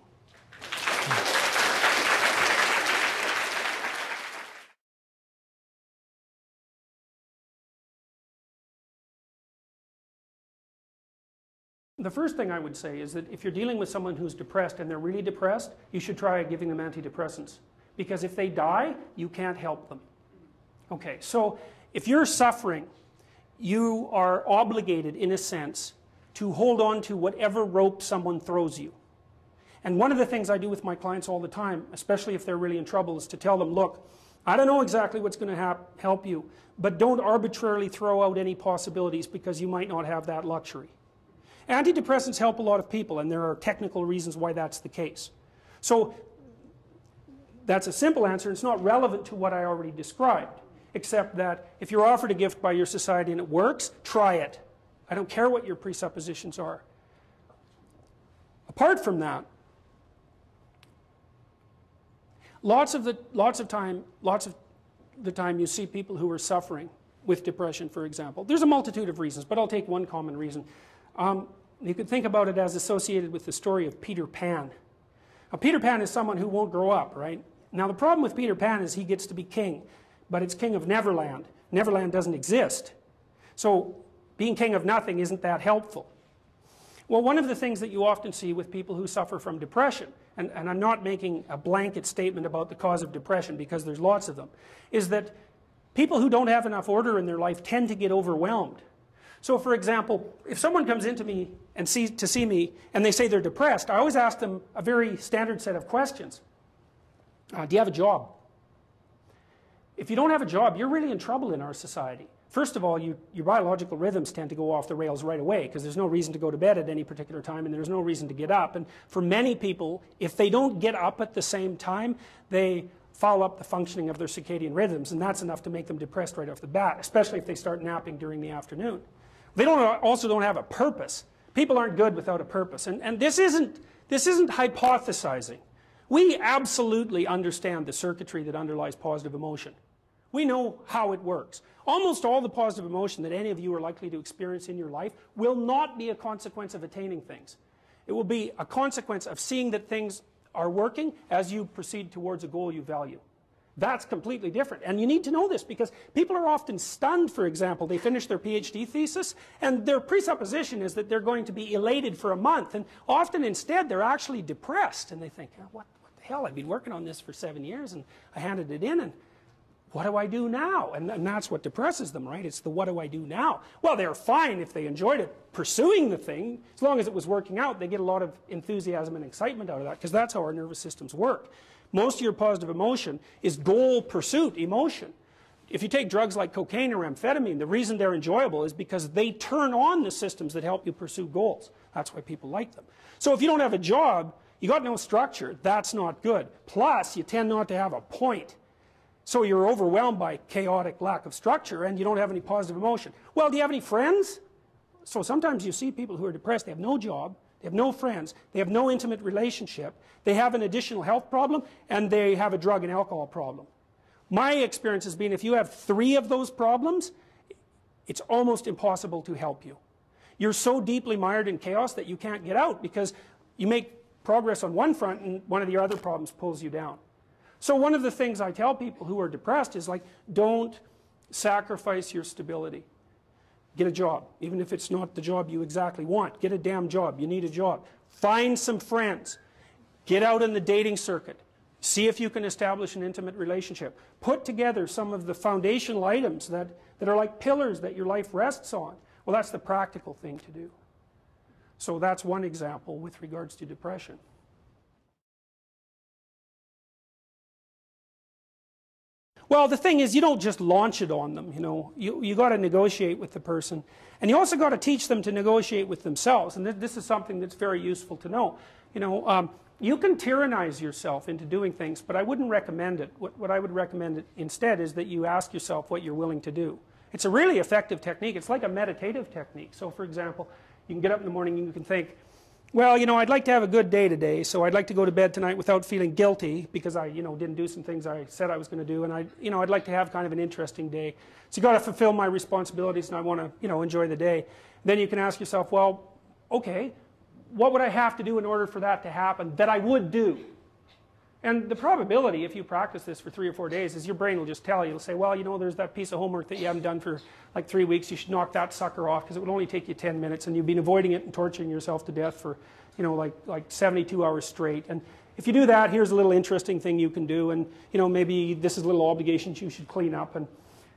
The 12.01 12.11
first 12.11 12.34
thing 12.36 12.51
I 12.51 12.59
would 12.59 12.74
say 12.74 13.01
is 13.01 13.12
that 13.12 13.30
if 13.30 13.44
you're 13.44 13.53
dealing 13.53 13.76
with 13.76 13.90
someone 13.90 14.16
who's 14.16 14.34
depressed 14.34 14.80
and 14.80 14.90
they're 14.90 14.98
really 14.98 15.20
depressed, 15.20 15.72
you 15.92 16.01
should 16.01 16.16
try 16.16 16.42
giving 16.42 16.68
them 16.68 16.78
antidepressants. 16.78 17.59
Because 17.98 18.24
if 18.24 18.34
they 18.34 18.48
die, 18.48 18.94
you 19.16 19.28
can't 19.28 19.59
help 19.59 19.90
them. 19.90 20.01
Okay, 20.90 21.18
so 21.20 21.59
if 21.92 22.09
you're 22.09 22.24
suffering, 22.24 22.86
you 23.59 24.09
are 24.12 24.48
obligated, 24.48 25.14
in 25.14 25.32
a 25.32 25.36
sense, 25.36 25.92
to 26.34 26.53
hold 26.53 26.80
on 26.80 27.03
to 27.03 27.16
whatever 27.16 27.64
rope 27.66 28.01
someone 28.01 28.40
throws 28.40 28.80
you. 28.80 28.94
And 29.84 29.98
one 29.98 30.11
of 30.11 30.16
the 30.16 30.24
things 30.24 30.48
I 30.48 30.57
do 30.57 30.70
with 30.70 30.82
my 30.82 30.94
clients 30.94 31.28
all 31.28 31.40
the 31.40 31.48
time, 31.48 31.86
especially 31.92 32.34
if 32.34 32.46
they're 32.46 32.57
really 32.57 32.78
in 32.78 32.86
trouble, 32.86 33.18
is 33.18 33.26
to 33.26 33.36
tell 33.36 33.59
them, 33.59 33.74
look, 33.74 34.09
I 34.46 34.57
don't 34.57 34.66
know 34.66 34.80
exactly 34.80 35.20
what's 35.20 35.36
going 35.36 35.55
to 35.55 35.76
help 35.98 36.26
you, 36.26 36.48
but 36.78 36.96
don't 36.96 37.20
arbitrarily 37.20 37.90
throw 37.90 38.22
out 38.22 38.38
any 38.38 38.55
possibilities 38.55 39.26
because 39.26 39.61
you 39.61 39.68
might 39.68 39.88
not 39.88 40.07
have 40.07 40.24
that 40.26 40.46
luxury. 40.46 40.88
Antidepressants 41.71 42.37
help 42.37 42.59
a 42.59 42.62
lot 42.62 42.81
of 42.81 42.91
people, 42.91 43.21
and 43.21 43.31
there 43.31 43.49
are 43.49 43.55
technical 43.55 44.05
reasons 44.05 44.37
why 44.37 44.53
that's 44.53 44.81
the 44.81 44.89
case. 44.89 45.31
So 45.81 46.14
that's 47.64 47.87
a 47.87 47.93
simple 47.93 48.27
answer. 48.27 48.51
It's 48.51 48.64
not 48.64 48.83
relevant 48.83 49.25
to 49.27 49.37
what 49.37 49.55
I 49.55 49.64
already 49.64 49.93
described, 49.93 50.61
except 50.95 51.37
that 51.37 51.68
if 51.79 51.93
you're 51.93 52.05
offered 52.05 52.33
a 52.33 52.35
gift 52.35 52.61
by 52.61 52.73
your 52.73 52.87
society 52.87 53.31
and 53.31 53.41
it 53.41 53.49
works, 53.49 53.93
try 54.03 54.35
it. 54.35 54.59
I 55.09 55.14
don't 55.14 55.29
care 55.29 55.49
what 55.49 55.64
your 55.64 55.77
presuppositions 55.77 56.59
are. 56.59 56.83
Apart 58.68 59.03
from 59.05 59.21
that, 59.21 59.45
lots 62.62 62.95
of 62.95 63.05
the 63.05 63.16
lots 63.33 63.61
of 63.61 63.68
time, 63.68 64.03
lots 64.23 64.47
of 64.47 64.57
the 65.23 65.33
time 65.33 65.61
you 65.61 65.66
see 65.66 65.87
people 65.87 66.16
who 66.16 66.31
are 66.33 66.39
suffering 66.39 66.91
with 67.27 67.45
depression, 67.45 67.89
for 67.89 68.07
example. 68.07 68.43
There's 68.43 68.62
a 68.62 68.66
multitude 68.66 69.09
of 69.09 69.21
reasons, 69.21 69.45
but 69.45 69.57
I'll 69.59 69.68
take 69.68 69.87
one 69.87 70.07
common 70.07 70.37
reason. 70.37 70.64
Um, 71.16 71.49
you 71.83 71.95
could 71.95 72.09
think 72.09 72.24
about 72.24 72.49
it 72.49 72.59
as 72.59 72.74
associated 72.74 73.33
with 73.33 73.47
the 73.47 73.53
story 73.53 73.87
of 73.87 74.01
Peter 74.01 74.26
Pan. 74.26 74.70
Now, 75.53 75.59
Peter 75.59 75.81
Pan 75.81 76.01
is 76.03 76.11
someone 76.11 76.37
who 76.37 76.49
won't 76.49 76.70
grow 76.70 76.91
up, 76.91 77.16
right? 77.16 77.43
Now, 77.72 77.87
the 77.87 77.95
problem 77.95 78.22
with 78.22 78.37
Peter 78.37 78.55
Pan 78.55 78.83
is 78.83 78.95
he 78.95 79.05
gets 79.05 79.26
to 79.26 79.35
be 79.35 79.45
king, 79.45 79.83
but 80.28 80.43
it's 80.43 80.55
king 80.55 80.74
of 80.74 80.87
Neverland. 80.87 81.47
Neverland 81.72 82.12
doesn't 82.12 82.35
exist. 82.35 82.93
So, 83.57 83.97
being 84.37 84.55
king 84.55 84.74
of 84.74 84.85
nothing 84.85 85.18
isn't 85.18 85.43
that 85.43 85.61
helpful. 85.61 86.11
Well, 87.09 87.22
one 87.22 87.39
of 87.39 87.49
the 87.49 87.57
things 87.57 87.81
that 87.81 87.91
you 87.91 88.05
often 88.05 88.33
see 88.33 88.53
with 88.53 88.70
people 88.70 88.95
who 88.95 89.07
suffer 89.07 89.39
from 89.39 89.59
depression, 89.59 90.12
and, 90.37 90.51
and 90.55 90.70
I'm 90.70 90.78
not 90.78 91.03
making 91.03 91.45
a 91.49 91.57
blanket 91.57 92.07
statement 92.07 92.47
about 92.47 92.68
the 92.68 92.76
cause 92.76 93.03
of 93.03 93.12
depression 93.12 93.57
because 93.57 93.85
there's 93.85 93.99
lots 93.99 94.28
of 94.28 94.37
them, 94.37 94.49
is 94.93 95.09
that 95.09 95.35
people 95.95 96.20
who 96.20 96.31
don't 96.31 96.47
have 96.47 96.66
enough 96.66 96.89
order 96.89 97.18
in 97.18 97.26
their 97.26 97.39
life 97.39 97.62
tend 97.62 97.89
to 97.89 97.95
get 97.95 98.12
overwhelmed. 98.12 98.83
So, 99.43 99.59
for 99.59 99.74
example, 99.74 100.34
if 100.49 100.59
someone 100.59 100.86
comes 100.86 101.05
into 101.05 101.24
me 101.24 101.49
and 101.74 101.88
see, 101.88 102.09
to 102.09 102.26
see 102.26 102.45
me 102.45 102.72
and 102.93 103.05
they 103.05 103.12
say 103.12 103.26
they're 103.26 103.41
depressed, 103.41 103.91
I 103.91 103.97
always 103.97 104.16
ask 104.16 104.38
them 104.38 104.61
a 104.74 104.82
very 104.82 105.16
standard 105.16 105.62
set 105.62 105.76
of 105.76 105.88
questions. 105.88 106.41
Uh, 107.53 107.66
do 107.66 107.74
you 107.74 107.80
have 107.80 107.88
a 107.88 107.93
job? 107.93 108.28
If 109.97 110.11
you 110.11 110.16
don't 110.16 110.30
have 110.30 110.43
a 110.43 110.47
job, 110.47 110.76
you're 110.76 110.88
really 110.88 111.11
in 111.11 111.18
trouble 111.18 111.53
in 111.53 111.61
our 111.61 111.74
society. 111.74 112.26
First 112.49 112.74
of 112.74 112.84
all, 112.84 112.99
you, 112.99 113.16
your 113.32 113.45
biological 113.45 113.97
rhythms 113.97 114.32
tend 114.32 114.51
to 114.51 114.57
go 114.57 114.72
off 114.72 114.88
the 114.88 114.95
rails 114.95 115.22
right 115.22 115.38
away 115.38 115.68
because 115.68 115.82
there's 115.84 115.97
no 115.97 116.07
reason 116.07 116.32
to 116.32 116.38
go 116.38 116.51
to 116.51 116.57
bed 116.57 116.78
at 116.78 116.88
any 116.88 117.05
particular 117.05 117.41
time 117.41 117.64
and 117.64 117.72
there's 117.72 117.88
no 117.88 118.01
reason 118.01 118.26
to 118.28 118.34
get 118.34 118.51
up. 118.51 118.74
And 118.74 118.86
for 119.07 119.22
many 119.22 119.55
people, 119.55 120.03
if 120.18 120.36
they 120.36 120.51
don't 120.51 120.80
get 120.80 120.97
up 120.97 121.20
at 121.20 121.34
the 121.34 121.43
same 121.43 121.76
time, 121.76 122.16
they 122.51 122.86
foul 123.12 123.43
up 123.43 123.59
the 123.59 123.64
functioning 123.64 124.11
of 124.11 124.18
their 124.18 124.26
circadian 124.26 124.74
rhythms, 124.74 125.12
and 125.12 125.20
that's 125.20 125.43
enough 125.43 125.62
to 125.62 125.70
make 125.70 125.86
them 125.86 125.99
depressed 125.99 126.36
right 126.38 126.49
off 126.49 126.61
the 126.61 126.66
bat, 126.66 126.97
especially 126.99 127.38
if 127.38 127.47
they 127.47 127.55
start 127.55 127.82
napping 127.82 128.16
during 128.16 128.41
the 128.41 128.51
afternoon. 128.51 129.01
They 129.57 129.64
don't, 129.64 130.03
also 130.03 130.28
don't 130.28 130.42
have 130.42 130.57
a 130.57 130.62
purpose. 130.62 131.24
People 131.55 131.78
aren't 131.78 131.96
good 131.96 132.14
without 132.14 132.40
a 132.40 132.44
purpose. 132.44 132.86
And, 132.86 133.03
and 133.03 133.18
this, 133.18 133.38
isn't, 133.38 133.80
this 134.09 134.26
isn't 134.26 134.51
hypothesizing. 134.51 135.59
We 136.09 136.36
absolutely 136.38 137.26
understand 137.26 137.86
the 137.86 137.92
circuitry 137.92 138.42
that 138.44 138.57
underlies 138.57 138.96
positive 138.96 139.34
emotion. 139.34 139.74
We 140.32 140.44
know 140.44 140.80
how 140.86 141.12
it 141.12 141.22
works. 141.22 141.62
Almost 141.86 142.24
all 142.24 142.40
the 142.40 142.48
positive 142.48 142.88
emotion 142.88 143.22
that 143.24 143.32
any 143.32 143.51
of 143.51 143.59
you 143.59 143.74
are 143.74 143.80
likely 143.80 144.11
to 144.11 144.18
experience 144.18 144.68
in 144.68 144.78
your 144.78 144.90
life 144.90 145.12
will 145.34 145.57
not 145.57 145.98
be 145.98 146.11
a 146.11 146.14
consequence 146.14 146.74
of 146.74 146.84
attaining 146.84 147.20
things. 147.20 147.57
It 148.07 148.12
will 148.12 148.24
be 148.24 148.53
a 148.59 148.64
consequence 148.64 149.26
of 149.26 149.40
seeing 149.40 149.70
that 149.72 149.88
things 149.88 150.22
are 150.55 150.70
working 150.70 151.12
as 151.30 151.53
you 151.53 151.64
proceed 151.64 152.12
towards 152.12 152.44
a 152.44 152.48
goal 152.48 152.72
you 152.72 152.82
value. 152.82 153.20
That's 153.77 154.05
completely 154.05 154.51
different. 154.51 154.83
And 154.85 155.01
you 155.01 155.07
need 155.07 155.25
to 155.25 155.31
know 155.31 155.49
this 155.49 155.62
because 155.62 155.93
people 156.14 156.37
are 156.37 156.47
often 156.47 156.79
stunned, 156.79 157.31
for 157.31 157.47
example. 157.47 157.87
They 157.87 157.99
finish 157.99 158.27
their 158.27 158.39
PhD 158.39 158.87
thesis 158.87 159.35
and 159.61 159.87
their 159.87 160.01
presupposition 160.01 160.83
is 160.83 160.95
that 160.95 161.09
they're 161.09 161.21
going 161.21 161.45
to 161.47 161.53
be 161.53 161.73
elated 161.75 162.18
for 162.18 162.33
a 162.33 162.37
month. 162.37 162.75
And 162.75 162.85
often 163.09 163.45
instead 163.45 163.89
they're 163.89 164.03
actually 164.03 164.43
depressed 164.43 165.12
and 165.12 165.23
they 165.23 165.29
think, 165.29 165.51
oh, 165.61 165.68
what, 165.73 165.87
what 166.01 166.16
the 166.16 166.23
hell? 166.23 166.47
I've 166.47 166.55
been 166.55 166.68
working 166.68 166.93
on 166.93 167.05
this 167.05 167.21
for 167.21 167.33
seven 167.33 167.64
years 167.64 167.93
and 167.93 168.05
I 168.35 168.41
handed 168.41 168.71
it 168.71 168.83
in 168.83 169.01
and 169.01 169.12
what 169.93 170.05
do 170.05 170.16
I 170.16 170.27
do 170.27 170.49
now? 170.49 170.93
And, 170.93 171.11
and 171.11 171.27
that's 171.27 171.51
what 171.51 171.64
depresses 171.64 172.12
them, 172.12 172.29
right? 172.29 172.47
It's 172.47 172.61
the 172.61 172.71
what 172.71 172.87
do 172.87 173.01
I 173.01 173.09
do 173.09 173.27
now? 173.27 173.62
Well, 173.83 173.97
they're 173.97 174.14
fine 174.14 174.61
if 174.61 174.73
they 174.73 174.87
enjoyed 174.87 175.21
it 175.21 175.35
pursuing 175.53 176.11
the 176.11 176.18
thing. 176.18 176.61
As 176.77 176.83
long 176.83 177.01
as 177.01 177.09
it 177.09 177.12
was 177.12 177.27
working 177.27 177.59
out, 177.59 177.81
they 177.81 177.89
get 177.89 177.99
a 177.99 178.05
lot 178.05 178.23
of 178.23 178.33
enthusiasm 178.49 179.16
and 179.16 179.25
excitement 179.25 179.68
out 179.68 179.79
of 179.79 179.85
that 179.85 179.99
because 179.99 180.12
that's 180.12 180.35
how 180.35 180.41
our 180.41 180.53
nervous 180.53 180.79
systems 180.79 181.12
work. 181.12 181.53
Most 181.93 182.16
of 182.16 182.20
your 182.22 182.32
positive 182.32 182.70
emotion 182.70 183.20
is 183.43 183.57
goal 183.57 184.03
pursuit 184.03 184.57
emotion. 184.57 185.12
If 185.68 185.82
you 185.82 185.88
take 185.88 186.11
drugs 186.11 186.36
like 186.36 186.53
cocaine 186.53 186.93
or 186.93 187.09
amphetamine, 187.09 187.59
the 187.59 187.66
reason 187.66 187.97
they're 187.97 188.14
enjoyable 188.14 188.64
is 188.64 188.72
because 188.72 189.11
they 189.11 189.30
turn 189.30 189.72
on 189.72 190.03
the 190.03 190.11
systems 190.11 190.53
that 190.55 190.64
help 190.64 190.84
you 190.84 190.93
pursue 190.93 191.26
goals. 191.26 191.70
That's 191.95 192.12
why 192.12 192.20
people 192.22 192.51
like 192.51 192.74
them. 192.74 192.84
So 193.18 193.32
if 193.32 193.41
you 193.41 193.47
don't 193.47 193.61
have 193.61 193.72
a 193.72 193.78
job, 193.78 194.34
you 194.59 194.68
got 194.68 194.82
no 194.82 194.97
structure, 194.97 195.57
that's 195.62 195.95
not 195.95 196.22
good. 196.22 196.49
Plus, 196.66 197.16
you 197.16 197.22
tend 197.22 197.49
not 197.49 197.68
to 197.68 197.76
have 197.76 197.93
a 197.93 198.01
point. 198.01 198.57
So 199.24 199.45
you're 199.45 199.68
overwhelmed 199.68 200.18
by 200.18 200.38
chaotic 200.49 201.01
lack 201.01 201.24
of 201.24 201.34
structure 201.34 201.84
and 201.84 201.99
you 201.99 202.05
don't 202.05 202.16
have 202.16 202.30
any 202.30 202.41
positive 202.41 202.76
emotion. 202.76 203.12
Well, 203.34 203.49
do 203.49 203.57
you 203.57 203.62
have 203.62 203.70
any 203.70 203.80
friends? 203.80 204.41
So 205.05 205.22
sometimes 205.22 205.64
you 205.64 205.70
see 205.70 205.93
people 205.93 206.16
who 206.16 206.26
are 206.26 206.32
depressed, 206.32 206.66
they 206.66 206.72
have 206.72 206.80
no 206.80 206.99
job, 206.99 207.36
they 207.61 207.67
have 207.67 207.75
no 207.75 207.93
friends. 207.93 208.35
They 208.53 208.59
have 208.59 208.69
no 208.69 208.91
intimate 208.91 209.21
relationship. 209.21 209.95
They 210.25 210.35
have 210.35 210.55
an 210.55 210.63
additional 210.63 211.03
health 211.03 211.31
problem, 211.31 211.63
and 211.89 212.11
they 212.11 212.35
have 212.35 212.53
a 212.53 212.59
drug 212.59 212.85
and 212.85 212.93
alcohol 212.93 213.27
problem. 213.27 213.67
My 214.31 214.53
experience 214.55 215.05
has 215.05 215.17
been 215.17 215.33
if 215.33 215.45
you 215.45 215.55
have 215.55 215.73
three 215.73 216.17
of 216.17 216.29
those 216.29 216.51
problems, 216.51 217.13
it's 218.07 218.21
almost 218.23 218.67
impossible 218.67 219.23
to 219.23 219.35
help 219.35 219.65
you. 219.67 219.77
You're 220.39 220.53
so 220.53 220.81
deeply 220.81 221.17
mired 221.17 221.49
in 221.49 221.59
chaos 221.59 221.95
that 221.95 222.07
you 222.07 222.17
can't 222.17 222.45
get 222.45 222.57
out 222.57 222.83
because 222.83 223.13
you 223.57 223.67
make 223.67 223.93
progress 224.25 224.63
on 224.63 224.73
one 224.73 224.95
front 224.95 225.21
and 225.21 225.43
one 225.49 225.61
of 225.61 225.69
the 225.69 225.77
other 225.77 225.97
problems 225.97 226.31
pulls 226.31 226.63
you 226.63 226.71
down. 226.71 226.99
So 227.59 227.77
one 227.77 227.93
of 227.93 228.03
the 228.03 228.11
things 228.11 228.41
I 228.41 228.53
tell 228.53 228.75
people 228.75 229.07
who 229.07 229.21
are 229.21 229.29
depressed 229.29 229.77
is 229.77 229.87
like, 229.87 230.03
don't 230.33 230.79
sacrifice 231.31 232.15
your 232.15 232.25
stability. 232.25 232.85
Get 233.77 233.87
a 233.87 233.93
job, 233.93 234.25
even 234.41 234.61
if 234.61 234.73
it's 234.73 234.91
not 234.91 235.14
the 235.14 235.21
job 235.21 235.49
you 235.49 235.62
exactly 235.62 236.05
want. 236.05 236.41
Get 236.41 236.53
a 236.53 236.59
damn 236.59 236.89
job. 236.89 237.21
You 237.21 237.27
need 237.27 237.45
a 237.45 237.49
job. 237.49 237.85
Find 238.09 238.59
some 238.59 238.81
friends. 238.81 239.39
Get 240.07 240.23
out 240.23 240.43
in 240.43 240.53
the 240.53 240.61
dating 240.61 240.97
circuit. 240.97 241.41
See 241.81 242.09
if 242.09 242.21
you 242.21 242.29
can 242.29 242.45
establish 242.45 242.97
an 242.97 243.03
intimate 243.03 243.37
relationship. 243.37 243.99
Put 244.21 244.45
together 244.45 244.87
some 244.87 245.12
of 245.12 245.27
the 245.27 245.35
foundational 245.35 246.05
items 246.05 246.49
that, 246.49 246.68
that 246.99 247.09
are 247.09 247.16
like 247.16 247.41
pillars 247.41 247.81
that 247.81 247.97
your 247.97 248.07
life 248.07 248.29
rests 248.33 248.75
on. 248.75 248.97
Well, 249.25 249.35
that's 249.35 249.51
the 249.51 249.59
practical 249.59 250.14
thing 250.14 250.39
to 250.41 250.51
do. 250.51 250.71
So 251.79 251.99
that's 251.99 252.25
one 252.25 252.45
example 252.45 252.99
with 252.99 253.23
regards 253.23 253.57
to 253.57 253.66
depression. 253.66 254.18
Well, 259.51 259.66
the 259.66 259.76
thing 259.76 259.98
is, 259.98 260.14
you 260.14 260.20
don't 260.20 260.40
just 260.40 260.61
launch 260.61 261.03
it 261.03 261.11
on 261.11 261.34
them, 261.34 261.53
you 261.53 261.59
know. 261.59 261.92
You, 261.96 262.22
you 262.22 262.36
got 262.36 262.51
to 262.51 262.57
negotiate 262.57 263.18
with 263.18 263.32
the 263.32 263.40
person. 263.40 263.82
And 264.20 264.30
you 264.30 264.38
also 264.38 264.57
got 264.57 264.68
to 264.68 264.78
teach 264.78 265.09
them 265.09 265.22
to 265.22 265.32
negotiate 265.32 265.88
with 265.88 266.05
themselves. 266.05 266.57
And 266.57 266.64
th 266.64 266.76
this 266.76 266.96
is 266.96 267.05
something 267.05 267.40
that's 267.40 267.57
very 267.57 267.80
useful 267.80 268.16
to 268.18 268.28
know. 268.28 268.59
You 268.94 269.01
know, 269.01 269.26
um, 269.26 269.51
you 269.80 269.96
can 269.96 270.16
tyrannize 270.16 270.80
yourself 270.80 271.28
into 271.28 271.44
doing 271.44 271.72
things, 271.72 272.01
but 272.01 272.14
I 272.14 272.22
wouldn't 272.22 272.48
recommend 272.48 273.01
it. 273.01 273.11
What, 273.18 273.36
what 273.38 273.51
I 273.51 273.59
would 273.59 273.72
recommend 273.72 274.22
instead 274.36 274.78
is 274.78 274.92
that 274.92 275.09
you 275.09 275.26
ask 275.26 275.53
yourself 275.53 275.90
what 275.90 276.05
you're 276.05 276.20
willing 276.22 276.40
to 276.42 276.53
do. 276.53 276.78
It's 277.12 277.24
a 277.24 277.30
really 277.30 277.59
effective 277.59 278.01
technique. 278.01 278.36
It's 278.36 278.48
like 278.48 278.62
a 278.62 278.68
meditative 278.68 279.32
technique. 279.32 279.72
So, 279.72 279.90
for 279.90 280.05
example, 280.05 280.48
you 280.86 280.94
can 280.94 281.01
get 281.01 281.11
up 281.11 281.18
in 281.18 281.24
the 281.24 281.32
morning 281.32 281.59
and 281.59 281.66
you 281.66 281.72
can 281.72 281.82
think, 281.82 282.16
well, 282.73 282.97
you 282.97 283.05
know, 283.05 283.18
I'd 283.18 283.29
like 283.29 283.45
to 283.47 283.51
have 283.51 283.64
a 283.64 283.66
good 283.66 283.91
day 283.91 284.09
today, 284.09 284.45
so 284.45 284.64
I'd 284.64 284.75
like 284.75 284.87
to 284.89 284.95
go 284.95 285.05
to 285.05 285.11
bed 285.11 285.35
tonight 285.35 285.57
without 285.57 285.85
feeling 285.85 286.14
guilty 286.14 286.68
because 286.71 286.95
I, 286.95 287.07
you 287.07 287.21
know, 287.21 287.35
didn't 287.35 287.57
do 287.57 287.66
some 287.66 287.83
things 287.83 288.07
I 288.07 288.27
said 288.29 288.49
I 288.49 288.57
was 288.57 288.68
going 288.68 288.79
to 288.79 288.85
do, 288.85 289.03
and 289.03 289.12
I, 289.12 289.27
you 289.41 289.51
know, 289.51 289.61
I'd 289.61 289.71
like 289.71 289.85
to 289.87 289.91
have 289.91 290.12
kind 290.12 290.25
of 290.25 290.31
an 290.31 290.39
interesting 290.39 290.89
day. 290.89 291.16
So 291.51 291.59
you 291.59 291.62
got 291.62 291.73
to 291.73 291.81
fulfill 291.81 292.12
my 292.12 292.27
responsibilities, 292.27 293.09
and 293.09 293.16
I 293.16 293.23
want 293.23 293.41
to, 293.41 293.51
you 293.61 293.66
know, 293.66 293.83
enjoy 293.83 294.07
the 294.07 294.16
day. 294.16 294.47
Then 294.85 295.01
you 295.01 295.09
can 295.09 295.18
ask 295.18 295.41
yourself, 295.41 295.73
well, 295.73 296.12
okay, 296.53 296.93
what 297.51 297.73
would 297.73 297.83
I 297.83 297.89
have 297.89 298.16
to 298.18 298.23
do 298.23 298.39
in 298.39 298.47
order 298.47 298.68
for 298.68 298.79
that 298.81 299.03
to 299.03 299.11
happen 299.11 299.57
that 299.57 299.68
I 299.68 299.79
would 299.79 300.12
do? 300.12 300.39
And 301.43 301.70
the 301.70 301.76
probability, 301.76 302.45
if 302.45 302.55
you 302.55 302.62
practice 302.62 303.05
this 303.05 303.18
for 303.18 303.30
three 303.30 303.49
or 303.49 303.53
four 303.55 303.70
days, 303.70 303.97
is 303.97 304.07
your 304.07 304.14
brain 304.14 304.38
will 304.38 304.45
just 304.45 304.62
tell 304.62 304.84
you, 304.84 304.91
it'll 304.91 305.01
say, 305.01 305.14
well, 305.14 305.34
you 305.34 305.43
know, 305.43 305.57
there's 305.57 305.76
that 305.76 305.95
piece 305.95 306.12
of 306.12 306.18
homework 306.18 306.49
that 306.49 306.59
you 306.59 306.66
haven't 306.66 306.82
done 306.82 307.01
for 307.01 307.20
like 307.55 307.66
three 307.66 307.84
weeks, 307.84 308.11
you 308.11 308.16
should 308.16 308.28
knock 308.28 308.53
that 308.53 308.74
sucker 308.74 309.09
off 309.09 309.24
because 309.24 309.36
it 309.36 309.41
would 309.41 309.49
only 309.49 309.66
take 309.66 309.88
you 309.88 309.95
10 309.95 310.20
minutes 310.20 310.47
and 310.47 310.55
you've 310.55 310.66
been 310.66 310.78
avoiding 310.78 311.12
it 311.12 311.24
and 311.24 311.32
torturing 311.32 311.70
yourself 311.70 312.05
to 312.07 312.12
death 312.12 312.41
for, 312.41 312.59
you 312.99 313.03
know, 313.03 313.14
like, 313.14 313.32
like 313.47 313.64
72 313.68 314.22
hours 314.22 314.45
straight. 314.45 314.84
And 314.91 315.01
if 315.38 315.47
you 315.47 315.55
do 315.55 315.64
that, 315.66 315.91
here's 315.91 316.11
a 316.11 316.14
little 316.14 316.32
interesting 316.32 316.78
thing 316.78 316.99
you 316.99 317.09
can 317.09 317.26
do 317.26 317.53
and, 317.53 317.66
you 317.93 317.99
know, 317.99 318.09
maybe 318.09 318.53
this 318.53 318.76
is 318.76 318.84
little 318.84 319.07
obligations 319.07 319.62
you 319.62 319.70
should 319.70 319.88
clean 319.88 320.14
up. 320.14 320.36
And 320.36 320.47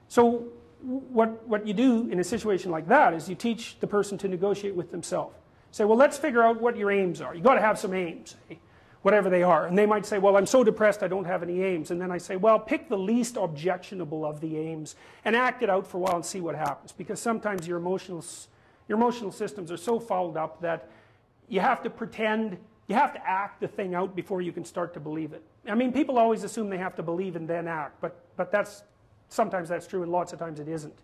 so 0.10 0.50
what, 0.82 1.48
what 1.48 1.66
you 1.66 1.74
do 1.74 2.10
in 2.10 2.20
a 2.20 2.24
situation 2.24 2.70
like 2.70 2.90
that 2.90 3.14
is 3.14 3.30
you 3.30 3.36
teach 3.36 3.80
the 3.80 3.88
person 3.88 4.18
to 4.18 4.28
negotiate 4.28 4.76
with 4.76 4.92
themselves. 4.92 5.36
Say, 5.72 5.86
well, 5.86 5.98
let's 5.98 6.18
figure 6.18 6.44
out 6.44 6.62
what 6.62 6.78
your 6.78 6.92
aims 6.92 7.22
are. 7.22 7.34
You've 7.34 7.46
got 7.46 7.56
to 7.56 7.62
have 7.62 7.80
some 7.80 7.94
aims. 7.94 8.36
Eh? 8.52 8.56
Whatever 9.04 9.30
they 9.30 9.44
are. 9.44 9.68
And 9.68 9.78
they 9.78 9.86
might 9.86 10.06
say, 10.06 10.18
well, 10.18 10.36
I'm 10.36 10.46
so 10.46 10.64
depressed 10.64 11.04
I 11.04 11.08
don't 11.08 11.26
have 11.26 11.44
any 11.44 11.62
aims. 11.62 11.92
And 11.92 12.02
then 12.02 12.12
I 12.12 12.18
say, 12.18 12.38
well, 12.38 12.58
pick 12.58 12.90
the 12.90 12.98
least 12.98 13.38
objectionable 13.38 14.26
of 14.26 14.42
the 14.42 14.58
aims 14.58 14.96
and 15.26 15.36
act 15.36 15.62
it 15.62 15.70
out 15.70 15.86
for 15.86 15.98
a 15.98 16.00
while 16.00 16.16
and 16.16 16.26
see 16.26 16.40
what 16.40 16.56
happens. 16.56 16.92
Because 16.92 17.20
sometimes 17.20 17.68
your 17.68 17.78
emotional, 17.78 18.24
your 18.88 18.98
emotional 18.98 19.32
systems 19.32 19.72
are 19.72 19.78
so 19.78 20.00
fouled 20.00 20.38
up 20.38 20.62
that 20.62 20.90
you 21.50 21.60
have 21.60 21.84
to 21.84 21.90
pretend, 21.90 22.58
you 22.88 22.96
have 22.96 23.14
to 23.14 23.30
act 23.30 23.60
the 23.60 23.68
thing 23.68 23.94
out 23.94 24.16
before 24.16 24.42
you 24.42 24.54
can 24.54 24.64
start 24.64 24.94
to 24.94 25.02
believe 25.02 25.34
it. 25.34 25.44
I 25.68 25.76
mean, 25.76 25.92
people 25.92 26.18
always 26.18 26.46
assume 26.46 26.70
they 26.70 26.78
have 26.78 26.96
to 26.96 27.04
believe 27.04 27.36
and 27.36 27.48
then 27.48 27.68
act, 27.68 28.00
but, 28.00 28.16
but 28.38 28.52
that's, 28.52 28.84
sometimes 29.28 29.68
that's 29.68 29.86
true 29.86 30.04
and 30.04 30.12
lots 30.12 30.32
of 30.32 30.40
times 30.40 30.62
it 30.62 30.70
isn't. 30.70 30.98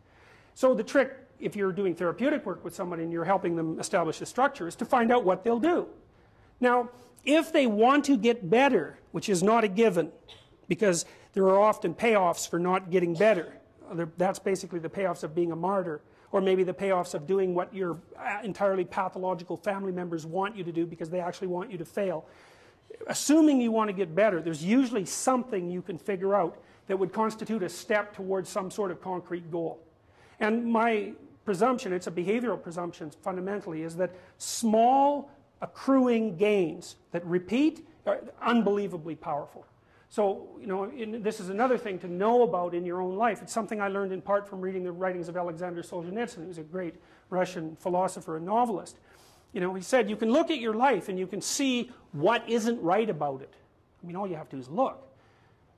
So 0.55 0.73
the 0.73 0.83
trick, 0.83 1.17
if 1.41 1.53
you're 1.53 1.73
doing 1.73 1.95
therapeutic 1.95 2.45
work 2.45 2.63
with 2.63 2.73
someone 2.73 3.01
and 3.01 3.11
you're 3.11 3.25
helping 3.25 3.57
them 3.57 3.77
establish 3.77 4.21
a 4.21 4.25
structure, 4.25 4.69
is 4.69 4.75
to 4.77 4.85
find 4.85 5.11
out 5.11 5.25
what 5.25 5.43
they'll 5.43 5.59
do. 5.59 5.87
Now, 6.61 6.89
if 7.29 7.53
they 7.53 7.67
want 7.67 8.05
to 8.05 8.17
get 8.17 8.49
better, 8.49 8.97
which 9.11 9.29
is 9.29 9.43
not 9.43 9.63
a 9.63 9.67
given, 9.67 10.11
because 10.67 11.05
there 11.33 11.43
are 11.45 11.59
often 11.59 11.93
payoffs 11.93 12.49
for 12.49 12.59
not 12.59 12.89
getting 12.89 13.13
better. 13.13 13.53
That's 14.17 14.39
basically 14.39 14.79
the 14.79 14.89
payoffs 14.89 15.23
of 15.23 15.35
being 15.35 15.51
a 15.51 15.55
martyr, 15.55 16.01
or 16.31 16.41
maybe 16.41 16.63
the 16.63 16.73
payoffs 16.73 17.13
of 17.13 17.27
doing 17.27 17.53
what 17.53 17.73
your 17.73 17.99
uh, 18.17 18.39
entirely 18.43 18.85
pathological 18.85 19.57
family 19.57 19.91
members 19.91 20.25
want 20.25 20.55
you 20.55 20.63
to 20.63 20.71
do 20.71 20.85
because 20.85 21.09
they 21.09 21.19
actually 21.19 21.47
want 21.47 21.71
you 21.71 21.77
to 21.77 21.85
fail. 21.85 22.25
Assuming 23.07 23.61
you 23.61 23.71
want 23.71 23.89
to 23.89 23.93
get 23.93 24.13
better, 24.15 24.41
there's 24.41 24.63
usually 24.63 25.05
something 25.05 25.69
you 25.69 25.81
can 25.81 25.97
figure 25.97 26.35
out 26.35 26.57
that 26.87 26.97
would 26.97 27.13
constitute 27.13 27.63
a 27.63 27.69
step 27.69 28.15
towards 28.15 28.49
some 28.49 28.71
sort 28.71 28.89
of 28.91 29.01
concrete 29.01 29.51
goal. 29.51 29.79
And 30.39 30.65
my 30.65 31.13
presumption, 31.45 31.93
it's 31.93 32.07
a 32.07 32.11
behavioral 32.11 32.61
presumption 32.61 33.11
fundamentally, 33.21 33.83
is 33.83 33.95
that 33.97 34.11
small 34.37 35.31
accruing 35.61 36.37
gains 36.37 36.95
that 37.11 37.25
repeat 37.25 37.87
are 38.05 38.21
unbelievably 38.41 39.15
powerful. 39.15 39.65
So, 40.09 40.47
you 40.59 40.65
know, 40.65 40.85
in, 40.85 41.21
this 41.21 41.39
is 41.39 41.49
another 41.49 41.77
thing 41.77 41.99
to 41.99 42.07
know 42.07 42.41
about 42.41 42.73
in 42.73 42.83
your 42.85 43.01
own 43.01 43.15
life. 43.15 43.41
It's 43.43 43.53
something 43.53 43.79
I 43.79 43.89
learned 43.89 44.11
in 44.11 44.21
part 44.21 44.47
from 44.47 44.59
reading 44.59 44.83
the 44.83 44.91
writings 44.91 45.27
of 45.27 45.37
Alexander 45.37 45.83
Solzhenitsyn, 45.83 46.45
who's 46.45 46.57
a 46.57 46.63
great 46.63 46.95
Russian 47.29 47.75
philosopher 47.75 48.37
and 48.37 48.45
novelist. 48.45 48.97
You 49.53 49.61
know, 49.61 49.73
he 49.73 49.83
said, 49.83 50.09
you 50.09 50.15
can 50.15 50.31
look 50.31 50.49
at 50.49 50.57
your 50.59 50.73
life 50.73 51.09
and 51.09 51.19
you 51.19 51.27
can 51.27 51.41
see 51.41 51.91
what 52.11 52.47
isn't 52.49 52.81
right 52.81 53.09
about 53.09 53.41
it. 53.41 53.53
I 54.03 54.07
mean, 54.07 54.15
all 54.15 54.27
you 54.27 54.35
have 54.35 54.49
to 54.49 54.55
do 54.55 54.59
is 54.59 54.69
look. 54.69 55.05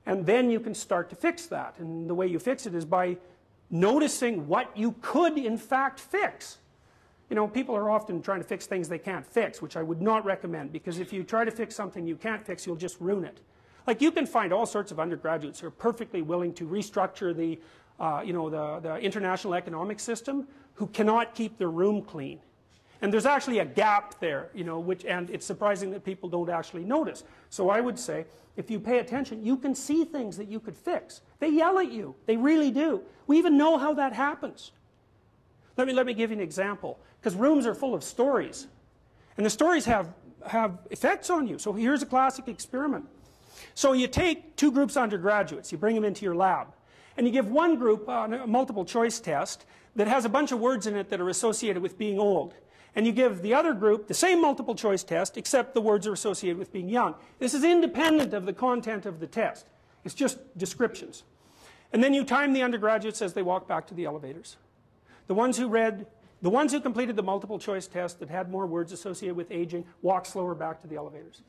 And 0.06 0.24
then 0.24 0.50
you 0.50 0.60
can 0.60 0.74
start 0.74 1.10
to 1.10 1.16
fix 1.16 1.46
that. 1.46 1.78
And 1.78 2.08
the 2.08 2.14
way 2.14 2.26
you 2.26 2.38
fix 2.38 2.66
it 2.66 2.74
is 2.74 2.84
by 2.84 3.18
noticing 3.70 4.48
what 4.48 4.76
you 4.76 4.94
could, 5.00 5.38
in 5.38 5.58
fact, 5.58 6.00
fix. 6.00 6.58
You 7.32 7.36
know, 7.36 7.48
people 7.48 7.74
are 7.74 7.88
often 7.88 8.20
trying 8.20 8.40
to 8.40 8.46
fix 8.46 8.66
things 8.66 8.90
they 8.90 8.98
can't 8.98 9.24
fix, 9.24 9.62
which 9.62 9.74
I 9.74 9.82
would 9.82 10.02
not 10.02 10.22
recommend, 10.26 10.70
because 10.70 10.98
if 10.98 11.14
you 11.14 11.24
try 11.24 11.46
to 11.46 11.50
fix 11.50 11.74
something 11.74 12.06
you 12.06 12.14
can't 12.14 12.44
fix, 12.44 12.66
you'll 12.66 12.76
just 12.76 13.00
ruin 13.00 13.24
it. 13.24 13.40
Like 13.86 14.02
you 14.02 14.12
can 14.12 14.26
find 14.26 14.52
all 14.52 14.66
sorts 14.66 14.92
of 14.92 15.00
undergraduates 15.00 15.58
who 15.60 15.68
are 15.68 15.70
perfectly 15.70 16.20
willing 16.20 16.52
to 16.52 16.66
restructure 16.66 17.34
the, 17.34 17.58
uh, 17.98 18.20
you 18.22 18.34
know, 18.34 18.50
the, 18.50 18.80
the 18.86 18.98
international 18.98 19.54
economic 19.54 19.98
system 19.98 20.46
who 20.74 20.86
cannot 20.88 21.34
keep 21.34 21.56
their 21.56 21.70
room 21.70 22.02
clean. 22.02 22.38
And 23.00 23.10
there's 23.10 23.24
actually 23.24 23.60
a 23.60 23.64
gap 23.64 24.20
there, 24.20 24.50
you 24.52 24.64
know, 24.64 24.78
which, 24.78 25.06
and 25.06 25.30
it's 25.30 25.46
surprising 25.46 25.90
that 25.92 26.04
people 26.04 26.28
don't 26.28 26.50
actually 26.50 26.84
notice. 26.84 27.24
So 27.48 27.70
I 27.70 27.80
would 27.80 27.98
say, 27.98 28.26
if 28.56 28.70
you 28.70 28.78
pay 28.78 28.98
attention, 28.98 29.42
you 29.42 29.56
can 29.56 29.74
see 29.74 30.04
things 30.04 30.36
that 30.36 30.48
you 30.48 30.60
could 30.60 30.76
fix. 30.76 31.22
They 31.38 31.48
yell 31.48 31.78
at 31.78 31.90
you. 31.90 32.14
They 32.26 32.36
really 32.36 32.70
do. 32.70 33.00
We 33.26 33.38
even 33.38 33.56
know 33.56 33.78
how 33.78 33.94
that 33.94 34.12
happens. 34.12 34.72
Let 35.76 35.86
me, 35.86 35.92
let 35.92 36.06
me 36.06 36.14
give 36.14 36.30
you 36.30 36.36
an 36.36 36.42
example. 36.42 36.98
Because 37.20 37.34
rooms 37.34 37.66
are 37.66 37.74
full 37.74 37.94
of 37.94 38.02
stories. 38.04 38.66
And 39.36 39.46
the 39.46 39.50
stories 39.50 39.84
have, 39.86 40.12
have 40.46 40.78
effects 40.90 41.30
on 41.30 41.46
you. 41.46 41.58
So 41.58 41.72
here's 41.72 42.02
a 42.02 42.06
classic 42.06 42.48
experiment. 42.48 43.06
So 43.74 43.92
you 43.92 44.08
take 44.08 44.56
two 44.56 44.72
groups 44.72 44.96
of 44.96 45.04
undergraduates, 45.04 45.72
you 45.72 45.78
bring 45.78 45.94
them 45.94 46.04
into 46.04 46.24
your 46.24 46.34
lab, 46.34 46.68
and 47.16 47.26
you 47.26 47.32
give 47.32 47.48
one 47.48 47.76
group 47.76 48.08
uh, 48.08 48.28
a 48.42 48.46
multiple 48.46 48.84
choice 48.84 49.20
test 49.20 49.64
that 49.96 50.08
has 50.08 50.24
a 50.24 50.28
bunch 50.28 50.52
of 50.52 50.60
words 50.60 50.86
in 50.86 50.96
it 50.96 51.10
that 51.10 51.20
are 51.20 51.28
associated 51.28 51.82
with 51.82 51.98
being 51.98 52.18
old. 52.18 52.54
And 52.94 53.06
you 53.06 53.12
give 53.12 53.40
the 53.40 53.54
other 53.54 53.72
group 53.72 54.06
the 54.06 54.14
same 54.14 54.40
multiple 54.40 54.74
choice 54.74 55.02
test, 55.02 55.38
except 55.38 55.72
the 55.72 55.80
words 55.80 56.06
are 56.06 56.12
associated 56.12 56.58
with 56.58 56.72
being 56.72 56.88
young. 56.88 57.14
This 57.38 57.54
is 57.54 57.64
independent 57.64 58.34
of 58.34 58.44
the 58.44 58.52
content 58.52 59.06
of 59.06 59.20
the 59.20 59.26
test. 59.26 59.66
It's 60.04 60.14
just 60.14 60.38
descriptions. 60.58 61.22
And 61.92 62.02
then 62.02 62.12
you 62.12 62.24
time 62.24 62.52
the 62.52 62.62
undergraduates 62.62 63.22
as 63.22 63.32
they 63.32 63.42
walk 63.42 63.66
back 63.66 63.86
to 63.88 63.94
the 63.94 64.04
elevators. 64.04 64.56
The 65.26 65.34
ones 65.34 65.56
who 65.56 65.68
read 65.68 66.06
the 66.42 66.50
ones 66.50 66.72
who 66.72 66.80
completed 66.80 67.14
the 67.14 67.22
multiple 67.22 67.58
choice 67.58 67.86
test 67.86 68.18
that 68.18 68.28
had 68.28 68.50
more 68.50 68.66
words 68.66 68.90
associated 68.90 69.36
with 69.36 69.52
aging 69.52 69.84
walk 70.02 70.26
slower 70.26 70.56
back 70.56 70.82
to 70.82 70.88
the 70.88 70.96
elevators. 70.96 71.40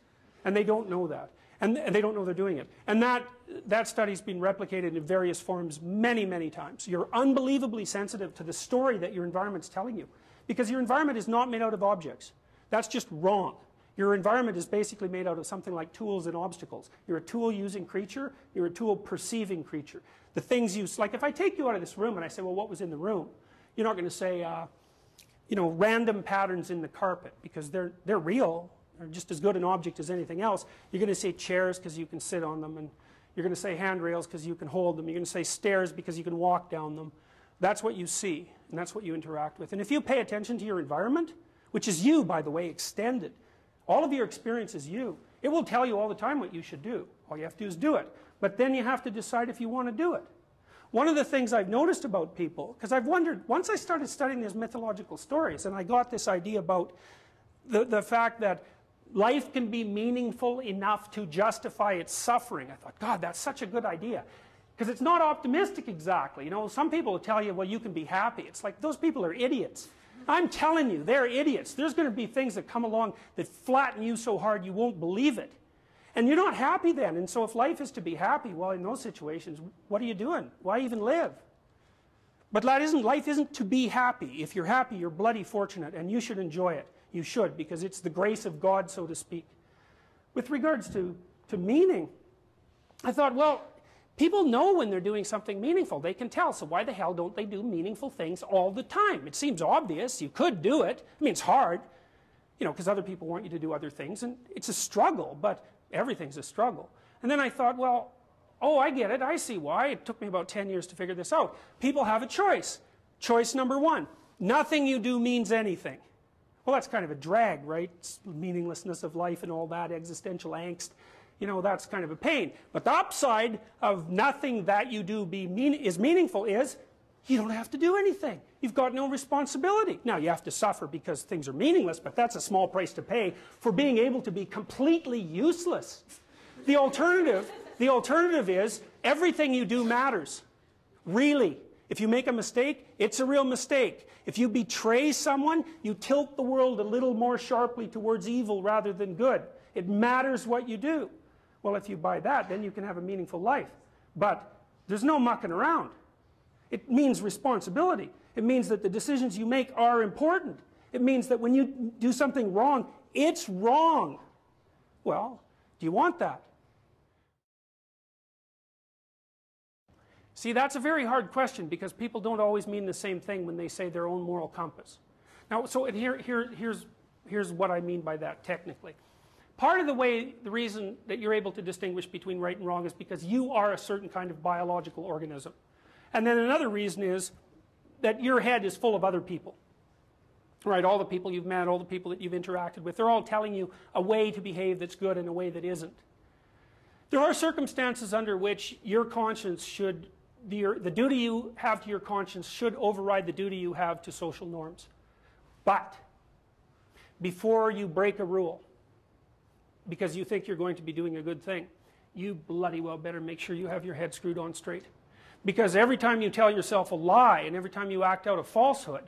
And 0.46 0.56
they 0.56 0.64
don't 0.64 0.88
know 0.88 1.08
that. 1.08 1.32
And 1.60 1.78
they 1.78 2.02
don't 2.02 2.14
know 2.14 2.26
they're 2.26 2.34
doing 2.34 2.58
it. 2.58 2.68
And 2.88 3.02
that, 3.02 3.26
that 3.68 3.88
study's 3.88 4.22
been 4.22 4.40
replicated 4.40 4.96
in 4.96 5.04
various 5.04 5.40
forms 5.40 5.82
many, 5.82 6.26
many 6.26 6.50
times. 6.50 6.88
You're 6.88 7.08
unbelievably 7.14 7.86
sensitive 7.86 8.36
to 8.36 8.44
the 8.44 8.54
story 8.54 8.98
that 9.00 9.14
your 9.14 9.24
environment's 9.26 9.70
telling 9.70 9.98
you. 9.98 10.08
Because 10.46 10.70
your 10.70 10.80
environment 10.80 11.18
is 11.18 11.28
not 11.28 11.50
made 11.50 11.62
out 11.62 11.74
of 11.74 11.82
objects. 11.82 12.34
That's 12.70 12.88
just 12.88 13.08
wrong. 13.10 13.56
Your 13.96 14.14
environment 14.14 14.58
is 14.58 14.66
basically 14.66 15.08
made 15.08 15.26
out 15.26 15.38
of 15.38 15.46
something 15.46 15.74
like 15.74 15.94
tools 15.94 16.28
and 16.28 16.36
obstacles. 16.36 16.90
You're 17.08 17.18
a 17.18 17.22
tool 17.22 17.52
using 17.52 17.86
creature, 17.86 18.34
you're 18.54 18.66
a 18.66 18.72
tool 18.72 18.96
perceiving 18.96 19.64
creature. 19.64 20.02
The 20.34 20.42
things 20.42 20.76
you, 20.76 20.88
like 20.98 21.14
if 21.14 21.24
I 21.24 21.32
take 21.32 21.58
you 21.58 21.70
out 21.70 21.76
of 21.76 21.82
this 21.82 21.98
room 21.98 22.16
and 22.16 22.26
I 22.26 22.28
say, 22.28 22.42
well, 22.42 22.56
what 22.56 22.70
was 22.70 22.82
in 22.82 22.90
the 22.90 22.98
room? 22.98 23.30
You're 23.76 23.86
not 23.86 23.94
going 23.94 24.06
to 24.06 24.12
say, 24.12 24.44
uh, 24.44 24.66
you 25.50 25.56
know, 25.56 25.70
random 25.70 26.24
patterns 26.24 26.70
in 26.70 26.82
the 26.82 26.88
carpet 26.88 27.34
because 27.42 27.70
they're, 27.70 27.92
they're 28.06 28.20
real. 28.20 28.70
They're 29.00 29.08
just 29.08 29.32
as 29.32 29.40
good 29.40 29.56
an 29.56 29.64
object 29.64 30.00
as 30.00 30.10
anything 30.10 30.42
else. 30.42 30.66
You're 30.92 31.00
going 31.00 31.08
to 31.08 31.16
say 31.16 31.32
chairs 31.32 31.80
because 31.80 31.98
you 31.98 32.06
can 32.06 32.20
sit 32.20 32.44
on 32.44 32.62
them, 32.62 32.78
and 32.78 32.90
you're 33.36 33.44
going 33.44 33.56
to 33.56 33.60
say 33.60 33.76
handrails 33.76 34.28
because 34.28 34.46
you 34.46 34.56
can 34.56 34.68
hold 34.68 34.98
them. 34.98 35.08
You're 35.08 35.16
going 35.16 35.26
to 35.26 35.30
say 35.30 35.44
stairs 35.44 35.92
because 35.92 36.18
you 36.18 36.24
can 36.24 36.38
walk 36.38 36.70
down 36.70 36.96
them. 36.96 37.12
That's 37.60 37.82
what 37.82 37.96
you 37.96 38.08
see, 38.08 38.50
and 38.70 38.78
that's 38.78 38.94
what 38.94 39.04
you 39.04 39.14
interact 39.14 39.60
with. 39.60 39.74
And 39.74 39.82
if 39.82 39.90
you 39.90 40.02
pay 40.02 40.20
attention 40.20 40.58
to 40.60 40.66
your 40.66 40.80
environment, 40.80 41.34
which 41.72 41.88
is 41.88 42.06
you, 42.06 42.24
by 42.24 42.42
the 42.42 42.52
way, 42.52 42.68
extended, 42.68 43.32
all 43.88 44.04
of 44.04 44.14
your 44.14 44.26
experience 44.26 44.76
is 44.76 44.88
you. 44.88 45.18
It 45.42 45.50
will 45.50 45.64
tell 45.64 45.86
you 45.86 46.00
all 46.00 46.08
the 46.08 46.16
time 46.16 46.40
what 46.40 46.54
you 46.54 46.62
should 46.62 46.82
do. 46.82 47.08
All 47.30 47.38
you 47.38 47.44
have 47.44 47.58
to 47.58 47.64
do 47.64 47.68
is 47.68 47.76
do 47.76 47.96
it. 47.96 48.08
But 48.40 48.58
then 48.58 48.74
you 48.74 48.84
have 48.84 49.04
to 49.04 49.12
decide 49.12 49.50
if 49.50 49.60
you 49.60 49.70
want 49.70 49.88
to 49.88 49.92
do 49.92 50.14
it. 50.14 50.24
One 50.94 51.08
of 51.08 51.16
the 51.16 51.24
things 51.24 51.54
I've 51.54 51.70
noticed 51.70 52.06
about 52.06 52.36
people, 52.36 52.76
because 52.78 52.92
I've 52.92 53.08
wondered, 53.08 53.42
once 53.48 53.68
I 53.68 53.76
started 53.76 54.08
studying 54.08 54.42
these 54.42 54.54
mythological 54.54 55.18
stories, 55.18 55.66
and 55.66 55.76
I 55.76 55.82
got 55.82 56.12
this 56.12 56.28
idea 56.28 56.60
about 56.60 56.94
the, 57.68 57.84
the 57.84 58.04
fact 58.04 58.40
that 58.42 58.64
life 59.12 59.52
can 59.52 59.70
be 59.70 59.84
meaningful 59.84 60.60
enough 60.60 61.10
to 61.14 61.26
justify 61.26 61.94
its 61.94 62.14
suffering, 62.14 62.70
I 62.70 62.76
thought, 62.76 63.00
God, 63.00 63.22
that's 63.22 63.40
such 63.40 63.64
a 63.64 63.66
good 63.66 63.86
idea. 63.86 64.24
Because 64.78 64.88
it's 64.88 65.02
not 65.02 65.20
optimistic 65.20 65.88
exactly. 65.88 66.44
You 66.44 66.52
know, 66.52 66.68
some 66.68 66.92
people 66.92 67.14
will 67.14 67.20
tell 67.20 67.42
you, 67.42 67.56
well, 67.56 67.68
you 67.68 67.80
can 67.80 67.92
be 67.92 68.04
happy. 68.04 68.44
It's 68.44 68.64
like, 68.64 68.80
those 68.80 68.96
people 68.96 69.26
are 69.26 69.34
idiots. 69.34 69.88
I'm 70.28 70.48
telling 70.48 70.92
you, 70.92 71.04
they're 71.04 71.26
idiots. 71.26 71.74
There's 71.74 71.96
going 71.96 72.08
to 72.08 72.16
be 72.16 72.28
things 72.28 72.54
that 72.54 72.68
come 72.68 72.84
along 72.84 73.14
that 73.36 73.48
flatten 73.48 74.04
you 74.04 74.16
so 74.16 74.38
hard 74.38 74.64
you 74.64 74.74
won't 74.74 75.00
believe 75.00 75.40
it. 75.40 75.52
And 76.16 76.28
you're 76.28 76.38
not 76.38 76.56
happy 76.56 76.92
then. 76.92 77.18
And 77.18 77.30
so 77.30 77.44
if 77.44 77.56
life 77.56 77.82
is 77.82 77.92
to 77.92 78.02
be 78.02 78.16
happy, 78.16 78.54
well, 78.54 78.72
in 78.72 78.84
those 78.84 79.02
situations, 79.02 79.60
what 79.88 80.02
are 80.02 80.06
you 80.06 80.14
doing? 80.14 80.52
Why 80.62 80.80
even 80.80 81.02
live? 81.02 81.32
But 82.52 82.64
that 82.64 82.84
isn't, 82.84 83.02
life 83.02 83.28
isn't 83.28 83.54
to 83.56 83.64
be 83.64 83.88
happy. 83.88 84.44
If 84.44 84.56
you're 84.56 84.66
happy, 84.66 84.96
you're 84.96 85.10
bloody 85.10 85.44
fortunate, 85.44 85.96
and 85.96 86.12
you 86.12 86.22
should 86.22 86.38
enjoy 86.38 86.74
it. 86.74 86.88
You 87.12 87.24
should, 87.24 87.58
because 87.58 87.84
it's 87.84 88.00
the 88.00 88.12
grace 88.12 88.46
of 88.46 88.60
God, 88.60 88.92
so 88.92 89.08
to 89.08 89.16
speak. 89.16 89.46
With 90.36 90.52
regards 90.52 90.88
to, 90.90 91.16
to 91.50 91.58
meaning, 91.58 92.10
I 93.04 93.12
thought, 93.12 93.34
well, 93.34 93.64
people 94.18 94.44
know 94.44 94.76
when 94.76 94.92
they're 94.92 95.00
doing 95.00 95.24
something 95.24 95.60
meaningful. 95.60 96.00
They 96.00 96.14
can 96.14 96.30
tell, 96.30 96.54
so 96.54 96.68
why 96.68 96.84
the 96.84 96.94
hell 96.94 97.16
don't 97.16 97.36
they 97.36 97.46
do 97.46 97.64
meaningful 97.64 98.12
things 98.12 98.44
all 98.44 98.70
the 98.70 98.84
time? 98.84 99.26
It 99.26 99.36
seems 99.36 99.60
obvious. 99.60 100.22
You 100.22 100.30
could 100.30 100.62
do 100.62 100.84
it. 100.84 101.04
I 101.20 101.24
mean, 101.24 101.32
it's 101.32 101.42
hard, 101.42 101.82
you 102.60 102.66
know, 102.66 102.72
because 102.72 102.88
other 102.88 103.02
people 103.02 103.28
want 103.28 103.44
you 103.46 103.50
to 103.50 103.60
do 103.60 103.74
other 103.74 103.90
things, 103.90 104.22
and 104.22 104.36
it's 104.56 104.70
a 104.70 104.74
struggle, 104.74 105.38
but 105.42 105.66
everything's 105.94 106.38
a 106.38 106.44
struggle. 106.44 106.90
And 107.22 107.32
then 107.32 107.40
I 107.40 107.50
thought, 107.50 107.78
well, 107.78 108.12
oh, 108.62 108.80
I 108.80 108.90
get 108.90 109.12
it. 109.12 109.22
I 109.22 109.36
see 109.36 109.58
why. 109.58 109.88
It 109.88 110.06
took 110.06 110.20
me 110.22 110.28
about 110.28 110.48
10 110.48 110.70
years 110.70 110.88
to 110.88 110.96
figure 110.96 111.16
this 111.16 111.32
out. 111.32 111.58
People 111.80 112.04
have 112.04 112.24
a 112.24 112.28
choice. 112.28 112.80
Choice 113.20 113.56
number 113.56 113.80
one 113.80 114.08
nothing 114.40 114.86
you 114.86 115.00
do 115.00 115.20
means 115.20 115.52
anything. 115.52 116.00
Well, 116.66 116.74
that's 116.74 116.88
kind 116.88 117.06
of 117.06 117.12
a 117.12 117.16
drag, 117.16 117.66
right? 117.66 117.90
It's 118.00 118.20
meaninglessness 118.26 119.04
of 119.04 119.16
life 119.16 119.44
and 119.44 119.52
all 119.52 119.68
that, 119.68 119.92
existential 119.92 120.52
angst. 120.52 120.92
you 121.40 121.48
know, 121.48 121.62
that's 121.62 121.86
kind 121.86 122.04
of 122.04 122.12
a 122.12 122.16
pain. 122.16 122.52
But 122.72 122.86
the 122.86 122.92
upside 122.92 123.60
of 123.82 124.10
nothing 124.10 124.66
that 124.66 124.92
you 124.92 125.04
do 125.04 125.26
be 125.26 125.48
mean, 125.48 125.74
is 125.74 126.00
meaningful 126.00 126.46
is 126.46 126.78
you 127.28 127.38
don't 127.38 127.52
have 127.52 127.72
to 127.72 127.78
do 127.78 127.96
anything. 127.96 128.42
You've 128.62 128.74
got 128.74 128.94
no 128.94 129.10
responsibility. 129.10 130.00
Now, 130.04 130.18
you 130.18 130.30
have 130.30 130.44
to 130.44 130.52
suffer 130.52 130.88
because 130.88 131.24
things 131.24 131.48
are 131.48 131.54
meaningless, 131.54 132.00
but 132.00 132.16
that's 132.16 132.36
a 132.36 132.42
small 132.42 132.68
price 132.68 132.94
to 132.94 133.02
pay 133.02 133.34
for 133.60 133.72
being 133.72 133.98
able 133.98 134.22
to 134.22 134.32
be 134.32 134.46
completely 134.46 135.20
useless. 135.20 136.04
The 136.66 136.76
alternative, 136.76 137.50
the 137.78 137.90
alternative 137.90 138.50
is 138.50 138.82
everything 139.04 139.54
you 139.54 139.66
do 139.66 139.84
matters. 139.84 140.42
Really. 141.06 141.58
If 141.90 142.00
you 142.00 142.08
make 142.08 142.28
a 142.28 142.32
mistake, 142.32 142.88
it's 142.98 143.20
a 143.20 143.26
real 143.26 143.44
mistake. 143.44 144.08
If 144.26 144.38
you 144.38 144.50
betray 144.50 145.12
someone, 145.12 145.66
you 145.82 145.94
tilt 145.94 146.36
the 146.36 146.44
world 146.44 146.80
a 146.80 146.84
little 146.84 147.14
more 147.14 147.38
sharply 147.38 147.88
towards 147.88 148.28
evil 148.28 148.64
rather 148.64 148.94
than 148.94 149.16
good. 149.16 149.44
It 149.76 149.88
matters 149.88 150.48
what 150.48 150.68
you 150.68 150.78
do. 150.78 151.10
Well, 151.62 151.76
if 151.76 151.90
you 151.90 151.98
buy 151.98 152.20
that, 152.22 152.50
then 152.50 152.64
you 152.64 152.72
can 152.72 152.84
have 152.84 152.98
a 152.98 153.02
meaningful 153.02 153.42
life. 153.42 153.68
But 154.16 154.62
there's 154.88 155.04
no 155.04 155.20
mucking 155.20 155.52
around. 155.52 155.90
It 156.74 156.90
means 156.90 157.22
responsibility. 157.22 158.10
It 158.36 158.44
means 158.44 158.68
that 158.70 158.82
the 158.82 158.90
decisions 158.90 159.38
you 159.38 159.46
make 159.46 159.72
are 159.76 160.02
important. 160.02 160.60
It 160.92 161.04
means 161.04 161.28
that 161.28 161.40
when 161.40 161.54
you 161.54 161.94
do 162.00 162.12
something 162.12 162.52
wrong, 162.52 162.88
it's 163.14 163.48
wrong. 163.48 164.18
Well, 165.04 165.40
do 165.80 165.86
you 165.86 165.92
want 165.92 166.18
that? 166.18 166.42
See, 170.34 170.52
that's 170.52 170.76
a 170.76 170.80
very 170.80 171.06
hard 171.06 171.32
question 171.32 171.68
because 171.68 171.94
people 171.94 172.20
don't 172.20 172.40
always 172.40 172.66
mean 172.66 172.88
the 172.88 172.94
same 172.94 173.20
thing 173.20 173.46
when 173.46 173.56
they 173.56 173.68
say 173.68 173.90
their 173.90 174.08
own 174.08 174.24
moral 174.24 174.48
compass. 174.48 174.98
Now, 175.52 175.66
so 175.66 175.86
here, 175.86 176.18
here, 176.18 176.50
here's, 176.58 176.88
here's 177.28 177.52
what 177.52 177.70
I 177.70 177.82
mean 177.82 178.02
by 178.02 178.18
that 178.18 178.44
technically. 178.44 178.94
Part 179.58 179.80
of 179.80 179.86
the 179.86 179.94
way, 179.94 180.34
the 180.44 180.50
reason 180.50 180.98
that 181.06 181.20
you're 181.20 181.36
able 181.36 181.52
to 181.52 181.62
distinguish 181.62 182.08
between 182.08 182.40
right 182.40 182.58
and 182.58 182.66
wrong 182.66 182.88
is 182.88 182.94
because 182.94 183.24
you 183.24 183.52
are 183.52 183.74
a 183.74 183.78
certain 183.78 184.10
kind 184.10 184.32
of 184.32 184.42
biological 184.42 185.06
organism. 185.06 185.54
And 186.14 186.26
then 186.26 186.38
another 186.38 186.70
reason 186.70 187.04
is 187.04 187.32
that 188.02 188.24
your 188.24 188.40
head 188.40 188.66
is 188.66 188.76
full 188.76 188.96
of 188.96 189.04
other 189.04 189.22
people. 189.22 189.56
Right, 190.66 190.86
all 190.86 190.98
the 190.98 191.06
people 191.06 191.32
you've 191.32 191.46
met, 191.46 191.68
all 191.68 191.80
the 191.80 191.84
people 191.84 192.12
that 192.12 192.22
you've 192.22 192.34
interacted 192.34 192.80
with, 192.80 192.96
they're 192.96 193.10
all 193.10 193.24
telling 193.24 193.54
you 193.54 193.72
a 193.94 194.02
way 194.02 194.32
to 194.32 194.40
behave 194.40 194.80
that's 194.80 194.96
good 194.96 195.18
and 195.18 195.28
a 195.28 195.34
way 195.34 195.50
that 195.50 195.66
isn't. 195.66 195.94
There 197.10 197.20
are 197.20 197.34
circumstances 197.34 198.14
under 198.14 198.38
which 198.38 198.78
your 198.82 199.04
conscience 199.04 199.66
should 199.66 200.08
the, 200.48 200.66
the 200.80 200.92
duty 200.92 201.18
you 201.18 201.54
have 201.56 201.82
to 201.84 201.90
your 201.90 202.00
conscience 202.00 202.48
should 202.48 202.76
override 202.76 203.26
the 203.26 203.32
duty 203.32 203.56
you 203.56 203.74
have 203.74 204.02
to 204.04 204.12
social 204.12 204.48
norms. 204.48 204.88
But 205.64 205.96
before 207.22 207.72
you 207.72 207.88
break 207.88 208.20
a 208.20 208.26
rule, 208.26 208.62
because 209.88 210.16
you 210.16 210.26
think 210.26 210.48
you're 210.48 210.58
going 210.58 210.76
to 210.76 210.82
be 210.82 210.92
doing 210.92 211.18
a 211.18 211.22
good 211.22 211.42
thing, 211.44 211.68
you 212.14 212.36
bloody 212.36 212.82
well 212.82 212.98
better 212.98 213.22
make 213.22 213.40
sure 213.40 213.56
you 213.56 213.68
have 213.68 213.86
your 213.86 213.96
head 213.96 214.14
screwed 214.14 214.38
on 214.38 214.54
straight. 214.54 214.86
Because 215.46 215.76
every 215.76 215.98
time 215.98 216.22
you 216.22 216.30
tell 216.30 216.50
yourself 216.50 216.92
a 216.92 216.96
lie 216.96 217.42
and 217.42 217.56
every 217.56 217.70
time 217.70 217.92
you 217.92 218.04
act 218.04 218.28
out 218.28 218.40
a 218.40 218.44
falsehood, 218.44 219.04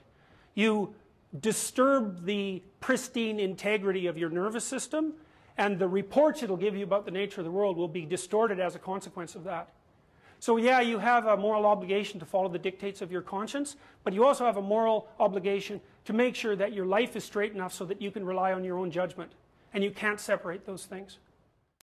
you 0.53 0.93
disturb 1.39 2.25
the 2.25 2.61
pristine 2.79 3.39
integrity 3.39 4.07
of 4.07 4.17
your 4.17 4.29
nervous 4.29 4.63
system, 4.63 5.13
and 5.57 5.79
the 5.79 5.87
reports 5.87 6.43
it'll 6.43 6.57
give 6.57 6.75
you 6.75 6.83
about 6.83 7.05
the 7.05 7.11
nature 7.11 7.41
of 7.41 7.45
the 7.45 7.51
world 7.51 7.77
will 7.77 7.87
be 7.87 8.05
distorted 8.05 8.59
as 8.59 8.75
a 8.75 8.79
consequence 8.79 9.35
of 9.35 9.43
that. 9.45 9.69
So 10.39 10.57
yeah, 10.57 10.81
you 10.81 10.99
have 10.99 11.25
a 11.25 11.37
moral 11.37 11.65
obligation 11.65 12.19
to 12.19 12.25
follow 12.25 12.49
the 12.49 12.59
dictates 12.59 13.01
of 13.01 13.11
your 13.11 13.21
conscience, 13.21 13.77
but 14.03 14.13
you 14.13 14.25
also 14.25 14.45
have 14.45 14.57
a 14.57 14.61
moral 14.61 15.07
obligation 15.19 15.81
to 16.03 16.13
make 16.13 16.35
sure 16.35 16.55
that 16.55 16.73
your 16.73 16.85
life 16.85 17.15
is 17.15 17.23
straight 17.23 17.53
enough 17.53 17.73
so 17.73 17.85
that 17.85 18.01
you 18.01 18.11
can 18.11 18.25
rely 18.25 18.53
on 18.53 18.63
your 18.63 18.77
own 18.77 18.91
judgment. 18.91 19.31
And 19.73 19.83
you 19.83 19.91
can't 19.91 20.19
separate 20.19 20.65
those 20.65 20.85
things. 20.85 21.17